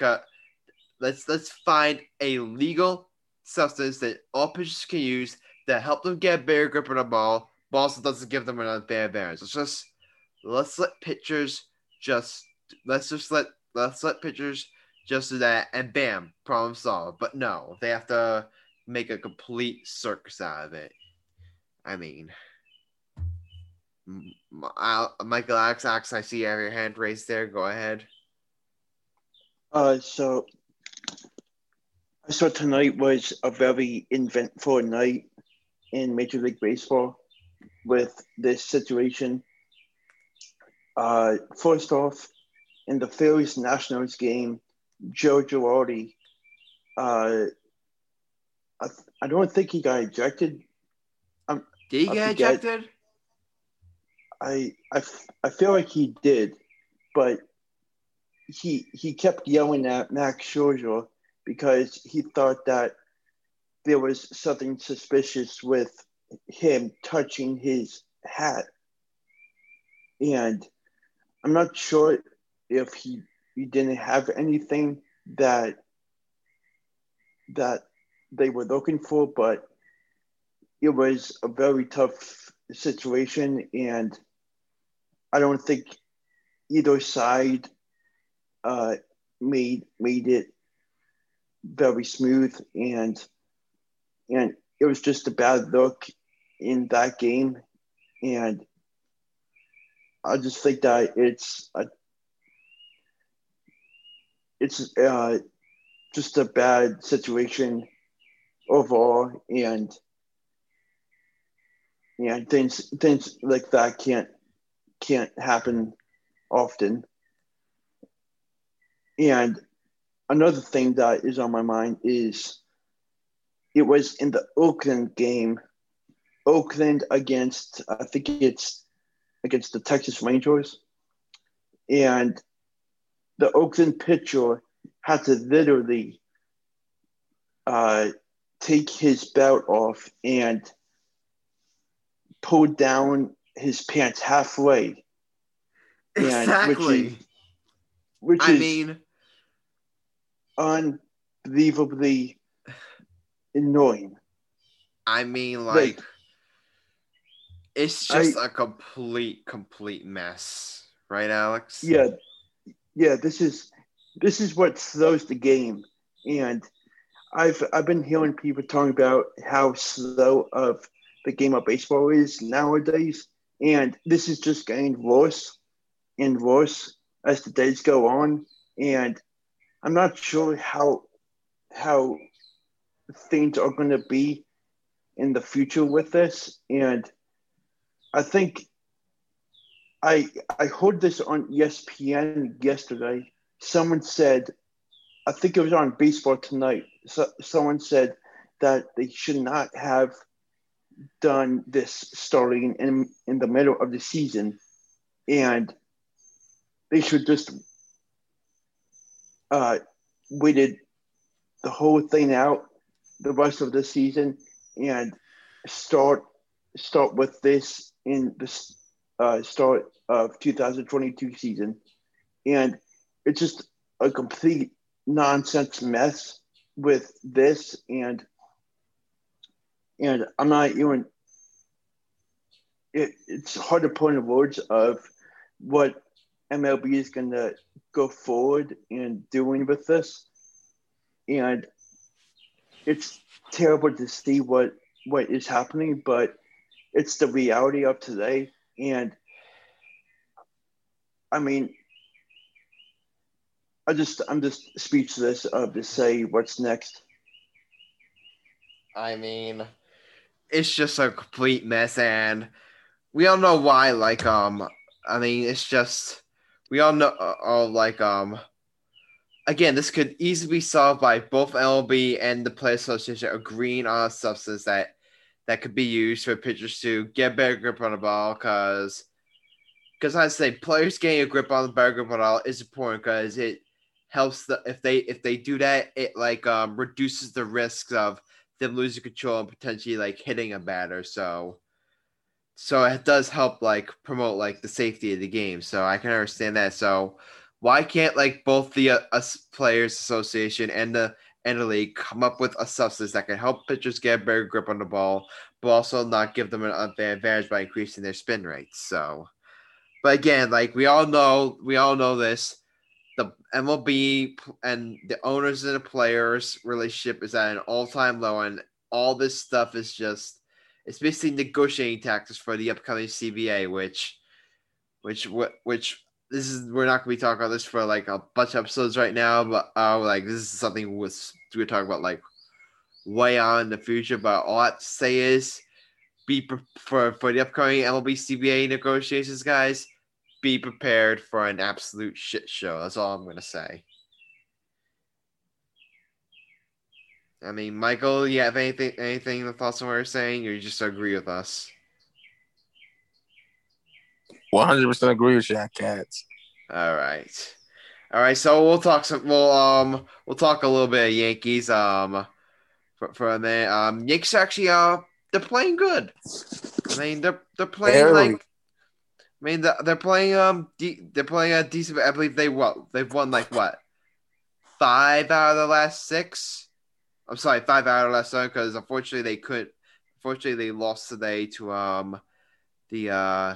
Let's 0.99 1.29
let's 1.29 1.49
find 1.65 2.01
a 2.19 2.39
legal 2.39 3.09
substance 3.43 3.99
that 3.99 4.19
all 4.33 4.49
pitchers 4.49 4.85
can 4.85 4.99
use 4.99 5.37
that 5.67 5.81
help 5.81 6.03
them 6.03 6.17
get 6.17 6.39
a 6.39 6.43
better 6.43 6.67
grip 6.67 6.89
on 6.89 6.97
the 6.97 7.03
ball, 7.03 7.51
but 7.71 7.79
also 7.79 8.01
doesn't 8.01 8.29
give 8.29 8.45
them 8.45 8.59
an 8.59 8.67
unfair 8.67 9.05
advantage. 9.05 9.41
Let's 9.41 9.53
just 9.53 9.85
let's 10.43 10.79
let 10.79 10.99
pitchers 11.01 11.65
just 12.01 12.45
let's 12.85 13.09
just 13.09 13.31
let 13.31 13.47
let's 13.73 14.03
let 14.03 14.21
pitchers 14.21 14.67
just 15.07 15.29
do 15.29 15.37
that 15.39 15.67
and 15.73 15.93
bam, 15.93 16.33
problem 16.45 16.75
solved. 16.75 17.19
But 17.19 17.35
no, 17.35 17.75
they 17.81 17.89
have 17.89 18.07
to 18.07 18.47
make 18.87 19.09
a 19.09 19.17
complete 19.17 19.87
circus 19.87 20.41
out 20.41 20.65
of 20.65 20.73
it. 20.73 20.91
I 21.85 21.95
mean, 21.95 22.31
Michael 24.51 25.57
Alex, 25.57 25.85
I 26.13 26.21
see 26.21 26.41
you 26.41 26.45
have 26.45 26.59
your 26.59 26.71
hand 26.71 26.97
raised 26.97 27.27
there. 27.27 27.47
Go 27.47 27.65
ahead. 27.65 28.05
Uh, 29.71 29.99
so 29.99 30.45
I 32.27 32.31
saw 32.31 32.49
tonight 32.49 32.97
was 32.97 33.33
a 33.43 33.49
very 33.49 34.05
eventful 34.11 34.83
night 34.83 35.30
in 35.91 36.15
Major 36.15 36.39
League 36.39 36.59
Baseball 36.59 37.17
with 37.85 38.13
this 38.37 38.63
situation 38.63 39.43
uh, 40.97 41.35
first 41.57 41.91
off, 41.91 42.27
in 42.87 42.99
the 42.99 43.07
Phillies 43.07 43.57
Nationals 43.57 44.15
game, 44.15 44.59
Joe 45.11 45.41
Girardi, 45.41 46.13
uh, 46.97 47.45
I, 48.81 48.87
I 49.21 49.27
don't 49.27 49.51
think 49.51 49.71
he 49.71 49.81
got 49.81 50.03
ejected. 50.03 50.63
Um, 51.47 51.63
did 51.89 52.01
he 52.01 52.09
I 52.09 52.13
get 52.13 52.29
forget. 52.31 52.53
ejected? 52.55 52.89
I, 54.41 54.75
I, 54.91 55.01
I 55.43 55.49
feel 55.49 55.71
like 55.71 55.89
he 55.89 56.15
did, 56.23 56.55
but 57.13 57.39
he 58.47 58.87
he 58.91 59.13
kept 59.13 59.47
yelling 59.47 59.85
at 59.85 60.11
Max 60.11 60.45
Scherzer 60.45 61.07
because 61.45 62.01
he 62.03 62.21
thought 62.21 62.65
that 62.65 62.95
there 63.85 63.99
was 63.99 64.27
something 64.37 64.77
suspicious 64.77 65.63
with 65.63 65.91
him 66.47 66.91
touching 67.03 67.57
his 67.57 68.03
hat. 68.23 68.65
And 70.19 70.65
I'm 71.43 71.53
not 71.53 71.75
sure 71.75 72.19
if 72.69 72.93
he 72.93 73.23
he 73.55 73.65
didn't 73.65 73.97
have 73.97 74.29
anything 74.29 75.01
that 75.37 75.77
that 77.55 77.81
they 78.31 78.49
were 78.49 78.65
looking 78.65 78.99
for, 78.99 79.27
but 79.27 79.67
it 80.81 80.89
was 80.89 81.37
a 81.43 81.47
very 81.47 81.85
tough 81.85 82.51
situation, 82.71 83.67
and 83.73 84.17
I 85.33 85.39
don't 85.39 85.61
think 85.61 85.85
either 86.69 86.99
side 86.99 87.67
uh, 88.63 88.95
made 89.39 89.83
made 89.99 90.27
it 90.27 90.53
very 91.63 92.05
smooth, 92.05 92.55
and 92.73 93.21
and 94.31 94.53
it 94.79 94.85
was 94.85 95.01
just 95.01 95.27
a 95.27 95.31
bad 95.31 95.71
look 95.71 96.07
in 96.59 96.87
that 96.89 97.19
game, 97.19 97.57
and 98.23 98.65
I 100.23 100.37
just 100.37 100.63
think 100.63 100.81
that 100.81 101.13
it's 101.15 101.69
a, 101.75 101.85
it's 104.59 104.97
uh, 104.97 105.39
just 106.15 106.37
a 106.37 106.45
bad 106.45 107.03
situation 107.03 107.87
overall, 108.69 109.43
and 109.49 109.91
yeah, 112.17 112.39
things 112.49 112.89
things 112.99 113.37
like 113.41 113.71
that 113.71 113.97
can't 113.97 114.29
can't 114.99 115.31
happen 115.39 115.93
often. 116.49 117.03
And 119.19 119.59
another 120.29 120.61
thing 120.61 120.93
that 120.95 121.25
is 121.25 121.39
on 121.39 121.51
my 121.51 121.63
mind 121.63 121.97
is 122.03 122.60
it 123.73 123.83
was 123.83 124.15
in 124.15 124.31
the 124.31 124.45
Oakland 124.57 125.15
game, 125.15 125.59
Oakland 126.45 127.03
against 127.11 127.81
I 127.87 128.03
think 128.05 128.29
it's 128.29 128.83
against 129.43 129.73
the 129.73 129.79
Texas 129.79 130.21
Rangers. 130.21 130.79
And 131.89 132.41
the 133.37 133.51
Oakland 133.51 133.99
pitcher 133.99 134.61
had 135.01 135.23
to 135.25 135.33
literally 135.33 136.21
uh, 137.65 138.09
take 138.59 138.89
his 138.89 139.25
belt 139.25 139.65
off 139.67 140.09
and 140.23 140.61
pull 142.41 142.67
down 142.67 143.35
his 143.55 143.81
pants 143.83 144.19
halfway. 144.19 145.03
Exactly. 146.15 146.75
Which 146.75 147.11
is, 147.11 147.13
which 148.19 148.41
I 148.43 148.53
mean, 148.53 148.97
unbelievably 150.57 152.37
annoying. 153.53 154.15
I 155.05 155.23
mean, 155.23 155.65
like, 155.65 155.97
like 155.97 156.05
it's 157.75 158.07
just 158.07 158.37
I, 158.37 158.45
a 158.45 158.49
complete, 158.49 159.45
complete 159.45 160.05
mess, 160.05 160.87
right, 161.09 161.29
Alex? 161.29 161.83
Yeah, 161.83 162.09
yeah. 162.95 163.15
This 163.15 163.41
is 163.41 163.71
this 164.15 164.41
is 164.41 164.55
what 164.55 164.77
slows 164.77 165.25
the 165.25 165.35
game, 165.35 165.83
and 166.25 166.63
I've 167.33 167.63
I've 167.73 167.85
been 167.85 168.03
hearing 168.03 168.33
people 168.33 168.63
talking 168.63 168.91
about 168.91 169.25
how 169.43 169.73
slow 169.73 170.47
of 170.51 170.87
the 171.25 171.31
game 171.31 171.53
of 171.53 171.65
baseball 171.65 172.09
is 172.09 172.41
nowadays, 172.41 173.27
and 173.61 173.97
this 174.05 174.27
is 174.27 174.39
just 174.39 174.67
getting 174.67 175.01
worse 175.01 175.57
and 176.19 176.41
worse 176.41 176.95
as 177.25 177.41
the 177.41 177.51
days 177.51 177.81
go 177.81 178.07
on, 178.07 178.45
and 178.77 179.19
I'm 179.83 179.93
not 179.93 180.17
sure 180.17 180.55
how 180.55 181.03
how 181.73 182.17
things 183.15 183.57
are 183.57 183.71
going 183.71 183.89
to 183.89 184.03
be 184.09 184.45
in 185.17 185.33
the 185.33 185.41
future 185.41 185.85
with 185.85 186.11
this, 186.11 186.59
and 186.69 187.09
I 188.13 188.23
think 188.23 188.65
I 190.01 190.27
I 190.59 190.65
heard 190.65 191.01
this 191.01 191.21
on 191.21 191.51
ESPN 191.51 192.63
yesterday. 192.63 193.31
Someone 193.59 194.01
said, 194.01 194.49
I 195.27 195.31
think 195.31 195.57
it 195.57 195.61
was 195.61 195.73
on 195.73 195.95
Baseball 195.97 196.37
Tonight. 196.37 196.85
So, 197.05 197.27
someone 197.41 197.79
said 197.79 198.15
that 198.59 198.85
they 198.97 199.09
should 199.09 199.37
not 199.37 199.69
have 199.75 200.13
done 201.19 201.63
this 201.67 202.09
starting 202.13 202.75
in 202.79 203.09
in 203.27 203.39
the 203.39 203.47
middle 203.47 203.75
of 203.79 203.91
the 203.91 203.99
season, 203.99 204.59
and 205.27 205.73
they 206.89 207.01
should 207.01 207.25
just 207.25 207.51
uh, 209.51 209.79
waited 210.29 210.77
the 211.63 211.69
whole 211.69 212.01
thing 212.01 212.33
out 212.33 212.70
the 213.21 213.31
rest 213.31 213.61
of 213.61 213.71
the 213.71 213.83
season 213.83 214.37
and 214.77 215.13
start 215.67 216.23
start 216.77 217.15
with 217.15 217.39
this 217.41 217.91
in 218.05 218.35
the 218.37 218.73
uh, 219.19 219.41
start 219.43 219.91
of 220.09 220.39
2022 220.39 221.35
season, 221.35 221.77
and 222.45 222.77
it's 223.25 223.39
just 223.39 223.67
a 223.99 224.09
complete 224.09 224.71
nonsense 225.05 225.81
mess 225.81 226.39
with 226.77 227.11
this 227.23 227.75
and 227.89 228.25
and 229.99 230.25
I'm 230.39 230.49
not 230.49 230.71
even 230.71 231.05
it, 232.93 233.11
it's 233.27 233.55
hard 233.55 233.83
to 233.83 233.89
put 233.89 234.13
in 234.13 234.25
words 234.25 234.57
of 234.59 234.99
what 235.59 236.01
MLB 236.51 236.93
is 236.93 237.09
going 237.09 237.31
to 237.31 237.55
go 237.93 238.07
forward 238.07 238.75
and 238.89 239.29
doing 239.29 239.65
with 239.65 239.85
this. 239.85 240.25
And 241.27 241.65
it's 242.85 243.19
terrible 243.51 243.93
to 243.93 244.07
see 244.07 244.41
what 244.41 244.73
what 245.05 245.29
is 245.29 245.47
happening, 245.47 246.01
but 246.05 246.35
it's 246.93 247.17
the 247.17 247.27
reality 247.27 247.85
of 247.85 247.99
today. 247.99 248.51
And 248.79 249.11
I 251.31 251.39
mean, 251.39 251.73
I 253.87 253.93
just 253.93 254.21
I'm 254.27 254.41
just 254.41 254.79
speechless 254.79 255.45
of 255.45 255.73
to 255.73 255.83
say 255.83 256.23
what's 256.23 256.59
next. 256.59 257.03
I 258.95 259.15
mean, 259.15 259.65
it's 260.49 260.73
just 260.73 260.99
a 260.99 261.11
complete 261.11 261.65
mess, 261.65 261.97
and 261.97 262.49
we 263.13 263.27
all 263.27 263.37
know 263.37 263.59
why. 263.59 263.91
Like, 263.91 264.25
um, 264.25 264.67
I 265.07 265.19
mean, 265.19 265.45
it's 265.45 265.67
just 265.67 266.21
we 266.69 266.79
all 266.79 266.93
know, 266.93 267.07
uh, 267.07 267.35
all 267.43 267.69
like, 267.69 267.99
um, 268.01 268.39
again, 269.47 269.75
this 269.75 269.91
could 269.91 270.15
easily 270.19 270.57
be 270.57 270.61
solved 270.61 271.01
by 271.01 271.19
both 271.19 271.53
MLB 271.53 272.17
and 272.21 272.45
the 272.45 272.51
Players 272.51 272.81
Association 272.81 273.29
agreeing 273.33 273.87
on 273.87 274.07
a 274.07 274.09
substance 274.09 274.65
that 274.65 274.95
that 275.47 275.61
could 275.61 275.75
be 275.75 275.83
used 275.83 276.25
for 276.25 276.35
pitchers 276.35 276.79
to 276.81 277.05
get 277.05 277.35
better 277.35 277.55
grip 277.55 277.81
on 277.81 277.91
the 277.91 277.97
ball. 277.97 278.33
Because, 278.33 279.03
because 279.99 280.15
I 280.15 280.27
say 280.27 280.51
players 280.51 280.97
getting 280.97 281.21
a 281.21 281.25
grip 281.25 281.51
on 281.51 281.67
the 281.67 281.73
better 281.73 281.91
grip 281.91 282.05
on 282.07 282.11
the 282.11 282.17
ball 282.17 282.41
is 282.45 282.61
important 282.61 283.03
because 283.03 283.37
it 283.37 283.59
helps 284.09 284.45
the 284.45 284.61
if 284.65 284.81
they 284.81 284.97
if 284.97 285.23
they 285.23 285.37
do 285.37 285.57
that, 285.57 285.91
it 285.95 286.15
like 286.15 286.45
um 286.45 286.77
reduces 286.77 287.31
the 287.31 287.45
risks 287.45 287.91
of 287.91 288.21
them 288.59 288.75
losing 288.75 289.03
control 289.03 289.39
and 289.39 289.49
potentially 289.49 289.97
like 289.97 290.19
hitting 290.19 290.53
a 290.53 290.59
batter. 290.59 291.03
So 291.03 291.57
so 292.55 292.83
it 292.83 293.05
does 293.05 293.27
help 293.27 293.61
like 293.61 293.89
promote 294.03 294.37
like 294.37 294.61
the 294.61 294.67
safety 294.67 295.13
of 295.13 295.19
the 295.19 295.27
game. 295.27 295.61
So 295.61 295.83
I 295.83 295.97
can 295.97 296.11
understand 296.11 296.55
that. 296.57 296.73
So 296.73 297.17
why 297.61 297.83
can't 297.83 298.17
like 298.17 298.43
both 298.43 298.73
the 298.73 298.89
uh, 298.89 298.99
us 299.13 299.37
players 299.37 299.93
association 299.93 300.69
and 300.69 300.93
the 300.93 301.15
and 301.45 301.59
the 301.59 301.65
league 301.65 301.95
come 301.95 302.23
up 302.23 302.39
with 302.39 302.55
a 302.59 302.67
substance 302.67 303.11
that 303.13 303.27
can 303.27 303.37
help 303.37 303.65
pitchers 303.67 303.99
get 303.99 304.21
a 304.21 304.23
better 304.23 304.43
grip 304.43 304.69
on 304.69 304.77
the 304.77 304.85
ball, 304.85 305.27
but 305.61 305.69
also 305.69 306.05
not 306.05 306.35
give 306.35 306.51
them 306.51 306.63
an 306.63 306.71
unfair 306.71 307.13
advantage 307.13 307.49
by 307.49 307.61
increasing 307.61 308.03
their 308.03 308.13
spin 308.13 308.43
rates. 308.43 308.79
So, 308.81 309.27
but 310.03 310.13
again, 310.13 310.51
like 310.51 310.75
we 310.75 310.85
all 310.85 311.07
know, 311.07 311.57
we 311.63 311.77
all 311.77 311.95
know 311.95 312.15
this. 312.15 312.57
The 313.17 313.33
MLB 313.55 314.39
and 314.63 314.97
the 315.07 315.19
owners 315.23 315.63
and 315.63 315.75
the 315.75 315.79
players 315.79 316.59
relationship 316.63 317.23
is 317.23 317.35
at 317.35 317.51
an 317.51 317.59
all-time 317.59 318.21
low, 318.21 318.41
and 318.41 318.61
all 318.91 319.15
this 319.15 319.39
stuff 319.39 319.75
is 319.75 319.93
just 319.93 320.41
it's 320.85 320.99
basically 320.99 321.31
negotiating 321.31 322.01
tactics 322.01 322.39
for 322.39 322.57
the 322.57 322.71
upcoming 322.71 323.05
CBA, 323.05 323.69
which, 323.69 324.17
which, 325.03 325.27
which 325.63 326.03
this 326.31 326.47
is 326.47 326.71
we're 326.71 326.85
not 326.85 327.03
gonna 327.03 327.15
be 327.15 327.19
talking 327.19 327.41
about 327.41 327.49
this 327.49 327.65
for 327.65 327.83
like 327.83 328.07
a 328.07 328.23
bunch 328.35 328.55
of 328.55 328.63
episodes 328.63 328.97
right 328.97 329.13
now, 329.13 329.43
but 329.43 329.71
uh, 329.75 329.99
like 329.99 330.23
this 330.23 330.35
is 330.35 330.49
something 330.49 330.97
we're 330.97 331.65
talking 331.65 331.85
about 331.85 332.01
like 332.01 332.21
way 333.05 333.37
on 333.37 333.61
in 333.61 333.69
the 333.69 333.77
future. 333.77 334.17
But 334.17 334.45
all 334.45 334.59
I 334.59 334.65
have 334.65 334.79
to 334.79 334.85
say 334.85 335.17
is, 335.17 335.61
be 336.25 336.41
pre- 336.41 336.59
for 336.79 337.13
for 337.13 337.33
the 337.33 337.41
upcoming 337.41 337.81
MLB 337.81 338.13
CBA 338.13 338.69
negotiations, 338.69 339.43
guys. 339.43 339.85
Be 340.41 340.57
prepared 340.57 341.21
for 341.21 341.47
an 341.47 341.59
absolute 341.59 342.17
shit 342.17 342.49
show. 342.49 342.79
That's 342.79 342.97
all 342.97 343.13
I'm 343.13 343.25
gonna 343.25 343.41
say. 343.41 343.83
I 347.43 347.51
mean, 347.51 347.75
Michael, 347.75 348.25
you 348.27 348.39
have 348.39 348.55
anything 348.55 348.93
anything 348.97 349.45
the 349.45 349.51
thoughts 349.51 349.81
on 349.81 349.89
what 349.89 349.95
we're 349.95 350.05
saying, 350.05 350.47
or 350.47 350.51
you 350.51 350.61
just 350.61 350.81
agree 350.81 351.13
with 351.13 351.27
us? 351.27 351.69
One 354.51 354.67
hundred 354.67 354.87
percent 354.87 355.11
agree 355.11 355.35
with 355.35 355.45
Jack 355.45 355.73
Cats. 355.73 356.25
All 356.69 356.95
right, 356.95 357.55
all 358.13 358.21
right. 358.21 358.37
So 358.37 358.63
we'll 358.63 358.81
talk 358.81 359.05
some. 359.05 359.27
We'll 359.27 359.51
um 359.51 360.05
we'll 360.25 360.35
talk 360.37 360.63
a 360.63 360.67
little 360.67 360.87
bit 360.87 361.07
of 361.07 361.13
Yankees. 361.13 361.69
Um, 361.69 362.25
for, 363.01 363.13
for 363.13 363.29
a 363.29 363.39
minute. 363.39 363.69
Um, 363.69 364.07
Yankees 364.07 364.33
actually 364.35 364.69
uh 364.69 364.97
they're 365.31 365.41
playing 365.41 365.75
good. 365.75 366.13
I 366.91 366.95
mean 366.99 367.21
they're 367.21 367.41
they're 367.57 367.65
playing 367.65 368.05
Barely. 368.05 368.31
like. 368.33 368.45
I 369.19 369.43
mean 369.43 369.61
they're 369.61 369.95
playing 369.95 370.35
um 370.35 370.67
de- 370.77 371.01
they're 371.13 371.23
playing 371.23 371.53
a 371.53 371.63
decent. 371.63 371.97
I 371.97 372.11
believe 372.11 372.35
they 372.35 372.47
what 372.47 372.77
they've 372.93 373.11
won 373.11 373.31
like 373.31 373.53
what 373.53 373.79
five 374.77 375.31
out 375.31 375.51
of 375.51 375.57
the 375.57 375.67
last 375.67 376.07
six. 376.07 376.67
I'm 377.27 377.37
sorry, 377.37 377.61
five 377.61 377.87
out 377.87 378.05
of 378.05 378.11
the 378.11 378.17
last 378.17 378.31
seven 378.31 378.49
because 378.49 378.75
unfortunately 378.75 379.23
they 379.23 379.37
couldn't. 379.37 379.71
Unfortunately, 380.17 380.65
they 380.65 380.71
lost 380.71 381.09
today 381.09 381.47
to 381.47 381.71
um 381.71 382.21
the 382.89 383.09
uh 383.09 383.55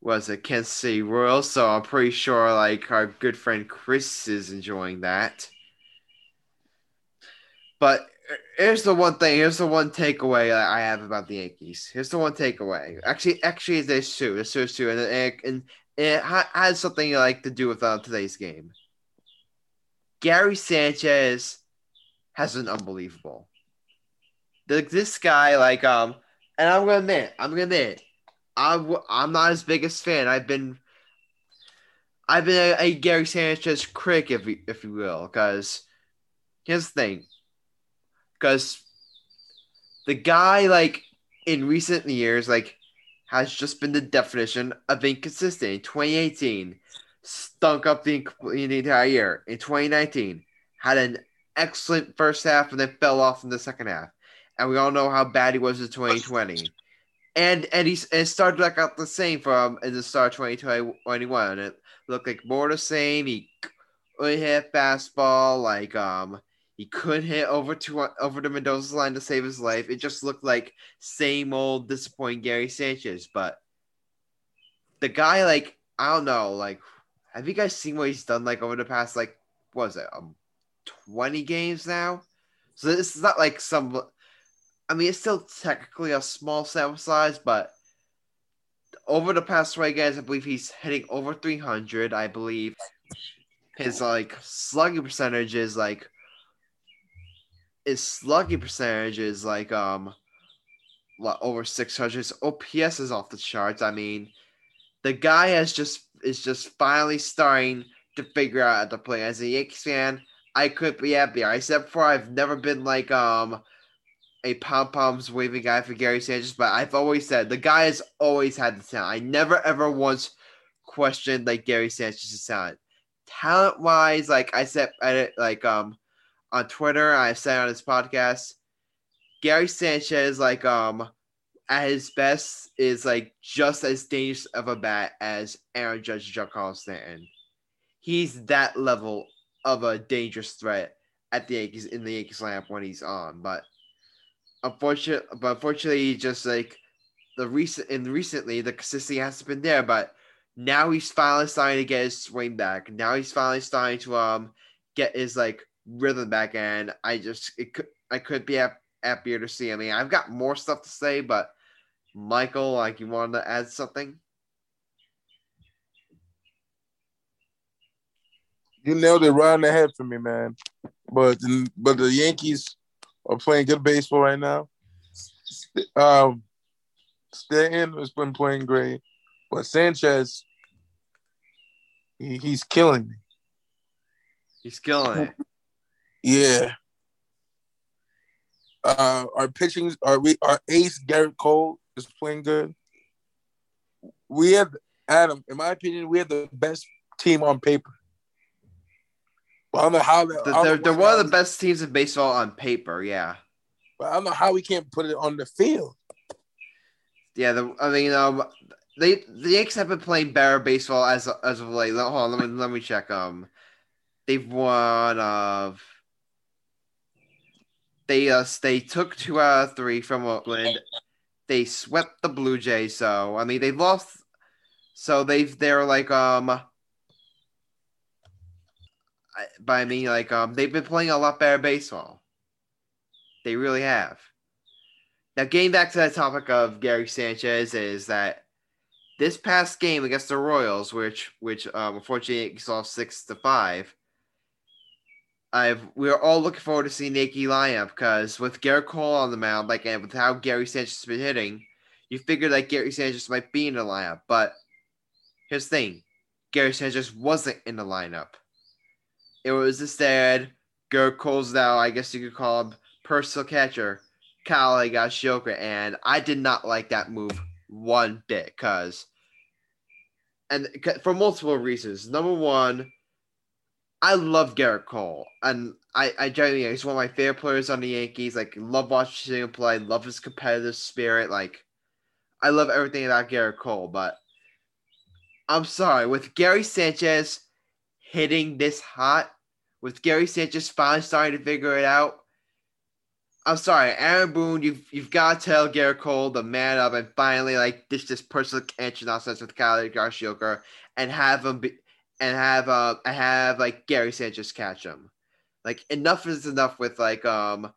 was 0.00 0.28
it 0.28 0.42
Kansas 0.44 0.72
City 0.72 1.02
Royals. 1.02 1.50
So 1.50 1.68
I'm 1.68 1.82
pretty 1.82 2.10
sure 2.10 2.52
like 2.54 2.90
our 2.90 3.06
good 3.06 3.36
friend 3.36 3.68
Chris 3.68 4.28
is 4.28 4.50
enjoying 4.50 5.02
that. 5.02 5.48
But 7.78 8.06
here's 8.56 8.82
the 8.82 8.94
one 8.94 9.14
thing. 9.16 9.36
Here's 9.36 9.58
the 9.58 9.66
one 9.66 9.90
takeaway 9.90 10.52
I 10.52 10.80
have 10.80 11.02
about 11.02 11.28
the 11.28 11.36
Yankees. 11.36 11.90
Here's 11.92 12.10
the 12.10 12.18
one 12.18 12.32
takeaway. 12.32 13.00
Actually, 13.04 13.42
actually, 13.42 13.80
there's 13.82 14.16
two. 14.16 14.34
There's 14.34 14.52
two, 14.52 14.90
and 14.90 15.00
it, 15.00 15.40
and 15.44 15.62
it 15.96 16.22
has 16.22 16.78
something 16.78 17.12
like 17.12 17.42
to 17.42 17.50
do 17.50 17.68
with 17.68 17.82
uh, 17.82 17.98
today's 17.98 18.36
game. 18.36 18.72
Gary 20.20 20.56
Sanchez 20.56 21.58
has 22.32 22.54
been 22.54 22.68
unbelievable. 22.68 23.48
This 24.66 25.18
guy, 25.18 25.56
like, 25.56 25.82
um, 25.82 26.14
and 26.56 26.68
I'm 26.68 26.86
gonna 26.86 26.98
admit, 26.98 27.32
I'm 27.38 27.50
gonna 27.50 27.62
admit, 27.62 28.02
I'm 28.60 28.94
I'm 29.08 29.32
not 29.32 29.50
his 29.50 29.62
biggest 29.62 30.04
fan. 30.04 30.28
I've 30.28 30.46
been, 30.46 30.78
I've 32.28 32.44
been 32.44 32.76
a, 32.78 32.82
a 32.82 32.94
Gary 32.94 33.24
Sanchez 33.24 33.86
critic, 33.86 34.30
if 34.30 34.46
you, 34.46 34.58
if 34.68 34.84
you 34.84 34.92
will, 34.92 35.22
because 35.22 35.82
here's 36.64 36.90
the 36.90 37.00
thing, 37.00 37.24
because 38.34 38.82
the 40.06 40.14
guy, 40.14 40.66
like, 40.66 41.02
in 41.46 41.66
recent 41.66 42.06
years, 42.06 42.50
like, 42.50 42.76
has 43.28 43.50
just 43.50 43.80
been 43.80 43.92
the 43.92 44.00
definition 44.02 44.74
of 44.90 45.04
inconsistent. 45.06 45.72
In 45.72 45.80
2018, 45.80 46.76
stunk 47.22 47.86
up 47.86 48.04
the, 48.04 48.26
the 48.42 48.78
entire 48.78 49.06
year. 49.06 49.42
In 49.46 49.56
2019, 49.56 50.44
had 50.78 50.98
an 50.98 51.18
excellent 51.56 52.14
first 52.18 52.44
half 52.44 52.72
and 52.72 52.80
then 52.80 52.94
fell 53.00 53.20
off 53.20 53.42
in 53.42 53.48
the 53.48 53.58
second 53.58 53.86
half. 53.86 54.10
And 54.58 54.68
we 54.68 54.76
all 54.76 54.90
know 54.90 55.08
how 55.08 55.24
bad 55.24 55.54
he 55.54 55.58
was 55.58 55.80
in 55.80 55.88
2020. 55.88 56.68
And 57.40 57.66
and 57.72 57.88
he 57.88 57.98
and 58.12 58.28
started 58.28 58.60
back 58.60 58.76
out 58.76 58.98
the 58.98 59.06
same 59.06 59.40
from 59.40 59.78
in 59.82 59.94
the 59.94 60.02
start 60.02 60.34
of 60.34 60.36
2021. 60.36 61.58
It 61.58 61.74
looked 62.06 62.26
like 62.26 62.44
more 62.44 62.68
the 62.68 62.76
same. 62.76 63.24
He 63.24 63.48
couldn't 64.18 64.40
hit 64.40 64.70
fastball, 64.74 65.62
like 65.62 65.96
um 65.96 66.38
he 66.76 66.84
couldn't 66.84 67.22
hit 67.22 67.48
over 67.48 67.74
to 67.74 68.08
over 68.20 68.42
to 68.42 68.50
Mendoza's 68.50 68.92
line 68.92 69.14
to 69.14 69.22
save 69.22 69.42
his 69.42 69.58
life. 69.58 69.88
It 69.88 69.96
just 69.96 70.22
looked 70.22 70.44
like 70.44 70.74
same 70.98 71.54
old 71.54 71.88
disappointing 71.88 72.42
Gary 72.42 72.68
Sanchez. 72.68 73.26
But 73.32 73.56
the 75.00 75.08
guy, 75.08 75.46
like, 75.46 75.78
I 75.98 76.16
don't 76.16 76.26
know, 76.26 76.52
like 76.52 76.82
have 77.32 77.48
you 77.48 77.54
guys 77.54 77.74
seen 77.74 77.96
what 77.96 78.08
he's 78.08 78.24
done 78.24 78.44
like 78.44 78.60
over 78.60 78.76
the 78.76 78.84
past 78.84 79.16
like 79.16 79.34
what 79.72 79.86
was 79.86 79.96
it 79.96 80.08
um 80.12 80.34
20 81.10 81.42
games 81.44 81.86
now. 81.86 82.20
So 82.74 82.88
this 82.88 83.16
is 83.16 83.22
not 83.22 83.38
like 83.38 83.62
some. 83.62 83.98
I 84.90 84.94
mean, 84.94 85.08
it's 85.08 85.20
still 85.20 85.46
technically 85.62 86.10
a 86.10 86.20
small 86.20 86.64
sample 86.64 86.96
size, 86.96 87.38
but 87.38 87.70
over 89.06 89.32
the 89.32 89.40
past 89.40 89.76
20 89.76 89.92
games, 89.92 90.18
I 90.18 90.22
believe 90.22 90.44
he's 90.44 90.72
hitting 90.72 91.04
over 91.08 91.32
300. 91.32 92.12
I 92.12 92.26
believe 92.26 92.74
his 93.76 94.00
like 94.00 94.36
slugging 94.40 95.04
percentage 95.04 95.54
is 95.54 95.76
like 95.76 96.10
his 97.84 98.00
slugging 98.02 98.58
percentage 98.58 99.20
is 99.20 99.44
like 99.44 99.70
um 99.70 100.12
over 101.40 101.62
600. 101.62 102.12
His 102.12 102.32
OPS 102.42 102.98
is 102.98 103.12
off 103.12 103.30
the 103.30 103.36
charts. 103.36 103.82
I 103.82 103.92
mean, 103.92 104.32
the 105.04 105.12
guy 105.12 105.48
has 105.48 105.72
just 105.72 106.00
is 106.24 106.42
just 106.42 106.76
finally 106.78 107.18
starting 107.18 107.84
to 108.16 108.24
figure 108.34 108.62
out 108.62 108.76
how 108.76 108.84
to 108.86 108.98
play. 108.98 109.22
As 109.22 109.40
a 109.40 109.46
Yankees 109.46 109.84
fan, 109.84 110.20
I 110.56 110.68
could 110.68 110.98
be 110.98 111.12
happier. 111.12 111.46
I 111.46 111.60
said 111.60 111.84
before 111.84 112.06
I've 112.06 112.32
never 112.32 112.56
been 112.56 112.82
like 112.82 113.12
um 113.12 113.62
a 114.44 114.54
pom 114.54 114.90
poms 114.90 115.30
waving 115.30 115.62
guy 115.62 115.82
for 115.82 115.94
Gary 115.94 116.20
Sanchez, 116.20 116.52
but 116.52 116.72
I've 116.72 116.94
always 116.94 117.26
said 117.26 117.48
the 117.48 117.56
guy 117.56 117.84
has 117.84 118.02
always 118.18 118.56
had 118.56 118.80
the 118.80 118.84
talent. 118.84 119.12
I 119.12 119.18
never 119.24 119.64
ever 119.64 119.90
once 119.90 120.30
questioned 120.84 121.46
like 121.46 121.66
Gary 121.66 121.90
Sanchez's 121.90 122.44
talent. 122.46 122.78
Talent 123.26 123.80
wise, 123.80 124.28
like 124.28 124.54
I 124.54 124.64
said 124.64 124.90
it 125.02 125.32
like 125.36 125.64
um 125.64 125.96
on 126.52 126.68
Twitter, 126.68 127.14
I 127.14 127.34
said 127.34 127.60
on 127.60 127.68
his 127.68 127.82
podcast, 127.82 128.54
Gary 129.42 129.68
Sanchez 129.68 130.38
like 130.38 130.64
um 130.64 131.08
at 131.68 131.88
his 131.88 132.10
best 132.10 132.70
is 132.76 133.04
like 133.04 133.32
just 133.40 133.84
as 133.84 134.04
dangerous 134.04 134.46
of 134.46 134.68
a 134.68 134.76
bat 134.76 135.12
as 135.20 135.56
Aaron 135.74 136.02
Judge 136.02 136.36
and 136.36 136.50
Giancarlo 136.50 136.76
Stanton. 136.76 137.26
He's 138.00 138.44
that 138.46 138.76
level 138.76 139.26
of 139.64 139.84
a 139.84 139.98
dangerous 139.98 140.54
threat 140.54 140.94
at 141.30 141.46
the 141.46 141.56
Yankees 141.56 141.84
in 141.84 142.02
the 142.02 142.12
Yankees 142.14 142.40
lineup 142.40 142.68
when 142.68 142.82
he's 142.82 143.02
on. 143.02 143.40
But 143.40 143.62
unfortunately, 144.62 145.38
but 145.40 145.52
unfortunately, 145.52 146.14
just 146.16 146.46
like 146.46 146.76
the 147.36 147.48
recent 147.48 147.90
and 147.90 148.06
recently, 148.06 148.60
the 148.60 148.72
consistency 148.72 149.18
hasn't 149.18 149.48
been 149.48 149.62
there. 149.62 149.82
But 149.82 150.14
now 150.56 150.90
he's 150.90 151.10
finally 151.10 151.46
starting 151.46 151.78
to 151.78 151.84
get 151.84 152.04
his 152.04 152.22
swing 152.22 152.56
back. 152.56 152.90
Now 152.90 153.14
he's 153.14 153.32
finally 153.32 153.60
starting 153.60 153.98
to 154.00 154.16
um 154.16 154.50
get 154.96 155.16
his 155.16 155.36
like 155.36 155.62
rhythm 155.86 156.28
back, 156.30 156.54
and 156.54 156.94
I 157.02 157.18
just 157.18 157.52
it 157.58 157.74
could 157.74 157.86
I 158.10 158.18
could 158.18 158.46
be 158.46 158.60
happier 159.02 159.38
to 159.38 159.48
see. 159.48 159.72
I 159.72 159.76
mean, 159.76 159.92
I've 159.92 160.10
got 160.10 160.30
more 160.30 160.56
stuff 160.56 160.82
to 160.82 160.88
say, 160.88 161.20
but 161.20 161.50
Michael, 162.14 162.72
like, 162.72 163.00
you 163.00 163.06
wanted 163.06 163.38
to 163.38 163.48
add 163.48 163.68
something? 163.68 164.16
You 168.82 168.94
nailed 168.94 169.24
it 169.24 169.30
right 169.30 169.52
on 169.52 169.60
the 169.60 169.70
head 169.70 169.90
for 169.96 170.04
me, 170.04 170.18
man. 170.18 170.56
But 171.12 171.38
but 171.76 171.98
the 171.98 172.10
Yankees 172.10 172.76
are 173.30 173.38
playing 173.38 173.66
good 173.66 173.82
baseball 173.82 174.20
right 174.20 174.38
now. 174.38 174.68
Um, 175.94 176.42
Stanton 177.32 177.92
has 177.98 178.10
been 178.10 178.32
playing 178.32 178.66
great, 178.66 179.00
but 179.50 179.64
Sanchez, 179.66 180.44
he, 182.18 182.38
he's 182.38 182.64
killing 182.64 183.08
me. 183.08 183.14
He's 184.62 184.80
killing 184.80 185.18
it. 185.18 185.34
Yeah. 186.22 186.72
Uh, 188.82 189.26
our 189.36 189.48
pitching, 189.48 189.94
our 190.02 190.18
we, 190.18 190.36
our 190.42 190.60
ace 190.68 191.00
Gerrit 191.06 191.36
Cole 191.36 191.78
is 191.96 192.08
playing 192.18 192.42
good. 192.42 192.74
We 194.28 194.52
have 194.52 194.74
Adam, 195.08 195.44
in 195.48 195.56
my 195.56 195.68
opinion, 195.68 196.08
we 196.08 196.18
have 196.18 196.28
the 196.28 196.48
best 196.52 196.86
team 197.18 197.42
on 197.42 197.60
paper. 197.60 197.99
I 199.74 199.82
don't 199.82 199.92
know 199.92 199.98
how 200.00 200.24
they're, 200.24 200.42
they're, 200.42 200.76
they're 200.78 200.92
one 200.92 201.18
of 201.18 201.24
the 201.24 201.30
best 201.30 201.60
teams 201.60 201.80
in 201.80 201.90
baseball 201.90 202.32
on 202.32 202.50
paper, 202.50 203.02
yeah. 203.02 203.36
But 203.98 204.08
I 204.08 204.14
don't 204.14 204.24
know 204.24 204.32
how 204.32 204.52
we 204.52 204.62
can't 204.62 204.90
put 204.90 205.06
it 205.06 205.14
on 205.16 205.36
the 205.36 205.46
field. 205.46 205.94
Yeah, 207.36 207.52
the, 207.52 207.74
I 207.80 207.90
mean, 207.90 208.12
um, 208.12 208.42
they 208.98 209.22
the 209.28 209.50
Yankees 209.50 209.76
have 209.76 209.88
been 209.88 210.00
playing 210.00 210.32
better 210.32 210.58
baseball 210.58 211.04
as 211.04 211.28
as 211.44 211.60
of 211.60 211.68
late. 211.68 211.94
Hold 211.94 212.14
on, 212.14 212.30
let 212.32 212.40
me 212.40 212.46
let 212.46 212.70
me 212.70 212.80
check. 212.80 213.10
Um, 213.10 213.46
they've 214.26 214.46
won 214.46 215.18
of. 215.18 215.82
They 218.08 218.30
uh 218.30 218.44
they 218.62 218.80
took 218.80 219.14
two 219.14 219.40
out 219.40 219.70
of 219.70 219.76
three 219.76 220.00
from 220.00 220.26
Oakland. 220.26 220.80
They 221.46 221.64
swept 221.64 222.22
the 222.22 222.28
Blue 222.28 222.58
Jays, 222.58 222.96
so 222.96 223.36
I 223.36 223.44
mean 223.44 223.60
they've 223.60 223.76
lost. 223.76 224.08
So 224.94 225.24
they've 225.24 225.56
they're 225.58 225.84
like 225.84 226.10
um 226.10 226.60
by 229.60 229.84
me 229.84 230.08
like 230.08 230.32
um 230.32 230.54
they've 230.54 230.72
been 230.72 230.84
playing 230.84 231.10
a 231.10 231.18
lot 231.18 231.38
better 231.38 231.58
baseball. 231.58 232.22
They 233.44 233.56
really 233.56 233.82
have. 233.82 234.18
Now 235.36 235.44
getting 235.44 235.70
back 235.70 235.92
to 235.92 235.98
that 235.98 236.14
topic 236.14 236.50
of 236.50 236.80
Gary 236.80 237.08
Sanchez 237.08 237.74
is 237.74 238.06
that 238.06 238.44
this 239.18 239.36
past 239.36 239.80
game 239.80 240.04
against 240.04 240.28
the 240.28 240.36
Royals, 240.36 240.92
which 240.92 241.32
which 241.40 241.66
um 241.74 241.96
unfortunately 241.96 242.58
saw 242.58 242.82
six 242.82 243.24
to 243.26 243.34
five. 243.34 243.94
I've 245.52 245.80
we're 245.94 246.18
all 246.18 246.40
looking 246.40 246.60
forward 246.60 246.84
to 246.84 246.90
seeing 246.90 247.16
Yankee 247.16 247.46
lineup 247.46 247.88
because 247.88 248.38
with 248.38 248.60
Gerrit 248.60 248.86
Cole 248.86 249.14
on 249.14 249.30
the 249.30 249.36
mound, 249.36 249.68
like 249.68 249.84
and 249.86 250.02
with 250.02 250.12
how 250.12 250.34
Gary 250.34 250.66
Sanchez 250.66 251.00
has 251.00 251.04
been 251.06 251.20
hitting, 251.20 251.64
you 252.08 252.18
figure 252.18 252.48
that 252.48 252.68
Gary 252.68 252.92
Sanchez 252.92 253.28
might 253.28 253.52
be 253.52 253.66
in 253.66 253.74
the 253.74 253.84
lineup. 253.84 254.20
But 254.28 254.54
here's 255.48 255.68
the 255.68 255.76
thing: 255.76 256.02
Gary 256.52 256.72
Sanchez 256.72 257.12
wasn't 257.12 257.58
in 257.66 257.76
the 257.76 257.84
lineup. 257.84 258.34
It 259.44 259.52
was 259.52 259.80
instead 259.80 260.52
Gerrit 260.92 261.18
Cole's 261.18 261.52
now, 261.52 261.78
I 261.78 261.90
guess 261.90 262.12
you 262.14 262.28
could 262.28 262.36
call 262.36 262.60
him 262.62 262.74
personal 263.04 263.46
catcher, 263.46 264.00
Kyle 264.46 264.76
Higashioka, 264.76 265.58
and 265.58 265.96
I 266.04 266.20
did 266.20 266.38
not 266.38 266.66
like 266.66 266.90
that 266.90 267.10
move 267.10 267.40
one 267.68 268.22
bit 268.26 268.46
because, 268.46 269.06
and 270.50 270.68
for 271.02 271.14
multiple 271.14 271.56
reasons. 271.56 272.08
Number 272.08 272.34
one, 272.34 272.90
I 274.02 274.14
love 274.14 274.54
Gerrit 274.54 274.86
Cole, 274.86 275.26
and 275.42 275.74
I, 275.94 276.12
I 276.18 276.30
genuinely 276.30 276.70
he's 276.70 276.84
one 276.84 276.94
of 276.94 276.96
my 276.96 277.08
favorite 277.08 277.40
players 277.40 277.70
on 277.70 277.80
the 277.80 277.88
Yankees. 277.88 278.34
Like, 278.34 278.54
love 278.56 278.90
watching 278.90 279.36
him 279.36 279.52
play, 279.52 279.78
love 279.78 280.04
his 280.04 280.20
competitive 280.20 280.76
spirit. 280.76 281.30
Like, 281.30 281.64
I 282.42 282.48
love 282.50 282.70
everything 282.70 283.04
about 283.04 283.28
Gerrit 283.28 283.58
Cole, 283.58 283.88
but 283.88 284.16
I'm 285.48 285.64
sorry 285.64 286.06
with 286.06 286.34
Gary 286.34 286.62
Sanchez 286.62 287.40
hitting 288.10 288.58
this 288.58 288.80
hot 288.80 289.30
with 289.82 290.02
Gary 290.02 290.26
Sanchez 290.26 290.68
finally 290.68 291.02
starting 291.02 291.38
to 291.38 291.44
figure 291.44 291.78
it 291.78 291.84
out. 291.84 292.16
I'm 293.46 293.56
sorry, 293.56 293.92
Aaron 293.96 294.32
Boone, 294.32 294.62
you've 294.62 294.84
you've 294.92 295.10
got 295.10 295.40
to 295.40 295.46
tell 295.46 295.68
Gerrit 295.68 295.98
Cole 295.98 296.30
the 296.30 296.42
man 296.42 296.78
up 296.78 296.92
and 296.92 297.08
finally 297.16 297.56
like 297.56 297.88
ditch 297.88 298.06
this 298.06 298.20
personal 298.20 298.64
catch 298.64 299.02
nonsense 299.02 299.40
with 299.40 299.54
Kyle 299.54 299.82
Higashioka 299.82 300.60
and 300.96 301.10
have 301.10 301.46
him 301.46 301.60
be, 301.60 301.72
and 302.20 302.36
have 302.36 302.68
uh 302.68 302.96
have 303.06 303.58
like 303.58 303.86
Gary 303.86 304.12
Sanchez 304.12 304.52
catch 304.52 304.84
him. 304.84 305.10
Like 305.64 305.84
enough 305.88 306.26
is 306.26 306.46
enough 306.46 306.78
with 306.78 306.98
like 306.98 307.24
um 307.24 307.72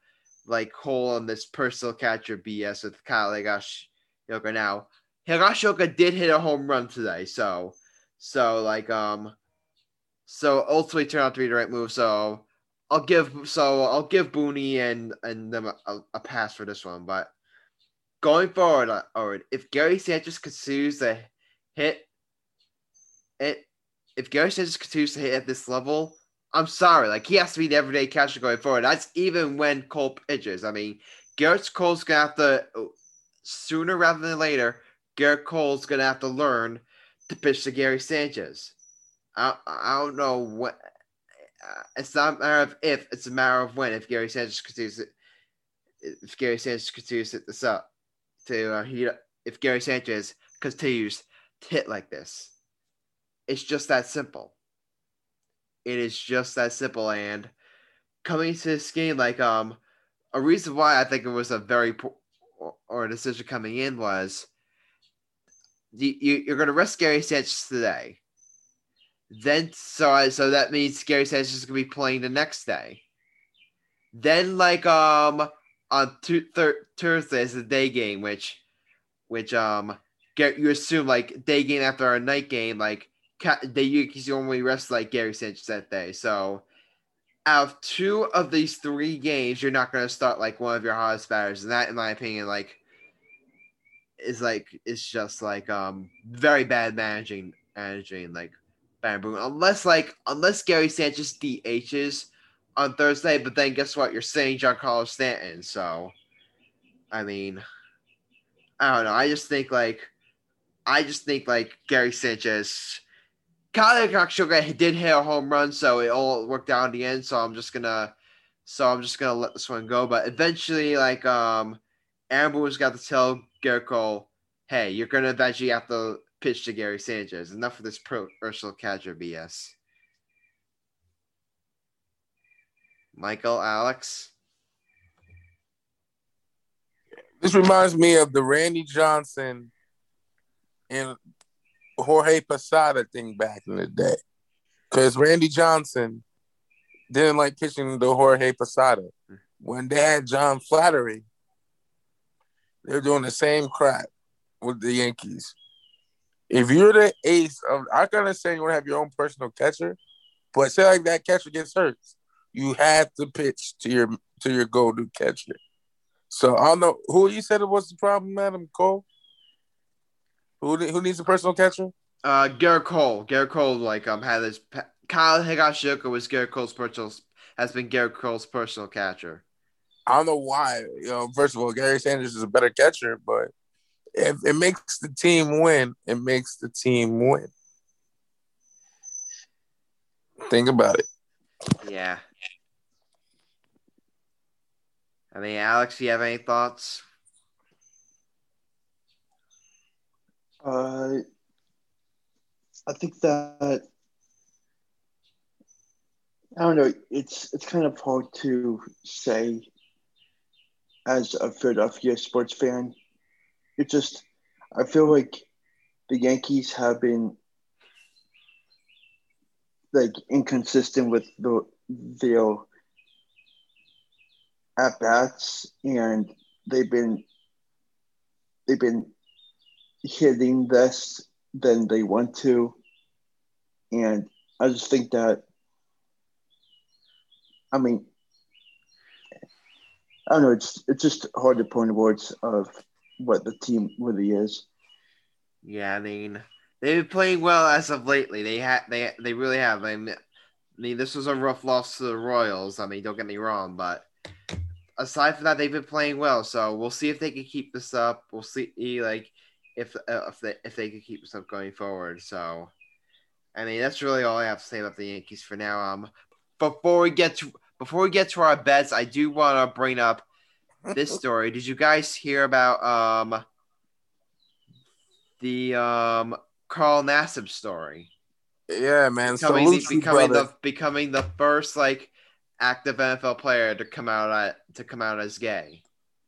like 0.46 0.74
Cole 0.74 1.12
on 1.12 1.26
this 1.26 1.46
personal 1.46 1.94
catcher 1.94 2.38
BS 2.38 2.84
with 2.84 3.02
Kyle 3.06 3.32
Higashioka. 3.32 4.54
Now 4.54 4.88
Higashioka 5.30 5.96
did 5.96 6.14
hit 6.14 6.30
a 6.30 6.40
home 6.40 6.68
run 6.68 6.90
today, 6.90 7.24
so 7.24 7.74
so 8.18 8.62
like 8.62 8.90
um 8.90 9.34
so 10.36 10.66
ultimately 10.68 11.06
turned 11.06 11.26
out 11.26 11.36
to 11.36 11.42
be 11.42 11.48
the 11.48 11.54
right 11.54 11.70
move. 11.70 11.92
So 11.92 12.44
I'll 12.90 13.04
give 13.06 13.32
so 13.46 13.84
I'll 13.84 14.08
give 14.08 14.32
Booney 14.32 14.78
and 14.78 15.14
and 15.22 15.54
them 15.54 15.68
a, 15.68 16.00
a 16.16 16.20
pass 16.20 16.56
for 16.56 16.66
this 16.66 16.84
one. 16.84 17.06
But 17.06 17.28
going 18.22 18.50
forward, 18.50 18.90
forward, 19.14 19.44
if 19.52 19.70
Gary 19.70 20.00
Sanchez 20.00 20.40
continues 20.40 20.98
to 21.00 21.20
hit 21.76 22.08
it, 23.40 23.66
if 24.18 24.32
Gary 24.32 24.50
Sanchez 24.50 24.76
continues 24.76 25.14
to 25.14 25.20
hit 25.20 25.36
at 25.36 25.46
this 25.46 25.68
level, 25.70 26.18
I'm 26.52 26.66
sorry, 26.66 27.10
like 27.10 27.28
he 27.28 27.36
has 27.36 27.54
to 27.54 27.60
be 27.60 27.68
the 27.68 27.76
everyday 27.76 28.08
catcher 28.08 28.40
going 28.40 28.58
forward. 28.58 28.86
That's 28.86 29.10
even 29.14 29.56
when 29.56 29.84
Cole 29.84 30.18
pitches. 30.28 30.64
I 30.64 30.72
mean, 30.72 30.98
Gerrit 31.38 31.72
Cole's 31.74 32.04
gonna 32.04 32.22
have 32.22 32.36
to 32.38 32.66
sooner 33.44 33.98
rather 33.98 34.28
than 34.28 34.40
later. 34.40 34.82
Gerrit 35.16 35.46
Cole's 35.46 35.86
gonna 35.86 36.02
have 36.02 36.22
to 36.22 36.28
learn 36.28 36.80
to 37.30 37.36
pitch 37.36 37.66
to 37.66 37.72
Gary 37.72 38.00
Sanchez. 38.00 38.74
I, 39.36 39.56
I 39.66 40.00
don't 40.00 40.16
know 40.16 40.40
what. 40.40 40.80
Uh, 41.64 41.84
it's 41.98 42.14
not 42.14 42.36
a 42.36 42.40
matter 42.40 42.62
of 42.62 42.76
if; 42.82 43.08
it's 43.12 43.28
a 43.28 43.32
matter 43.32 43.62
of 43.62 43.78
when. 43.78 43.94
If 43.94 44.08
Gary 44.08 44.30
Sanchez 44.30 44.62
continues, 44.62 44.98
to, 44.98 45.06
if 46.02 46.38
Gary 46.38 46.58
Sanchez 46.58 46.90
continues 46.90 47.32
to 47.32 47.38
hit 47.38 47.48
this 47.48 47.64
up, 47.64 47.90
to 48.48 48.74
uh, 48.74 48.84
heat 48.84 49.10
if 49.46 49.60
Gary 49.60 49.82
Sanchez 49.82 50.36
continues 50.62 51.24
to 51.62 51.70
hit 51.70 51.90
like 51.90 52.10
this, 52.10 52.52
it's 53.48 53.64
just 53.64 53.88
that 53.90 54.08
simple. 54.08 54.54
It 55.86 56.00
is 56.00 56.18
just 56.18 56.56
that 56.56 56.72
simple. 56.72 57.10
And 57.12 57.50
coming 58.24 58.54
to 58.54 58.64
this 58.64 58.92
game, 58.92 59.18
like 59.18 59.40
um, 59.40 59.76
a 60.34 60.40
reason 60.40 60.76
why 60.76 61.00
I 61.00 61.04
think 61.04 61.26
it 61.26 61.30
was 61.30 61.52
a 61.52 61.60
very 61.60 61.94
poor 61.94 62.16
or 62.88 63.06
a 63.06 63.10
decision 63.10 63.46
coming 63.46 63.78
in 63.78 63.98
was 63.98 64.48
you, 65.92 66.14
you 66.22 66.44
you're 66.48 66.58
going 66.58 66.68
to 66.68 66.74
rest 66.74 67.00
Gary 67.00 67.22
Sanchez 67.22 67.68
today 67.68 68.20
then 69.42 69.72
so 69.74 70.30
so 70.30 70.52
that 70.52 70.72
means 70.72 71.04
Gary 71.04 71.26
Sanchez 71.26 71.54
is 71.54 71.66
gonna 71.66 71.76
be 71.76 71.86
playing 71.86 72.22
the 72.22 72.30
next 72.30 72.66
day. 72.66 73.02
Then 74.14 74.58
like 74.58 74.86
um 74.86 75.50
on 75.90 76.18
two, 76.22 76.46
thir- 76.54 76.88
Thursday 76.98 77.42
is 77.42 77.54
the 77.54 77.64
day 77.64 77.90
game, 77.90 78.22
which 78.22 78.62
which 79.28 79.54
um 79.54 79.98
get 80.36 80.60
you 80.60 80.70
assume 80.70 81.08
like 81.08 81.46
day 81.46 81.64
game 81.64 81.82
after 81.82 82.14
a 82.14 82.20
night 82.20 82.50
game, 82.50 82.78
like 82.78 83.10
the 83.64 83.84
Yankees 83.84 84.28
normally 84.28 84.62
rest 84.62 84.92
like 84.92 85.12
Gary 85.12 85.34
Sanchez 85.34 85.66
that 85.66 85.90
day. 85.90 86.12
So 86.12 86.64
out 87.46 87.68
of 87.68 87.82
two 87.82 88.26
of 88.34 88.52
these 88.52 88.78
three 88.78 89.18
games, 89.18 89.62
you're 89.62 89.72
not 89.72 89.92
gonna 89.92 90.10
start 90.10 90.40
like 90.40 90.60
one 90.60 90.76
of 90.76 90.84
your 90.84 90.94
hottest 90.94 91.30
batters, 91.30 91.64
and 91.64 91.72
that, 91.72 91.90
in 91.90 91.96
my 91.96 92.12
opinion, 92.12 92.48
like 92.48 92.76
is 94.20 94.42
like 94.42 94.80
it's 94.86 95.06
just 95.06 95.42
like 95.42 95.70
um 95.70 96.10
very 96.30 96.64
bad 96.64 96.96
managing 96.96 97.54
managing 97.76 98.32
like 98.32 98.52
Boone. 99.04 99.38
Unless 99.38 99.86
like 99.86 100.16
unless 100.28 100.64
Gary 100.64 100.90
Sanchez 100.90 101.38
DHs 101.38 102.28
on 102.78 102.96
Thursday, 102.96 103.38
but 103.38 103.56
then 103.56 103.74
guess 103.74 103.96
what? 103.96 104.14
You're 104.14 104.22
saying 104.22 104.60
Giancarlo 104.60 105.08
Stanton, 105.08 105.62
so 105.62 106.12
I 107.12 107.24
mean, 107.24 107.62
I 108.80 108.96
don't 108.96 109.06
know. 109.06 109.14
I 109.14 109.28
just 109.28 109.48
think 109.48 109.72
like 109.72 110.00
I 110.86 111.04
just 111.04 111.26
think 111.26 111.48
like 111.48 111.78
Gary 111.88 112.12
Sanchez. 112.12 113.00
Kyle 113.74 114.08
Higashioka 114.08 114.78
did 114.78 114.94
hit 114.94 115.10
a 115.10 115.24
home 115.24 115.50
run, 115.52 115.72
so 115.72 116.00
it 116.00 116.10
all 116.10 116.48
worked 116.48 116.70
out 116.70 116.86
in 116.86 116.92
the 116.92 117.06
end. 117.06 117.26
So 117.26 117.38
I'm 117.38 117.56
just 117.56 117.74
gonna, 117.74 118.14
so 118.66 118.88
I'm 118.88 119.02
just 119.02 119.18
gonna 119.18 119.34
let 119.34 119.54
this 119.54 119.68
one 119.68 119.88
go. 119.88 120.06
But 120.06 120.28
eventually, 120.28 120.96
like 120.96 121.26
um, 121.26 121.80
Boone's 122.30 122.78
got 122.78 122.96
to 122.96 123.04
tell 123.04 123.42
Cole, 123.88 124.30
"Hey, 124.68 124.92
you're 124.92 125.08
gonna 125.08 125.30
eventually 125.30 125.70
have 125.70 125.88
to 125.88 126.20
pitch 126.44 126.66
to 126.66 126.74
Gary 126.74 127.00
Sanchez. 127.00 127.52
Enough 127.52 127.80
of 127.80 127.86
this 127.86 127.98
pro 127.98 128.28
Ursula 128.44 128.74
catcher 128.74 129.16
BS. 129.16 129.70
Michael, 133.16 133.62
Alex. 133.62 134.30
This 137.40 137.56
reminds 137.56 137.96
me 137.96 138.18
of 138.18 138.34
the 138.34 138.44
Randy 138.44 138.84
Johnson 138.84 139.72
and 140.90 141.16
Jorge 141.98 142.42
Posada 142.42 143.06
thing 143.06 143.38
back 143.38 143.64
in 143.66 143.78
the 143.78 143.88
day. 143.88 144.16
Because 144.92 145.16
Randy 145.16 145.48
Johnson 145.48 146.24
didn't 147.10 147.38
like 147.38 147.58
pitching 147.58 147.98
to 147.98 148.06
Jorge 148.14 148.52
Posada. 148.52 149.04
When 149.62 149.88
they 149.88 150.02
had 150.02 150.28
John 150.28 150.60
Flaherty, 150.60 151.24
they 152.84 152.96
were 152.96 153.02
doing 153.02 153.22
the 153.22 153.32
same 153.32 153.70
crap 153.70 154.08
with 154.62 154.82
the 154.82 154.92
Yankees. 154.92 155.56
If 156.54 156.70
you're 156.70 156.94
the 156.94 157.12
ace 157.26 157.60
of, 157.68 157.86
I'm 157.92 158.08
gonna 158.12 158.34
say 158.34 158.54
you 158.54 158.62
want 158.62 158.72
to 158.72 158.76
have 158.76 158.86
your 158.86 159.00
own 159.00 159.10
personal 159.18 159.50
catcher, 159.50 159.98
but 160.54 160.72
say 160.72 160.86
like 160.86 161.04
that 161.06 161.26
catcher 161.26 161.50
gets 161.50 161.74
hurt, 161.76 161.98
you 162.52 162.74
have 162.74 163.12
to 163.16 163.26
pitch 163.26 163.74
to 163.80 163.90
your 163.90 164.10
to 164.42 164.54
your 164.54 164.66
go-to 164.66 165.10
catcher. 165.18 165.56
So 166.30 166.56
I 166.56 166.66
don't 166.66 166.80
know 166.80 166.98
who 167.08 167.28
you 167.28 167.42
said 167.42 167.62
it 167.62 167.66
was 167.66 167.90
the 167.90 167.96
problem, 167.96 168.36
Madam 168.36 168.70
Cole. 168.72 169.04
Who 170.62 170.78
who 170.78 171.02
needs 171.02 171.20
a 171.20 171.24
personal 171.24 171.56
catcher? 171.56 171.90
Uh, 172.24 172.50
Gerrit 172.50 172.86
Cole. 172.86 173.26
Gerrit 173.26 173.50
Cole 173.50 173.76
like 173.76 174.08
um 174.08 174.22
had 174.22 174.44
his 174.44 174.60
Kyle 175.10 175.44
Higashioka 175.44 176.06
was 176.06 176.28
Gerrit 176.28 176.52
Cole's 176.52 176.74
personal 176.74 177.12
has 177.58 177.72
been 177.72 177.90
Gerrit 177.90 178.14
Cole's 178.14 178.46
personal 178.46 178.88
catcher. 178.88 179.44
I 180.06 180.18
don't 180.18 180.28
know 180.28 180.38
why. 180.38 180.84
You 181.02 181.08
know, 181.08 181.30
first 181.34 181.56
of 181.56 181.62
all, 181.62 181.72
Gary 181.72 182.00
Sanders 182.00 182.36
is 182.36 182.44
a 182.44 182.48
better 182.48 182.70
catcher, 182.70 183.20
but 183.26 183.50
if 184.14 184.38
it 184.46 184.56
makes 184.56 185.00
the 185.00 185.10
team 185.10 185.62
win, 185.62 185.96
it 186.06 186.16
makes 186.16 186.58
the 186.58 186.70
team 186.70 187.20
win. 187.28 187.48
Think 190.50 190.70
about 190.70 191.00
it. 191.00 191.06
Yeah. 191.88 192.20
I 195.36 195.40
mean, 195.40 195.58
Alex, 195.58 196.00
you 196.00 196.10
have 196.10 196.22
any 196.22 196.38
thoughts? 196.38 197.02
Uh, 200.64 201.18
I 202.88 202.94
think 202.94 203.20
that 203.22 203.82
I 206.58 206.62
don't 206.62 206.76
know. 206.76 206.94
It's 207.10 207.54
it's 207.54 207.66
kind 207.66 207.86
of 207.86 208.00
hard 208.00 208.26
to 208.42 208.80
say 209.04 209.62
as 211.08 211.34
a 211.34 211.52
Philadelphia 211.52 212.16
sports 212.16 212.54
fan. 212.54 212.94
It 213.78 213.90
just 213.90 214.24
I 214.76 214.84
feel 214.86 215.10
like 215.12 215.36
the 216.10 216.20
Yankees 216.20 216.74
have 216.74 217.00
been 217.02 217.38
like 219.94 220.12
inconsistent 220.30 221.10
with 221.10 221.26
the 221.40 221.62
their 221.90 222.56
at 224.78 225.00
bats 225.00 225.68
and 225.84 226.30
they've 226.70 226.90
been 226.90 227.24
they've 228.68 228.80
been 228.80 229.06
hitting 230.04 230.68
less 230.70 231.22
than 231.54 231.88
they 231.88 232.04
want 232.04 232.36
to. 232.38 232.74
And 233.92 234.30
I 234.60 234.70
just 234.70 234.90
think 234.90 235.12
that 235.12 235.44
I 237.72 237.78
mean, 237.78 238.06
I 240.30 240.34
don't 240.36 240.44
know. 240.44 240.52
It's 240.52 240.84
it's 240.88 241.02
just 241.02 241.28
hard 241.36 241.58
to 241.58 241.66
point 241.66 241.94
words 241.94 242.34
of 242.44 242.68
what 243.26 243.44
the 243.44 243.56
team 243.58 243.90
really 244.00 244.32
is. 244.32 244.66
Yeah, 245.64 245.96
I 245.96 246.00
mean, 246.00 246.42
they've 246.82 247.04
been 247.04 247.10
playing 247.10 247.42
well 247.42 247.68
as 247.68 247.90
of 247.90 248.06
lately. 248.06 248.44
They 248.44 248.60
had 248.60 248.82
they 248.90 249.12
they 249.20 249.34
really 249.34 249.58
have. 249.58 249.84
I 249.84 249.96
mean, 249.96 250.16
I 250.16 250.82
mean, 250.82 250.98
this 250.98 251.16
was 251.16 251.28
a 251.28 251.36
rough 251.36 251.64
loss 251.64 251.98
to 251.98 252.04
the 252.04 252.18
Royals. 252.18 252.80
I 252.80 252.86
mean, 252.86 253.04
don't 253.04 253.18
get 253.18 253.26
me 253.26 253.38
wrong, 253.38 253.76
but 253.76 254.06
aside 254.98 255.36
from 255.36 255.46
that, 255.46 255.58
they've 255.58 255.72
been 255.72 255.84
playing 255.84 256.18
well. 256.18 256.44
So 256.44 256.76
we'll 256.76 256.90
see 256.90 257.10
if 257.10 257.20
they 257.20 257.32
can 257.32 257.44
keep 257.44 257.74
this 257.74 257.94
up. 257.94 258.24
We'll 258.32 258.44
see 258.44 258.74
like 259.02 259.32
if 259.76 259.96
uh, 259.96 260.28
if 260.28 260.40
they 260.40 260.56
if 260.64 260.76
they 260.76 260.90
can 260.90 261.02
keep 261.02 261.22
this 261.22 261.36
up 261.36 261.48
going 261.48 261.72
forward. 261.72 262.22
So, 262.22 262.70
I 263.56 263.66
mean, 263.66 263.80
that's 263.80 264.02
really 264.02 264.24
all 264.24 264.38
I 264.38 264.46
have 264.46 264.60
to 264.60 264.68
say 264.68 264.80
about 264.80 264.98
the 264.98 265.08
Yankees 265.08 265.44
for 265.44 265.56
now. 265.56 265.80
Um, 265.80 266.10
before 266.60 267.02
we 267.02 267.12
get 267.12 267.38
to 267.38 267.52
before 267.80 268.02
we 268.02 268.10
get 268.10 268.30
to 268.30 268.42
our 268.42 268.56
bets, 268.56 268.94
I 268.94 269.06
do 269.06 269.30
want 269.30 269.58
to 269.58 269.76
bring 269.76 270.00
up 270.00 270.22
this 270.84 271.12
story. 271.12 271.52
Did 271.52 271.66
you 271.66 271.76
guys 271.76 272.14
hear 272.16 272.44
about 272.44 272.84
um 272.84 273.46
the 275.42 275.76
um 275.76 276.36
Carl 276.68 277.04
Nassib 277.04 277.50
story? 277.50 278.10
Yeah, 278.70 279.10
man. 279.10 279.36
Becoming, 279.36 279.72
the, 279.72 279.86
becoming 279.90 280.32
the 280.32 280.54
becoming 280.62 281.12
the 281.12 281.24
first 281.38 281.76
like 281.76 282.10
active 282.60 282.98
NFL 282.98 283.38
player 283.38 283.76
to 283.76 283.86
come 283.86 284.08
out 284.08 284.32
at, 284.32 284.56
to 284.76 284.84
come 284.84 285.02
out 285.02 285.20
as 285.20 285.38
gay. 285.38 285.84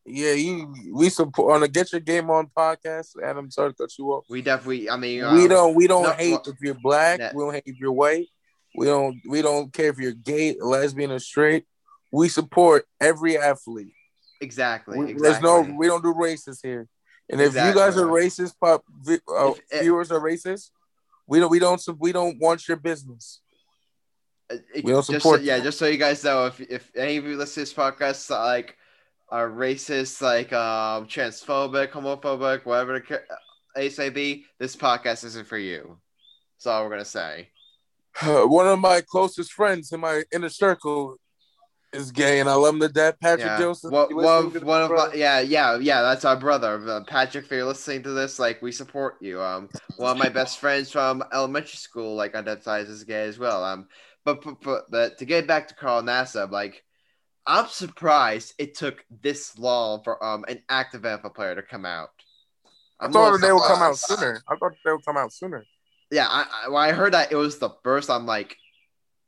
Yeah, 0.05 0.33
you 0.33 0.71
we 0.93 1.09
support 1.09 1.55
on 1.55 1.63
a 1.63 1.67
Get 1.67 1.91
Your 1.91 2.01
Game 2.01 2.29
On 2.29 2.47
podcast. 2.55 3.15
Adam, 3.23 3.49
sorry 3.49 3.71
to 3.71 3.75
cut 3.75 3.97
you 3.97 4.11
off. 4.11 4.25
We 4.29 4.43
definitely, 4.43 4.87
I 4.87 4.97
mean, 4.97 5.19
we 5.33 5.43
um, 5.43 5.47
don't 5.47 5.75
we 5.75 5.87
don't 5.87 6.03
no, 6.03 6.11
hate 6.11 6.41
if 6.45 6.55
you're 6.61 6.75
black. 6.75 7.17
That, 7.17 7.33
we 7.33 7.43
don't 7.43 7.53
hate 7.53 7.63
if 7.65 7.79
you're 7.79 7.91
white. 7.91 8.27
We 8.75 8.85
don't 8.85 9.19
we 9.27 9.41
don't 9.41 9.73
care 9.73 9.89
if 9.89 9.97
you're 9.97 10.11
gay, 10.11 10.57
lesbian, 10.59 11.11
or 11.11 11.19
straight. 11.19 11.65
We 12.11 12.29
support 12.29 12.85
every 13.01 13.37
athlete. 13.37 13.94
Exactly. 14.45 14.99
We, 14.99 15.11
exactly. 15.11 15.27
There's 15.27 15.41
no 15.41 15.75
we 15.75 15.87
don't 15.87 16.03
do 16.03 16.13
racist 16.13 16.59
here. 16.61 16.87
And 17.29 17.41
if 17.41 17.47
exactly. 17.47 17.69
you 17.81 17.87
guys 17.87 17.97
are 17.97 18.05
racist, 18.05 18.53
pop 18.61 18.83
uh, 19.07 19.53
if, 19.71 19.81
viewers 19.81 20.11
are 20.11 20.19
racist, 20.19 20.69
we 21.27 21.39
don't 21.39 21.49
we 21.49 21.57
don't 21.57 21.81
we 21.99 22.11
don't 22.11 22.39
want 22.39 22.67
your 22.67 22.77
business. 22.77 23.41
Uh, 24.51 24.57
it, 24.75 24.85
we 24.85 24.91
don't 24.91 25.03
support. 25.03 25.39
Just, 25.39 25.47
yeah, 25.47 25.59
just 25.59 25.79
so 25.79 25.87
you 25.87 25.97
guys 25.97 26.23
know, 26.23 26.45
if 26.45 26.61
if 26.61 26.91
any 26.95 27.17
of 27.17 27.25
you 27.25 27.35
listen 27.35 27.55
to 27.55 27.59
this 27.61 27.73
podcast 27.73 28.29
like 28.29 28.77
are 29.29 29.49
racist, 29.49 30.21
like 30.21 30.53
um 30.53 31.07
transphobic, 31.07 31.89
homophobic, 31.89 32.63
whatever 32.65 32.99
the 32.99 33.21
case 33.75 33.97
may 33.97 34.09
be, 34.09 34.45
this 34.59 34.75
podcast 34.75 35.23
isn't 35.25 35.47
for 35.47 35.57
you. 35.57 35.97
That's 36.57 36.67
all 36.67 36.83
we're 36.83 36.91
gonna 36.91 37.05
say. 37.05 37.49
one 38.23 38.67
of 38.67 38.77
my 38.77 39.01
closest 39.01 39.51
friends 39.51 39.91
in 39.91 39.99
my 39.99 40.23
inner 40.31 40.49
circle 40.49 41.17
is 41.95 42.11
gay, 42.11 42.39
and 42.39 42.49
I 42.49 42.53
love 42.53 42.75
him 42.75 42.81
to 42.81 42.89
death. 42.89 43.15
Patrick 43.21 43.45
yeah. 43.45 43.57
Joseph. 43.57 43.93
Of, 43.93 44.63
one 44.63 44.81
of 44.81 44.91
my, 44.91 45.11
yeah, 45.13 45.39
yeah, 45.39 45.77
yeah. 45.77 46.01
That's 46.01 46.25
our 46.25 46.35
brother, 46.35 46.81
uh, 46.87 47.01
Patrick. 47.05 47.45
If 47.45 47.51
you're 47.51 47.65
listening 47.65 48.03
to 48.03 48.11
this, 48.11 48.39
like, 48.39 48.61
we 48.61 48.71
support 48.71 49.15
you. 49.21 49.41
Um, 49.41 49.69
one 49.97 50.11
of 50.11 50.17
my 50.17 50.29
best 50.29 50.59
friends 50.59 50.91
from 50.91 51.23
elementary 51.33 51.77
school, 51.77 52.15
like, 52.15 52.35
identifies 52.35 52.89
as 52.89 53.03
gay 53.03 53.23
as 53.23 53.39
well. 53.39 53.63
Um, 53.63 53.87
but 54.23 54.43
but, 54.43 54.61
but, 54.61 54.91
but 54.91 55.17
to 55.19 55.25
get 55.25 55.47
back 55.47 55.67
to 55.69 55.75
Carl 55.75 56.01
Nassib, 56.03 56.51
like, 56.51 56.83
I'm 57.47 57.67
surprised 57.67 58.53
it 58.57 58.75
took 58.75 59.05
this 59.21 59.57
long 59.57 60.03
for 60.03 60.23
um 60.23 60.45
an 60.47 60.63
active 60.67 61.03
NFL 61.03 61.35
player 61.35 61.55
to 61.55 61.61
come 61.61 61.85
out. 61.85 62.09
I'm 62.99 63.09
i 63.09 63.13
thought 63.13 63.41
they 63.41 63.51
would 63.51 63.61
come 63.63 63.81
out 63.81 63.97
sooner. 63.97 64.41
I 64.47 64.55
thought 64.55 64.71
they 64.83 64.91
would 64.91 65.05
come 65.05 65.17
out 65.17 65.31
sooner 65.31 65.65
yeah, 66.11 66.27
I, 66.29 66.45
I, 66.65 66.69
when 66.69 66.83
I 66.83 66.91
heard 66.91 67.13
that 67.13 67.31
it 67.31 67.35
was 67.35 67.57
the 67.57 67.71
first, 67.83 68.09
I'm 68.09 68.25
like, 68.25 68.57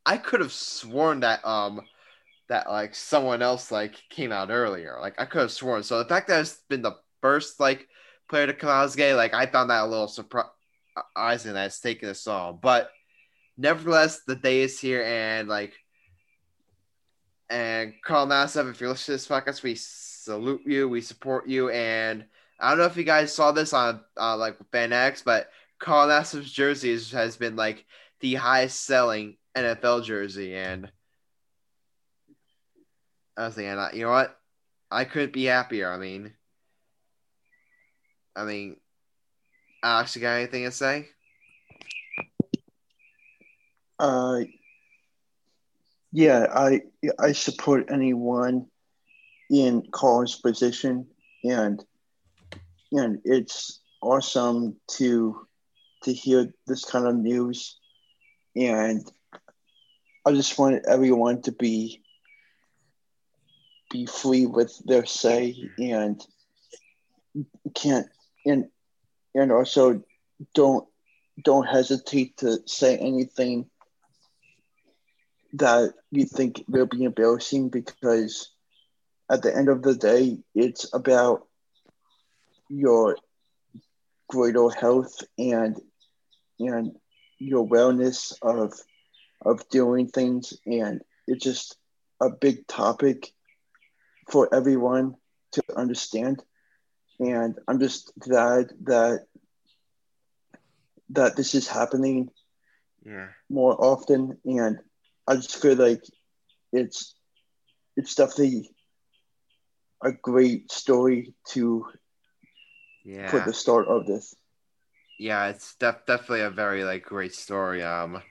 I 0.06 0.18
could 0.18 0.40
have 0.40 0.54
sworn 0.54 1.22
that 1.22 1.46
um 1.46 1.82
that 2.50 2.70
like 2.70 2.96
someone 2.96 3.42
else 3.42 3.72
like 3.72 4.02
came 4.10 4.32
out 4.32 4.50
earlier. 4.50 4.98
Like 5.02 5.20
I 5.20 5.26
could 5.26 5.42
have 5.42 5.52
sworn. 5.52 5.84
So 5.84 6.00
the 6.00 6.10
fact 6.10 6.28
that 6.28 6.42
it's 6.42 6.62
been 6.70 6.82
the 6.82 6.96
first 7.22 7.60
like 7.60 7.88
player 8.30 8.48
to 8.48 8.54
come 8.54 8.70
out 8.70 8.86
as 8.86 8.96
gay, 8.96 9.14
like 9.14 9.34
I 9.34 9.46
found 9.46 9.70
that 9.70 9.84
a 9.84 9.88
little 9.88 10.08
surprising 10.08 11.54
that 11.54 11.66
it's 11.66 11.80
taken 11.80 12.10
us 12.10 12.28
all. 12.28 12.54
But 12.54 12.90
nevertheless, 13.58 14.22
the 14.26 14.36
day 14.36 14.62
is 14.62 14.80
here, 14.80 15.04
and 15.04 15.48
like, 15.48 15.74
and 17.50 17.94
Carl 18.04 18.28
Nassib, 18.28 18.70
if 18.70 18.80
you're 18.80 18.90
listening 18.90 19.18
to 19.18 19.24
this 19.24 19.28
podcast, 19.28 19.64
we 19.64 19.76
salute 19.76 20.62
you, 20.66 20.88
we 20.90 21.02
support 21.02 21.48
you, 21.48 21.70
and 21.70 22.26
I 22.60 22.70
don't 22.70 22.80
know 22.80 22.86
if 22.86 22.98
you 22.98 23.04
guys 23.04 23.34
saw 23.34 23.52
this 23.52 23.74
on 23.74 24.02
uh, 24.20 24.38
like 24.38 24.58
Fan 24.72 24.94
X, 24.94 25.22
but 25.22 25.50
Carl 25.80 26.08
Nassib's 26.08 26.52
jersey 26.52 26.92
has 27.12 27.38
been 27.38 27.56
like 27.56 27.86
the 28.20 28.36
highest 28.36 28.86
selling 28.86 29.38
NFL 29.56 30.04
jersey, 30.04 30.56
and 30.56 30.92
I 33.38 33.46
was 33.46 33.56
thinking, 33.56 33.78
you 33.94 34.06
know 34.06 34.12
what? 34.12 34.36
I 34.90 35.06
couldn't 35.06 35.34
be 35.34 35.46
happier. 35.46 35.92
I 35.92 35.98
mean, 35.98 36.34
I 38.36 38.46
mean, 38.46 38.78
Alex, 39.84 40.16
you 40.16 40.22
got 40.22 40.38
anything 40.38 40.64
to 40.64 40.72
say? 40.72 41.08
Uh, 44.00 44.40
yeah, 46.12 46.48
I 46.54 46.82
I 47.20 47.32
support 47.34 47.92
anyone 47.92 48.68
in 49.50 49.84
Carl's 49.92 50.36
position, 50.36 51.06
and 51.44 51.84
and 52.92 53.20
it's 53.24 53.82
awesome 54.02 54.78
to 54.98 55.48
to 56.04 56.14
hear 56.14 56.54
this 56.66 56.86
kind 56.86 57.06
of 57.06 57.16
news. 57.16 57.78
And 58.56 59.10
I 60.26 60.32
just 60.32 60.58
want 60.58 60.86
everyone 60.88 61.42
to 61.44 61.52
be 61.52 62.04
be 63.90 64.06
free 64.06 64.46
with 64.46 64.78
their 64.86 65.06
say 65.06 65.56
and 65.78 66.22
can't 67.76 68.08
and 68.46 68.66
and 69.36 69.52
also 69.52 70.02
don't 70.54 70.88
don't 71.44 71.68
hesitate 71.68 72.38
to 72.38 72.60
say 72.66 72.98
anything 72.98 73.70
that 75.54 75.94
you 76.12 76.26
think 76.26 76.64
will 76.68 76.86
be 76.86 77.04
embarrassing 77.04 77.70
because 77.70 78.50
at 79.30 79.42
the 79.42 79.56
end 79.56 79.70
of 79.70 79.82
the 79.82 79.96
day 79.96 80.38
it's 80.56 80.94
about 80.94 81.48
your 82.70 83.18
greater 84.28 84.70
health 84.70 85.24
and 85.38 85.80
and 86.60 86.92
your 87.40 87.68
wellness 87.68 88.34
of 88.42 88.74
of 89.42 89.68
doing 89.70 90.08
things. 90.08 90.54
And 90.66 91.02
it's 91.28 91.44
just 91.44 91.78
a 92.22 92.30
big 92.30 92.68
topic 92.68 93.32
for 94.30 94.54
everyone 94.54 95.16
to 95.54 95.64
understand 95.76 96.44
and 97.20 97.56
i'm 97.68 97.80
just 97.80 98.12
glad 98.20 98.68
that 98.84 99.26
that 101.10 101.36
this 101.36 101.56
is 101.56 101.68
happening 101.68 102.30
Yeah. 103.06 103.28
more 103.50 103.76
often 103.80 104.38
and 104.46 104.78
i 105.28 105.36
just 105.36 105.62
feel 105.62 105.76
like 105.76 106.02
it's 106.74 107.16
it's 107.96 108.16
definitely 108.16 108.70
a 110.04 110.12
great 110.12 110.72
story 110.72 111.34
to 111.50 111.86
Yeah. 113.04 113.30
for 113.32 113.40
the 113.40 113.54
start 113.54 113.88
of 113.88 114.06
this 114.06 114.36
Yeah, 115.18 115.48
it's 115.48 115.76
def- 115.76 116.06
definitely 116.06 116.42
a 116.42 116.50
very 116.52 116.84
like 116.84 117.04
great 117.04 117.34
story. 117.34 117.82
Um, 117.84 118.22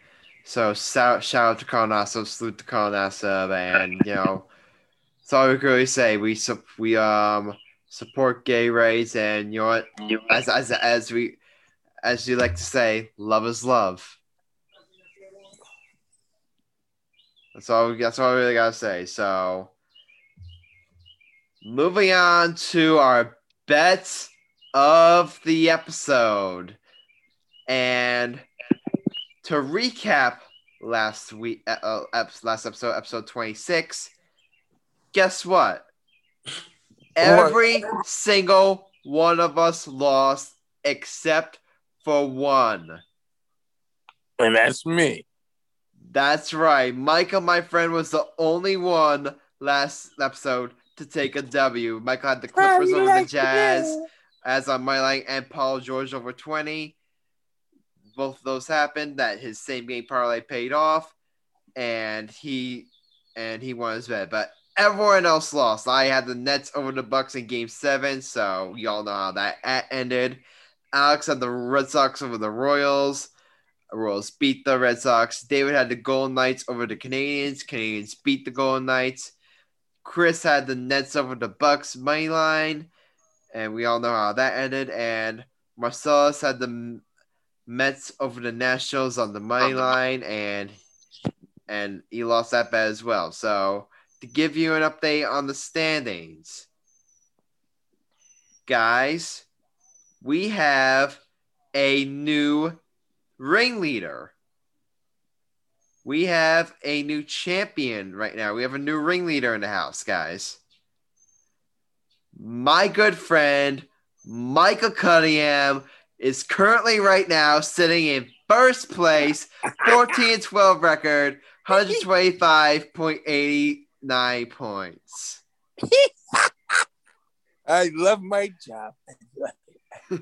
so 0.45 0.73
shout 0.75 1.25
shout 1.25 1.53
out 1.53 1.59
to 1.59 1.65
Carl 1.65 1.89
Nassib, 1.89 2.27
salute 2.27 2.59
to 2.59 2.65
Carl 2.65 2.93
Nassib, 2.93 3.51
and 3.53 4.07
you 4.07 4.15
know, 4.15 4.45
that's 5.27 5.33
all 5.33 5.49
we 5.49 5.59
can 5.59 5.69
really 5.69 5.87
say. 5.87 6.19
We 6.19 6.37
sup- 6.37 6.79
we 6.79 6.97
um 6.97 7.57
support 7.89 8.45
gay 8.45 8.71
rights, 8.71 9.17
and 9.17 9.53
you 9.53 9.59
know 9.59 9.67
what? 9.67 9.87
As 10.31 10.49
as 10.49 10.71
as 10.71 11.11
we 11.11 11.39
as 12.01 12.29
you 12.29 12.37
like 12.37 12.55
to 12.55 12.63
say, 12.63 13.11
love 13.19 13.45
is 13.45 13.65
love. 13.65 14.19
That's 17.55 17.69
all. 17.69 17.91
We, 17.91 17.97
that's 17.97 18.21
all 18.21 18.35
we 18.35 18.41
really 18.41 18.55
gotta 18.55 18.73
say. 18.73 19.05
So, 19.07 19.71
moving 21.65 22.13
on 22.13 22.55
to 22.71 22.99
our 22.99 23.37
bets 23.67 24.31
of 24.75 25.41
the 25.45 25.71
episode. 25.71 26.77
And 27.67 28.39
to 29.43 29.55
recap 29.55 30.39
last 30.81 31.33
week, 31.33 31.65
uh, 31.67 32.05
uh, 32.13 32.27
last 32.45 32.65
episode, 32.65 32.93
episode 32.93 33.27
26, 33.27 34.11
guess 35.17 35.47
what? 35.47 35.87
Every 37.17 37.83
single 38.05 38.91
one 39.03 39.41
of 39.41 39.57
us 39.57 39.89
lost 39.89 40.53
except 40.85 41.59
for 42.05 42.29
one. 42.29 43.01
And 44.39 44.55
that's 44.55 44.85
me. 44.85 45.25
That's 46.11 46.53
right. 46.53 46.95
Michael, 46.95 47.41
my 47.41 47.63
friend, 47.63 47.93
was 47.93 48.11
the 48.11 48.27
only 48.37 48.77
one 48.77 49.35
last 49.59 50.11
episode 50.21 50.73
to 50.99 51.07
take 51.07 51.35
a 51.35 51.41
W. 51.41 51.99
Michael 52.05 52.29
had 52.29 52.43
the 52.43 52.49
Clippers 52.49 52.93
over 52.93 53.21
the 53.23 53.27
Jazz 53.27 53.97
as 54.45 54.69
on 54.69 54.83
my 54.83 55.01
line 55.01 55.25
and 55.27 55.49
Paul 55.49 55.81
George 55.81 56.13
over 56.13 56.35
20. 56.35 56.95
Both 58.19 58.37
of 58.37 58.45
those 58.45 58.69
happened. 58.69 59.17
That 59.17 59.39
his 59.39 59.59
same 59.59 59.87
game 59.87 60.05
parlay 60.07 60.43
paid 60.43 60.75
off, 60.75 61.11
and 61.75 62.31
he 62.31 62.89
and 63.35 63.63
he 63.63 63.73
won 63.73 63.95
his 63.95 64.09
bet. 64.09 64.29
But 64.29 64.51
everyone 64.77 65.27
else 65.27 65.53
lost. 65.53 65.89
I 65.89 66.05
had 66.05 66.27
the 66.27 66.35
Nets 66.35 66.71
over 66.75 66.93
the 66.93 67.03
Bucks 67.03 67.35
in 67.35 67.47
Game 67.47 67.69
Seven, 67.69 68.23
so 68.23 68.75
y'all 68.77 69.03
know 69.03 69.13
how 69.13 69.33
that 69.33 69.87
ended. 69.91 70.39
Alex 70.93 71.27
had 71.27 71.41
the 71.41 71.51
Red 71.51 71.89
Sox 71.89 72.23
over 72.23 72.39
the 72.39 72.51
Royals. 72.51 73.29
Royals 73.93 74.31
beat 74.31 74.65
the 74.65 74.79
Red 74.79 74.99
Sox. 74.99 75.43
David 75.43 75.75
had 75.75 75.89
the 75.89 75.97
Golden 75.97 76.35
Knights 76.35 76.65
over 76.69 76.87
the 76.87 76.97
Canadiens. 76.97 77.65
Canadiens 77.65 78.15
beat 78.23 78.45
the 78.45 78.51
Golden 78.51 78.87
Knights. 78.87 79.33
Chris 80.05 80.43
had 80.43 80.67
the 80.67 80.75
Nets 80.75 81.17
over 81.17 81.35
the 81.35 81.49
Bucks 81.49 81.97
money 81.97 82.29
line, 82.29 82.89
and 83.55 83.75
we 83.75 83.85
all 83.85 84.01
know 84.01 84.13
how 84.13 84.33
that 84.35 84.57
ended. 84.57 84.91
And 84.91 85.45
Marcellus 85.77 86.41
had 86.41 86.59
the 86.59 87.01
Mets 87.67 88.13
over 88.21 88.41
the 88.41 88.53
Nationals 88.53 89.19
on 89.19 89.33
the 89.33 89.41
money 89.41 89.75
line, 89.75 90.23
and 90.23 90.71
and 91.69 92.03
he 92.11 92.23
lost 92.23 92.53
that 92.53 92.71
bet 92.71 92.89
as 92.89 93.03
well. 93.03 93.33
So 93.33 93.89
to 94.21 94.27
give 94.27 94.57
you 94.57 94.75
an 94.75 94.83
update 94.83 95.31
on 95.31 95.47
the 95.47 95.55
standings, 95.55 96.67
guys, 98.67 99.45
we 100.23 100.49
have 100.49 101.19
a 101.75 102.05
new 102.05 102.79
ringleader. 103.39 104.33
We 106.05 106.27
have 106.27 106.73
a 106.85 107.03
new 107.03 107.23
champion 107.23 108.15
right 108.15 108.35
now. 108.35 108.55
We 108.55 108.63
have 108.63 108.75
a 108.75 108.79
new 108.79 108.99
ringleader 108.99 109.55
in 109.55 109.61
the 109.61 109.69
house, 109.69 110.05
guys. 110.05 110.59
My 112.39 112.89
good 112.89 113.17
friend 113.17 113.87
Michael 114.25 114.91
Cunningham 114.91 115.85
is 116.19 116.43
currently 116.43 116.99
right 116.99 117.29
now 117.29 117.61
sitting 117.61 118.07
in 118.07 118.29
first 118.49 118.91
place, 118.91 119.47
14 119.87 120.35
and 120.35 120.43
12 120.43 120.83
record, 120.83 121.41
125.89 124.07 124.51
points. 124.51 125.43
I 127.67 127.91
love 127.95 128.23
my 128.23 128.51
job. 128.67 128.95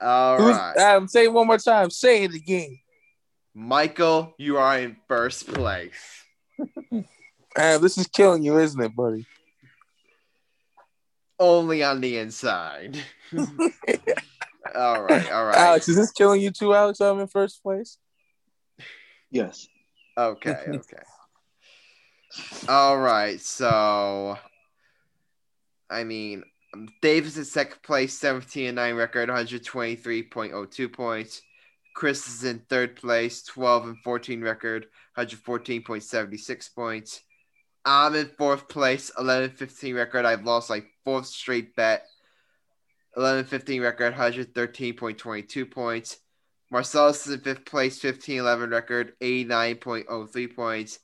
All 0.00 0.38
Who's, 0.38 0.56
right. 0.56 0.76
um, 0.96 1.08
say 1.08 1.24
it 1.24 1.32
one 1.32 1.46
more 1.46 1.58
time. 1.58 1.90
Say 1.90 2.24
it 2.24 2.34
again. 2.34 2.78
Michael, 3.54 4.34
you 4.38 4.56
are 4.58 4.78
in 4.78 4.96
first 5.08 5.46
place. 5.52 6.24
Uh, 7.56 7.78
this 7.78 7.96
is 7.96 8.08
killing 8.08 8.42
you, 8.42 8.58
isn't 8.58 8.82
it, 8.82 8.96
buddy? 8.96 9.24
Only 11.38 11.84
on 11.84 12.00
the 12.00 12.18
inside. 12.18 12.98
all 13.32 15.00
right, 15.04 15.30
all 15.30 15.44
right. 15.44 15.56
Alex, 15.56 15.88
is 15.88 15.94
this 15.94 16.10
killing 16.10 16.40
you 16.40 16.50
too, 16.50 16.74
Alex? 16.74 17.00
I'm 17.00 17.20
in 17.20 17.28
first 17.28 17.62
place. 17.62 17.98
yes 19.30 19.68
Okay, 20.18 20.50
okay. 20.50 21.02
All 22.68 22.98
right, 22.98 23.40
so 23.40 24.38
I 25.90 26.04
mean, 26.04 26.44
Davis 27.02 27.36
is 27.36 27.52
second 27.52 27.82
place, 27.82 28.18
17 28.18 28.66
and 28.66 28.76
9 28.76 28.94
record, 28.94 29.28
123.02 29.28 30.92
points. 30.92 31.42
Chris 31.94 32.26
is 32.26 32.44
in 32.44 32.58
third 32.68 32.96
place, 32.96 33.42
12 33.44 33.84
and 33.84 33.98
14 34.02 34.40
record, 34.42 34.86
114.76 35.16 36.74
points. 36.74 37.20
I'm 37.84 38.14
in 38.14 38.26
fourth 38.26 38.68
place, 38.68 39.12
11 39.18 39.50
15 39.50 39.94
record. 39.94 40.24
I've 40.24 40.44
lost 40.44 40.70
like 40.70 40.86
fourth 41.04 41.26
straight 41.26 41.76
bet. 41.76 42.06
11 43.16 43.44
15 43.44 43.82
record, 43.82 44.14
113.22 44.14 45.70
points. 45.70 46.18
Marcellus 46.70 47.26
is 47.26 47.34
in 47.34 47.40
fifth 47.40 47.64
place, 47.64 48.00
15 48.00 48.38
11 48.38 48.70
record, 48.70 49.12
89.03 49.20 50.56
points. 50.56 50.98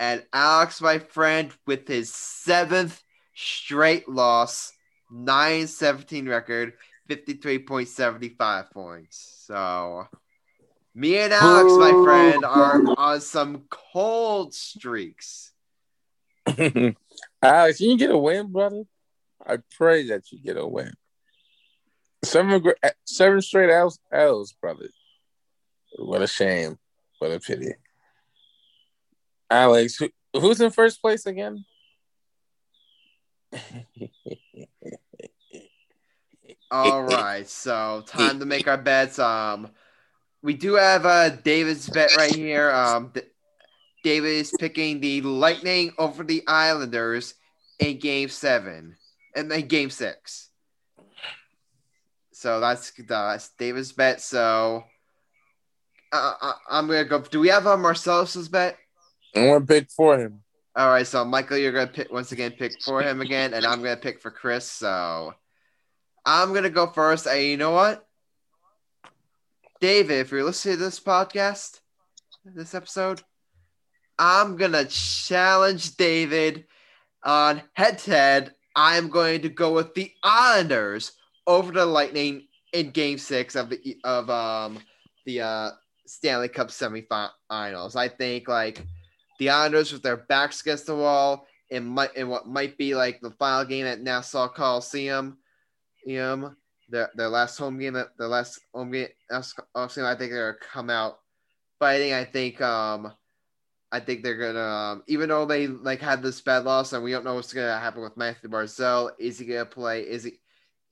And 0.00 0.24
Alex, 0.32 0.80
my 0.80 0.98
friend, 0.98 1.52
with 1.66 1.86
his 1.86 2.12
seventh 2.12 3.02
straight 3.34 4.08
loss, 4.08 4.72
9 5.10 5.66
17 5.66 6.26
record, 6.26 6.72
53.75 7.10 8.70
points. 8.70 9.44
So, 9.46 10.08
me 10.94 11.18
and 11.18 11.34
Alex, 11.34 11.72
my 11.74 11.90
friend, 12.02 12.46
are 12.46 12.82
on 12.96 13.20
some 13.20 13.64
cold 13.68 14.54
streaks. 14.54 15.52
Alex, 17.42 17.80
you 17.82 17.98
get 17.98 18.10
a 18.10 18.16
win, 18.16 18.50
brother. 18.50 18.84
I 19.46 19.58
pray 19.76 20.08
that 20.08 20.32
you 20.32 20.38
get 20.38 20.56
a 20.56 20.66
win. 20.66 20.94
Seven, 22.24 22.64
seven 23.04 23.42
straight 23.42 23.70
L's, 23.70 23.98
L's, 24.10 24.54
brother. 24.54 24.88
What 25.98 26.22
a 26.22 26.26
shame. 26.26 26.78
What 27.18 27.32
a 27.32 27.38
pity. 27.38 27.74
Alex, 29.50 29.96
who, 29.96 30.08
who's 30.38 30.60
in 30.60 30.70
first 30.70 31.00
place 31.00 31.26
again? 31.26 31.64
All 36.70 37.02
right, 37.02 37.48
so 37.48 38.04
time 38.06 38.38
to 38.38 38.46
make 38.46 38.68
our 38.68 38.78
bets. 38.78 39.18
Um, 39.18 39.70
we 40.40 40.54
do 40.54 40.74
have 40.74 41.04
uh 41.04 41.30
David's 41.30 41.88
bet 41.88 42.16
right 42.16 42.34
here. 42.34 42.70
Um, 42.70 43.10
D- 43.12 43.22
David 44.04 44.28
is 44.28 44.54
picking 44.58 45.00
the 45.00 45.20
Lightning 45.22 45.92
over 45.98 46.22
the 46.22 46.44
Islanders 46.46 47.34
in 47.80 47.98
Game 47.98 48.28
Seven, 48.28 48.96
and 49.34 49.50
then 49.50 49.66
Game 49.66 49.90
Six. 49.90 50.50
So 52.32 52.60
that's 52.60 52.92
that's 53.06 53.50
David's 53.58 53.92
bet. 53.92 54.20
So 54.20 54.84
uh, 56.12 56.34
I, 56.40 56.54
I'm 56.70 56.86
gonna 56.86 57.04
go. 57.04 57.20
Do 57.20 57.40
we 57.40 57.48
have 57.48 57.66
a 57.66 57.76
Marcellus's 57.76 58.48
bet? 58.48 58.78
I 59.34 59.46
want 59.46 59.66
to 59.66 59.74
pick 59.74 59.90
for 59.90 60.18
him. 60.18 60.42
All 60.76 60.88
right, 60.88 61.06
so 61.06 61.24
Michael, 61.24 61.58
you're 61.58 61.72
gonna 61.72 61.86
pick 61.88 62.12
once 62.12 62.32
again 62.32 62.52
pick 62.52 62.80
for 62.82 63.02
him 63.02 63.20
again, 63.20 63.54
and 63.54 63.66
I'm 63.66 63.82
gonna 63.82 63.96
pick 63.96 64.20
for 64.20 64.30
Chris. 64.30 64.70
So 64.70 65.34
I'm 66.24 66.54
gonna 66.54 66.70
go 66.70 66.86
first. 66.86 67.26
And 67.26 67.42
you 67.42 67.56
know 67.56 67.72
what, 67.72 68.06
David, 69.80 70.20
if 70.20 70.30
you're 70.30 70.44
listening 70.44 70.76
to 70.76 70.84
this 70.84 71.00
podcast, 71.00 71.80
this 72.44 72.74
episode, 72.74 73.22
I'm 74.18 74.56
gonna 74.56 74.84
challenge 74.84 75.96
David 75.96 76.64
on 77.24 77.62
head 77.74 77.98
to 77.98 78.10
head. 78.10 78.54
I'm 78.76 79.08
going 79.08 79.42
to 79.42 79.48
go 79.48 79.72
with 79.72 79.94
the 79.94 80.12
Islanders 80.22 81.12
over 81.46 81.72
the 81.72 81.84
Lightning 81.84 82.46
in 82.72 82.90
Game 82.90 83.18
Six 83.18 83.56
of 83.56 83.70
the 83.70 83.98
of 84.04 84.30
um 84.30 84.78
the 85.26 85.40
uh, 85.40 85.70
Stanley 86.06 86.48
Cup 86.48 86.68
semifinals. 86.68 87.96
I 87.96 88.08
think 88.08 88.48
like 88.48 88.84
the 89.40 89.50
Islanders 89.50 89.92
with 89.92 90.02
their 90.02 90.18
backs 90.18 90.60
against 90.60 90.86
the 90.86 90.94
wall 90.94 91.46
in 91.70 91.84
might 91.86 92.14
in 92.14 92.28
what 92.28 92.46
might 92.46 92.78
be 92.78 92.94
like 92.94 93.20
the 93.20 93.30
final 93.32 93.64
game 93.64 93.86
at 93.86 94.00
Nassau 94.00 94.48
Coliseum, 94.48 95.38
um, 96.18 96.56
their 96.88 97.10
their 97.14 97.28
last 97.28 97.58
home 97.58 97.78
game 97.78 97.96
at 97.96 98.16
their 98.18 98.28
last 98.28 98.60
home 98.72 98.92
game. 98.92 99.08
I 99.30 99.40
think 99.40 99.96
they're 99.96 100.52
gonna 100.52 100.72
come 100.72 100.90
out 100.90 101.18
fighting. 101.78 102.12
I 102.12 102.24
think 102.24 102.60
um 102.60 103.12
I 103.92 103.98
think 103.98 104.22
they're 104.22 104.36
gonna, 104.36 104.60
um, 104.60 105.02
even 105.08 105.28
though 105.28 105.44
they 105.46 105.66
like 105.66 106.00
had 106.00 106.22
this 106.22 106.40
bad 106.40 106.64
loss, 106.64 106.92
and 106.92 107.02
we 107.02 107.10
don't 107.10 107.24
know 107.24 107.34
what's 107.34 107.52
gonna 107.52 107.78
happen 107.78 108.02
with 108.02 108.16
Mathew 108.16 108.48
Barzal. 108.48 109.10
Is 109.18 109.38
he 109.38 109.46
gonna 109.46 109.66
play? 109.66 110.02
Is 110.02 110.24
he? 110.24 110.38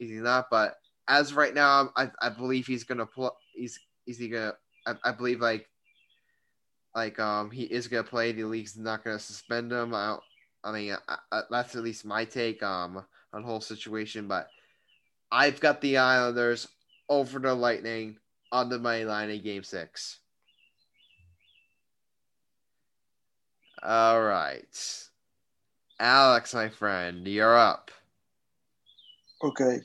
Is 0.01 0.11
he 0.11 0.17
not? 0.17 0.47
But 0.51 0.77
as 1.07 1.33
right 1.33 1.55
now, 1.55 1.91
I, 1.97 2.11
I 2.21 2.31
believe 2.31 2.67
he's 2.67 2.85
gonna 2.85 3.07
play. 3.07 3.31
He's 3.55 3.79
is 4.07 4.19
he 4.19 4.29
gonna? 4.29 4.55
I, 4.87 4.95
I 5.05 5.13
believe 5.13 5.41
like 5.41 5.69
like 6.99 7.21
um 7.21 7.51
he 7.51 7.63
is 7.63 7.87
gonna 7.87 8.03
play. 8.03 8.33
The 8.33 8.45
league's 8.45 8.77
not 8.77 9.05
gonna 9.05 9.19
suspend 9.19 9.73
him. 9.73 9.95
I, 9.95 10.19
I 10.65 10.73
mean 10.73 10.97
I, 11.09 11.17
I, 11.31 11.43
that's 11.51 11.77
at 11.77 11.85
least 11.85 12.05
my 12.05 12.25
take 12.25 12.63
um 12.63 13.05
on 13.33 13.43
the 13.43 13.47
whole 13.47 13.61
situation. 13.61 14.27
But 14.27 14.49
I've 15.31 15.61
got 15.61 15.81
the 15.81 15.99
Islanders 15.99 16.67
over 17.09 17.39
the 17.39 17.55
Lightning 17.55 18.19
on 18.51 18.69
the 18.69 18.79
money 18.79 19.05
line 19.05 19.31
in 19.31 19.43
Game 19.43 19.63
Six. 19.63 20.19
All 23.83 24.21
right. 24.21 25.09
Alex, 26.01 26.55
my 26.55 26.69
friend, 26.69 27.27
you're 27.27 27.57
up. 27.57 27.93
Okay. 29.43 29.79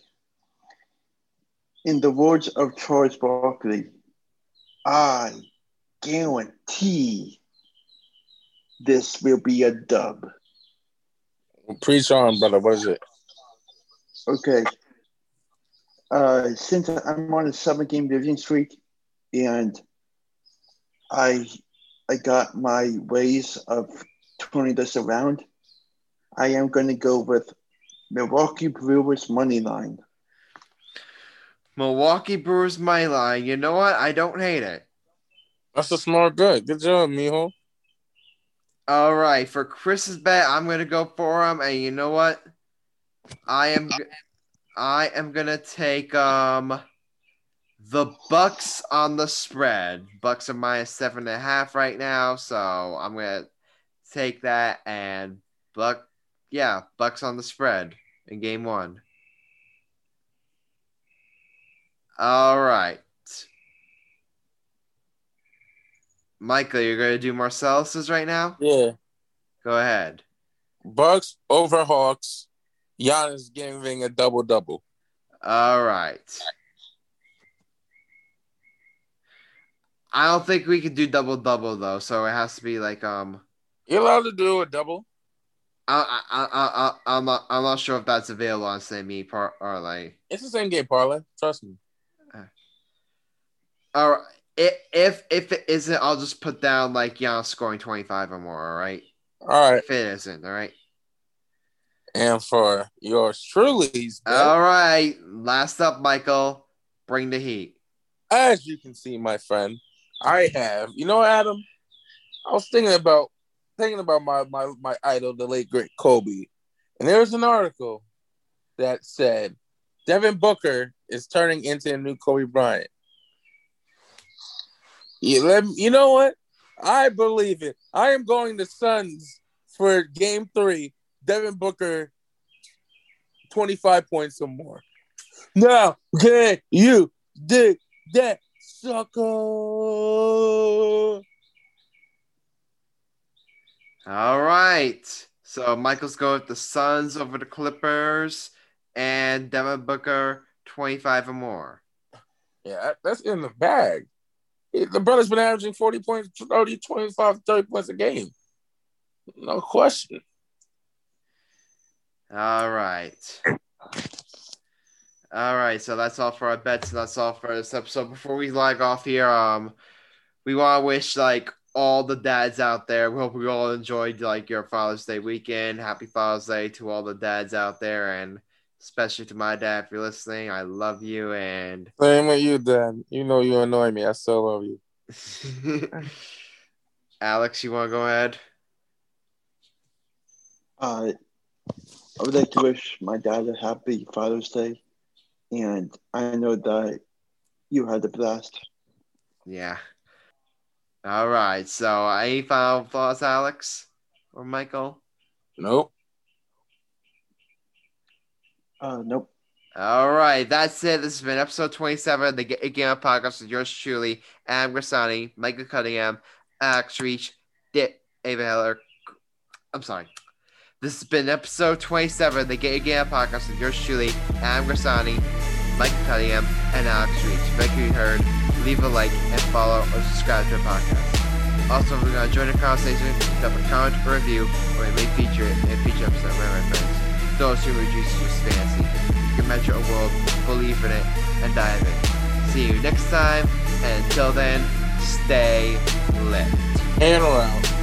In 1.86 2.02
the 2.02 2.10
words 2.10 2.48
of 2.48 2.76
Charles 2.76 3.18
Barkley, 3.18 3.90
I 4.86 5.34
guarantee 6.04 7.40
this 8.80 9.22
will 9.22 9.40
be 9.40 9.64
a 9.64 9.72
dub. 9.72 10.28
Preach 11.82 12.12
on, 12.12 12.40
brother. 12.40 12.60
What 12.60 12.74
is 12.74 12.86
it? 12.86 13.00
Okay. 14.28 14.64
Uh, 16.12 16.50
since 16.56 16.90
I'm 16.90 17.34
on 17.34 17.48
a 17.48 17.54
seven 17.54 17.88
game 17.88 18.08
losing 18.08 18.38
streak 18.38 18.78
and 19.34 19.80
I 21.12 21.46
I 22.10 22.18
got 22.18 22.56
my 22.56 22.92
ways 22.98 23.58
of 23.68 23.90
turning 24.38 24.76
this 24.76 24.96
around. 24.96 25.44
I 26.38 26.48
am 26.48 26.68
going 26.68 26.88
to 26.88 26.96
go 26.96 27.20
with 27.20 27.52
Milwaukee 28.12 28.68
Brewers 28.68 29.30
money 29.30 29.60
line. 29.60 30.00
Milwaukee 31.78 32.36
Brewers 32.36 32.78
money 32.78 33.08
line. 33.08 33.46
You 33.46 33.58
know 33.58 33.74
what? 33.74 33.94
I 33.96 34.12
don't 34.12 34.40
hate 34.40 34.64
it. 34.64 34.86
That's 35.76 35.92
a 35.92 35.98
smart 35.98 36.36
bet. 36.36 36.66
Good 36.66 36.80
job, 36.80 37.10
Mijo. 37.10 37.52
All 38.88 39.16
right, 39.16 39.48
for 39.48 39.64
Chris's 39.64 40.18
bet, 40.18 40.46
I'm 40.48 40.68
gonna 40.68 40.86
go 40.86 41.06
for 41.06 41.50
him, 41.50 41.62
and 41.62 41.76
you 41.76 41.90
know 41.90 42.10
what? 42.10 42.44
I 43.48 43.70
am, 43.70 43.90
I 44.76 45.08
am 45.16 45.32
gonna 45.32 45.58
take 45.58 46.14
um 46.14 46.82
the 47.80 48.08
Bucks 48.30 48.82
on 48.92 49.16
the 49.16 49.28
spread. 49.28 50.06
Bucks 50.22 50.50
are 50.50 50.54
minus 50.54 50.90
seven 50.90 51.20
and 51.20 51.36
a 51.36 51.40
half 51.40 51.76
right 51.76 51.98
now, 51.98 52.36
so 52.36 52.58
I'm 52.58 53.14
gonna 53.14 53.48
take 54.12 54.42
that 54.42 54.80
and 54.86 55.40
Buck, 55.74 56.08
yeah, 56.52 56.82
Bucks 56.98 57.24
on 57.24 57.38
the 57.38 57.44
spread 57.44 57.96
in 58.28 58.40
game 58.40 58.64
one. 58.64 59.02
All 62.20 62.62
right, 62.62 63.00
Michael, 66.44 66.82
you're 66.82 66.98
gonna 66.98 67.18
do 67.18 67.32
Marcellus's 67.32 68.10
right 68.10 68.28
now. 68.28 68.58
Yeah, 68.60 68.92
go 69.64 69.80
ahead. 69.80 70.24
Bucks 70.84 71.38
over 71.50 71.86
Hawks. 71.86 72.48
Giannis 73.00 73.52
giving 73.54 74.04
a 74.04 74.10
double 74.10 74.44
double. 74.44 74.84
All 75.42 75.82
right. 75.82 76.20
I 80.12 80.28
don't 80.28 80.46
think 80.46 80.68
we 80.68 80.82
could 80.82 80.96
do 80.96 81.08
double 81.08 81.38
double 81.38 81.78
though, 81.78 82.00
so 82.00 82.26
it 82.26 82.32
has 82.32 82.58
to 82.58 82.64
be 82.64 82.78
like 82.78 83.06
um. 83.06 83.40
You're 83.86 84.02
allowed 84.02 84.24
to 84.24 84.34
do 84.34 84.62
a 84.62 84.66
double. 84.66 85.06
I 85.88 86.22
I 86.30 86.44
I 86.44 86.48
I 86.52 87.18
I'm 87.18 87.24
not 87.24 87.46
I'm 87.50 87.64
not 87.64 87.80
sure 87.80 87.98
if 88.00 88.06
that's 88.06 88.30
available 88.30 88.66
on 88.66 88.82
same 88.82 89.08
me 89.08 89.24
par 89.24 89.54
or 89.62 89.80
like. 89.80 90.20
It's 90.30 90.44
the 90.44 90.50
same 90.50 90.68
game 90.68 90.88
parlay. 90.88 91.22
Trust 91.40 91.64
me. 91.64 91.76
All 93.96 94.12
right. 94.12 94.43
If 94.56 95.24
if 95.32 95.52
it 95.52 95.66
isn't, 95.68 96.02
I'll 96.02 96.20
just 96.20 96.42
put 96.42 96.62
down 96.62 96.94
like 96.94 97.20
yeah, 97.20 97.42
scoring 97.42 97.80
twenty 97.80 98.04
five 98.04 98.32
or 98.32 98.40
more. 98.40 98.74
All 98.74 98.80
right. 98.80 99.02
All 99.42 99.72
right. 99.72 99.84
If 99.84 99.90
it 99.90 100.08
isn't, 100.14 100.46
all 100.46 100.52
right. 100.52 100.72
And 102.16 102.44
for 102.44 102.88
yours 103.02 103.42
truly, 103.42 104.12
all 104.28 104.62
right. 104.62 105.16
Last 105.26 105.82
up, 105.82 106.02
Michael. 106.02 106.68
Bring 107.08 107.32
the 107.32 107.40
heat. 107.40 107.76
As 108.30 108.66
you 108.66 108.78
can 108.78 108.94
see, 108.94 109.18
my 109.18 109.38
friend, 109.38 109.78
I 110.22 110.50
have. 110.54 110.92
You 110.96 111.06
know, 111.06 111.24
Adam, 111.24 111.58
I 112.48 112.54
was 112.54 112.70
thinking 112.70 112.94
about 112.94 113.30
thinking 113.78 114.00
about 114.00 114.24
my 114.24 114.44
my 114.44 114.72
my 114.80 114.96
idol, 115.04 115.36
the 115.36 115.48
late 115.48 115.70
great 115.70 115.92
Kobe, 115.98 116.46
and 117.00 117.10
there 117.10 117.20
was 117.20 117.34
an 117.34 117.44
article 117.44 118.04
that 118.78 119.04
said 119.04 119.56
Devin 120.06 120.36
Booker 120.36 120.94
is 121.10 121.28
turning 121.28 121.64
into 121.64 121.94
a 121.94 121.98
new 121.98 122.16
Kobe 122.16 122.44
Bryant. 122.44 122.88
You, 125.24 125.46
let 125.46 125.64
me, 125.64 125.74
you 125.78 125.90
know 125.90 126.12
what? 126.12 126.36
I 126.82 127.10
believe 127.10 127.64
it. 127.64 127.78
I 127.94 128.10
am 128.10 128.26
going 128.26 128.58
to 128.58 128.66
Suns 128.66 129.40
for 129.68 130.04
Game 130.04 130.50
Three. 130.54 130.94
Devin 131.24 131.54
Booker, 131.54 132.12
twenty 133.52 133.78
five 133.78 134.10
points 134.10 134.42
or 134.42 134.50
more. 134.50 134.82
Now, 135.56 135.96
can 136.20 136.58
you 136.70 137.12
dig 137.46 137.78
that 138.14 138.40
sucker. 138.60 139.22
All 144.06 144.42
right. 144.42 145.28
So 145.44 145.76
Michael's 145.76 146.16
going 146.16 146.42
with 146.42 146.50
the 146.50 146.56
Suns 146.56 147.16
over 147.16 147.38
the 147.38 147.46
Clippers 147.46 148.50
and 148.96 149.50
Devin 149.50 149.86
Booker 149.86 150.44
25 150.66 151.30
or 151.30 151.34
more. 151.34 151.82
Yeah, 152.66 152.94
that's 153.04 153.22
in 153.22 153.42
the 153.42 153.50
bag. 153.50 154.08
The 154.74 155.00
brother's 155.00 155.30
been 155.30 155.40
averaging 155.40 155.74
40 155.74 156.00
points, 156.00 156.30
30, 156.40 156.78
25, 156.78 157.42
30 157.46 157.68
points 157.68 157.90
a 157.90 157.94
game. 157.94 158.32
No 159.38 159.62
question. 159.62 160.22
All 162.36 162.72
right. 162.72 163.42
All 165.32 165.56
right, 165.56 165.82
so 165.82 165.96
that's 165.96 166.20
all 166.20 166.32
for 166.32 166.50
our 166.50 166.58
bets. 166.58 166.90
And 166.90 167.00
That's 167.00 167.18
all 167.18 167.34
for 167.34 167.56
this 167.56 167.74
episode. 167.74 168.10
Before 168.10 168.36
we 168.36 168.52
log 168.52 168.82
off 168.82 169.06
here, 169.06 169.28
um, 169.28 169.74
we 170.46 170.56
want 170.56 170.82
to 170.82 170.86
wish 170.86 171.18
like 171.18 171.52
all 171.74 172.04
the 172.04 172.16
dads 172.16 172.60
out 172.60 172.88
there. 172.88 173.10
We 173.10 173.20
hope 173.20 173.34
we 173.34 173.48
all 173.48 173.72
enjoyed 173.72 174.22
like 174.22 174.50
your 174.50 174.64
Father's 174.64 175.06
Day 175.06 175.20
weekend. 175.20 175.80
Happy 175.80 176.06
Father's 176.06 176.46
Day 176.46 176.70
to 176.70 176.90
all 176.90 177.04
the 177.04 177.16
dads 177.16 177.54
out 177.54 177.80
there, 177.80 178.22
and 178.22 178.40
especially 178.84 179.26
to 179.26 179.36
my 179.36 179.56
dad 179.56 179.86
if 179.86 179.92
you're 179.92 180.02
listening. 180.02 180.52
I 180.52 180.62
love 180.62 181.02
you, 181.02 181.34
and 181.34 181.90
same 182.02 182.28
with 182.28 182.42
you, 182.42 182.60
Dad. 182.60 183.04
You 183.10 183.24
know 183.24 183.40
you 183.40 183.60
annoy 183.60 183.92
me. 183.92 184.06
I 184.06 184.12
still 184.12 184.46
love 184.46 184.64
you. 184.64 184.80
Alex, 187.22 187.64
you 187.64 187.72
want 187.72 187.88
to 187.88 187.92
go 187.92 188.06
ahead? 188.06 188.38
Uh, 190.80 191.14
I 192.20 192.24
would 192.24 192.34
like 192.34 192.52
to 192.52 192.64
wish 192.64 192.98
my 193.00 193.18
dad 193.18 193.48
a 193.48 193.56
happy 193.56 194.06
Father's 194.14 194.50
Day 194.50 194.84
and 195.54 195.96
I 196.14 196.36
know 196.36 196.56
that 196.56 197.00
you 197.70 197.86
had 197.86 198.02
the 198.02 198.10
blast. 198.10 198.60
Yeah. 199.46 199.78
All 201.06 201.28
right. 201.28 201.68
So, 201.68 202.10
any 202.10 202.42
final 202.42 202.86
thoughts, 202.86 203.22
Alex 203.22 203.88
or 204.34 204.44
Michael? 204.44 205.02
Nope. 205.58 205.93
Uh, 208.84 209.02
nope. 209.06 209.32
All 209.78 210.12
right, 210.12 210.48
that's 210.48 210.84
it. 210.84 211.02
This 211.02 211.20
has 211.20 211.26
been 211.26 211.38
episode 211.38 211.72
27 211.72 212.28
of 212.28 212.36
the 212.36 212.44
Game 212.44 212.96
podcast 212.98 213.42
with 213.42 213.50
yours 213.50 213.72
truly, 213.72 214.22
Adam 214.46 214.76
Grassani, 214.76 215.32
Michael 215.38 215.66
Cunningham, 215.66 216.20
Alex 216.62 217.00
Reich, 217.00 217.32
Dick 217.72 218.02
Ava 218.26 218.44
Heller. 218.44 218.80
I'm 219.74 219.82
sorry. 219.82 220.06
This 220.82 221.00
has 221.00 221.08
been 221.08 221.30
episode 221.30 221.80
27 221.80 222.42
of 222.42 222.48
the 222.50 222.58
Game 222.58 222.82
podcast 223.06 223.50
with 223.50 223.60
yours 223.60 223.82
truly, 223.82 224.10
Adam 224.42 224.68
Grassani, 224.68 225.18
Mike 225.80 225.94
Cunningham, 226.06 226.46
and 226.74 226.86
Alex 226.86 227.12
Reich. 227.24 227.40
Thank 227.56 227.78
you 227.78 227.92
heard. 227.94 228.20
Leave 228.66 228.84
a 228.84 228.88
like 228.90 229.12
and 229.12 229.42
follow 229.44 229.80
or 229.80 230.02
subscribe 230.04 230.46
to 230.50 230.56
our 230.56 230.62
podcast. 230.62 231.72
Also, 231.72 231.96
if 231.96 232.04
you 232.04 232.14
want 232.14 232.30
to 232.30 232.36
join 232.36 232.52
the 232.52 232.58
conversation, 232.58 233.08
drop 233.40 233.58
a 233.58 233.70
comment 233.70 233.96
or 234.06 234.16
review, 234.16 234.44
or 234.78 234.86
we 234.86 234.92
may 234.92 235.06
feature 235.16 235.46
it 235.46 235.58
in 235.64 235.72
a 235.72 235.84
future 235.84 236.06
episode. 236.06 236.28
My 236.28 236.70
friends. 236.70 237.03
Those 237.38 237.64
who 237.64 237.72
reduce 237.74 238.12
just 238.20 238.40
fantasy. 238.44 238.84
You 239.30 239.36
can 239.36 239.48
measure 239.48 239.74
a 239.74 239.80
world, 239.92 240.12
believe 240.46 240.84
in 240.84 240.92
it, 240.92 241.06
and 241.42 241.54
dive 241.56 241.82
in. 241.82 242.50
See 242.50 242.68
you 242.68 242.82
next 242.82 243.10
time, 243.10 243.48
and 243.84 244.04
until 244.06 244.32
then, 244.32 244.62
stay 245.00 245.78
lit. 246.24 246.48
And 247.02 247.24
around. 247.24 247.83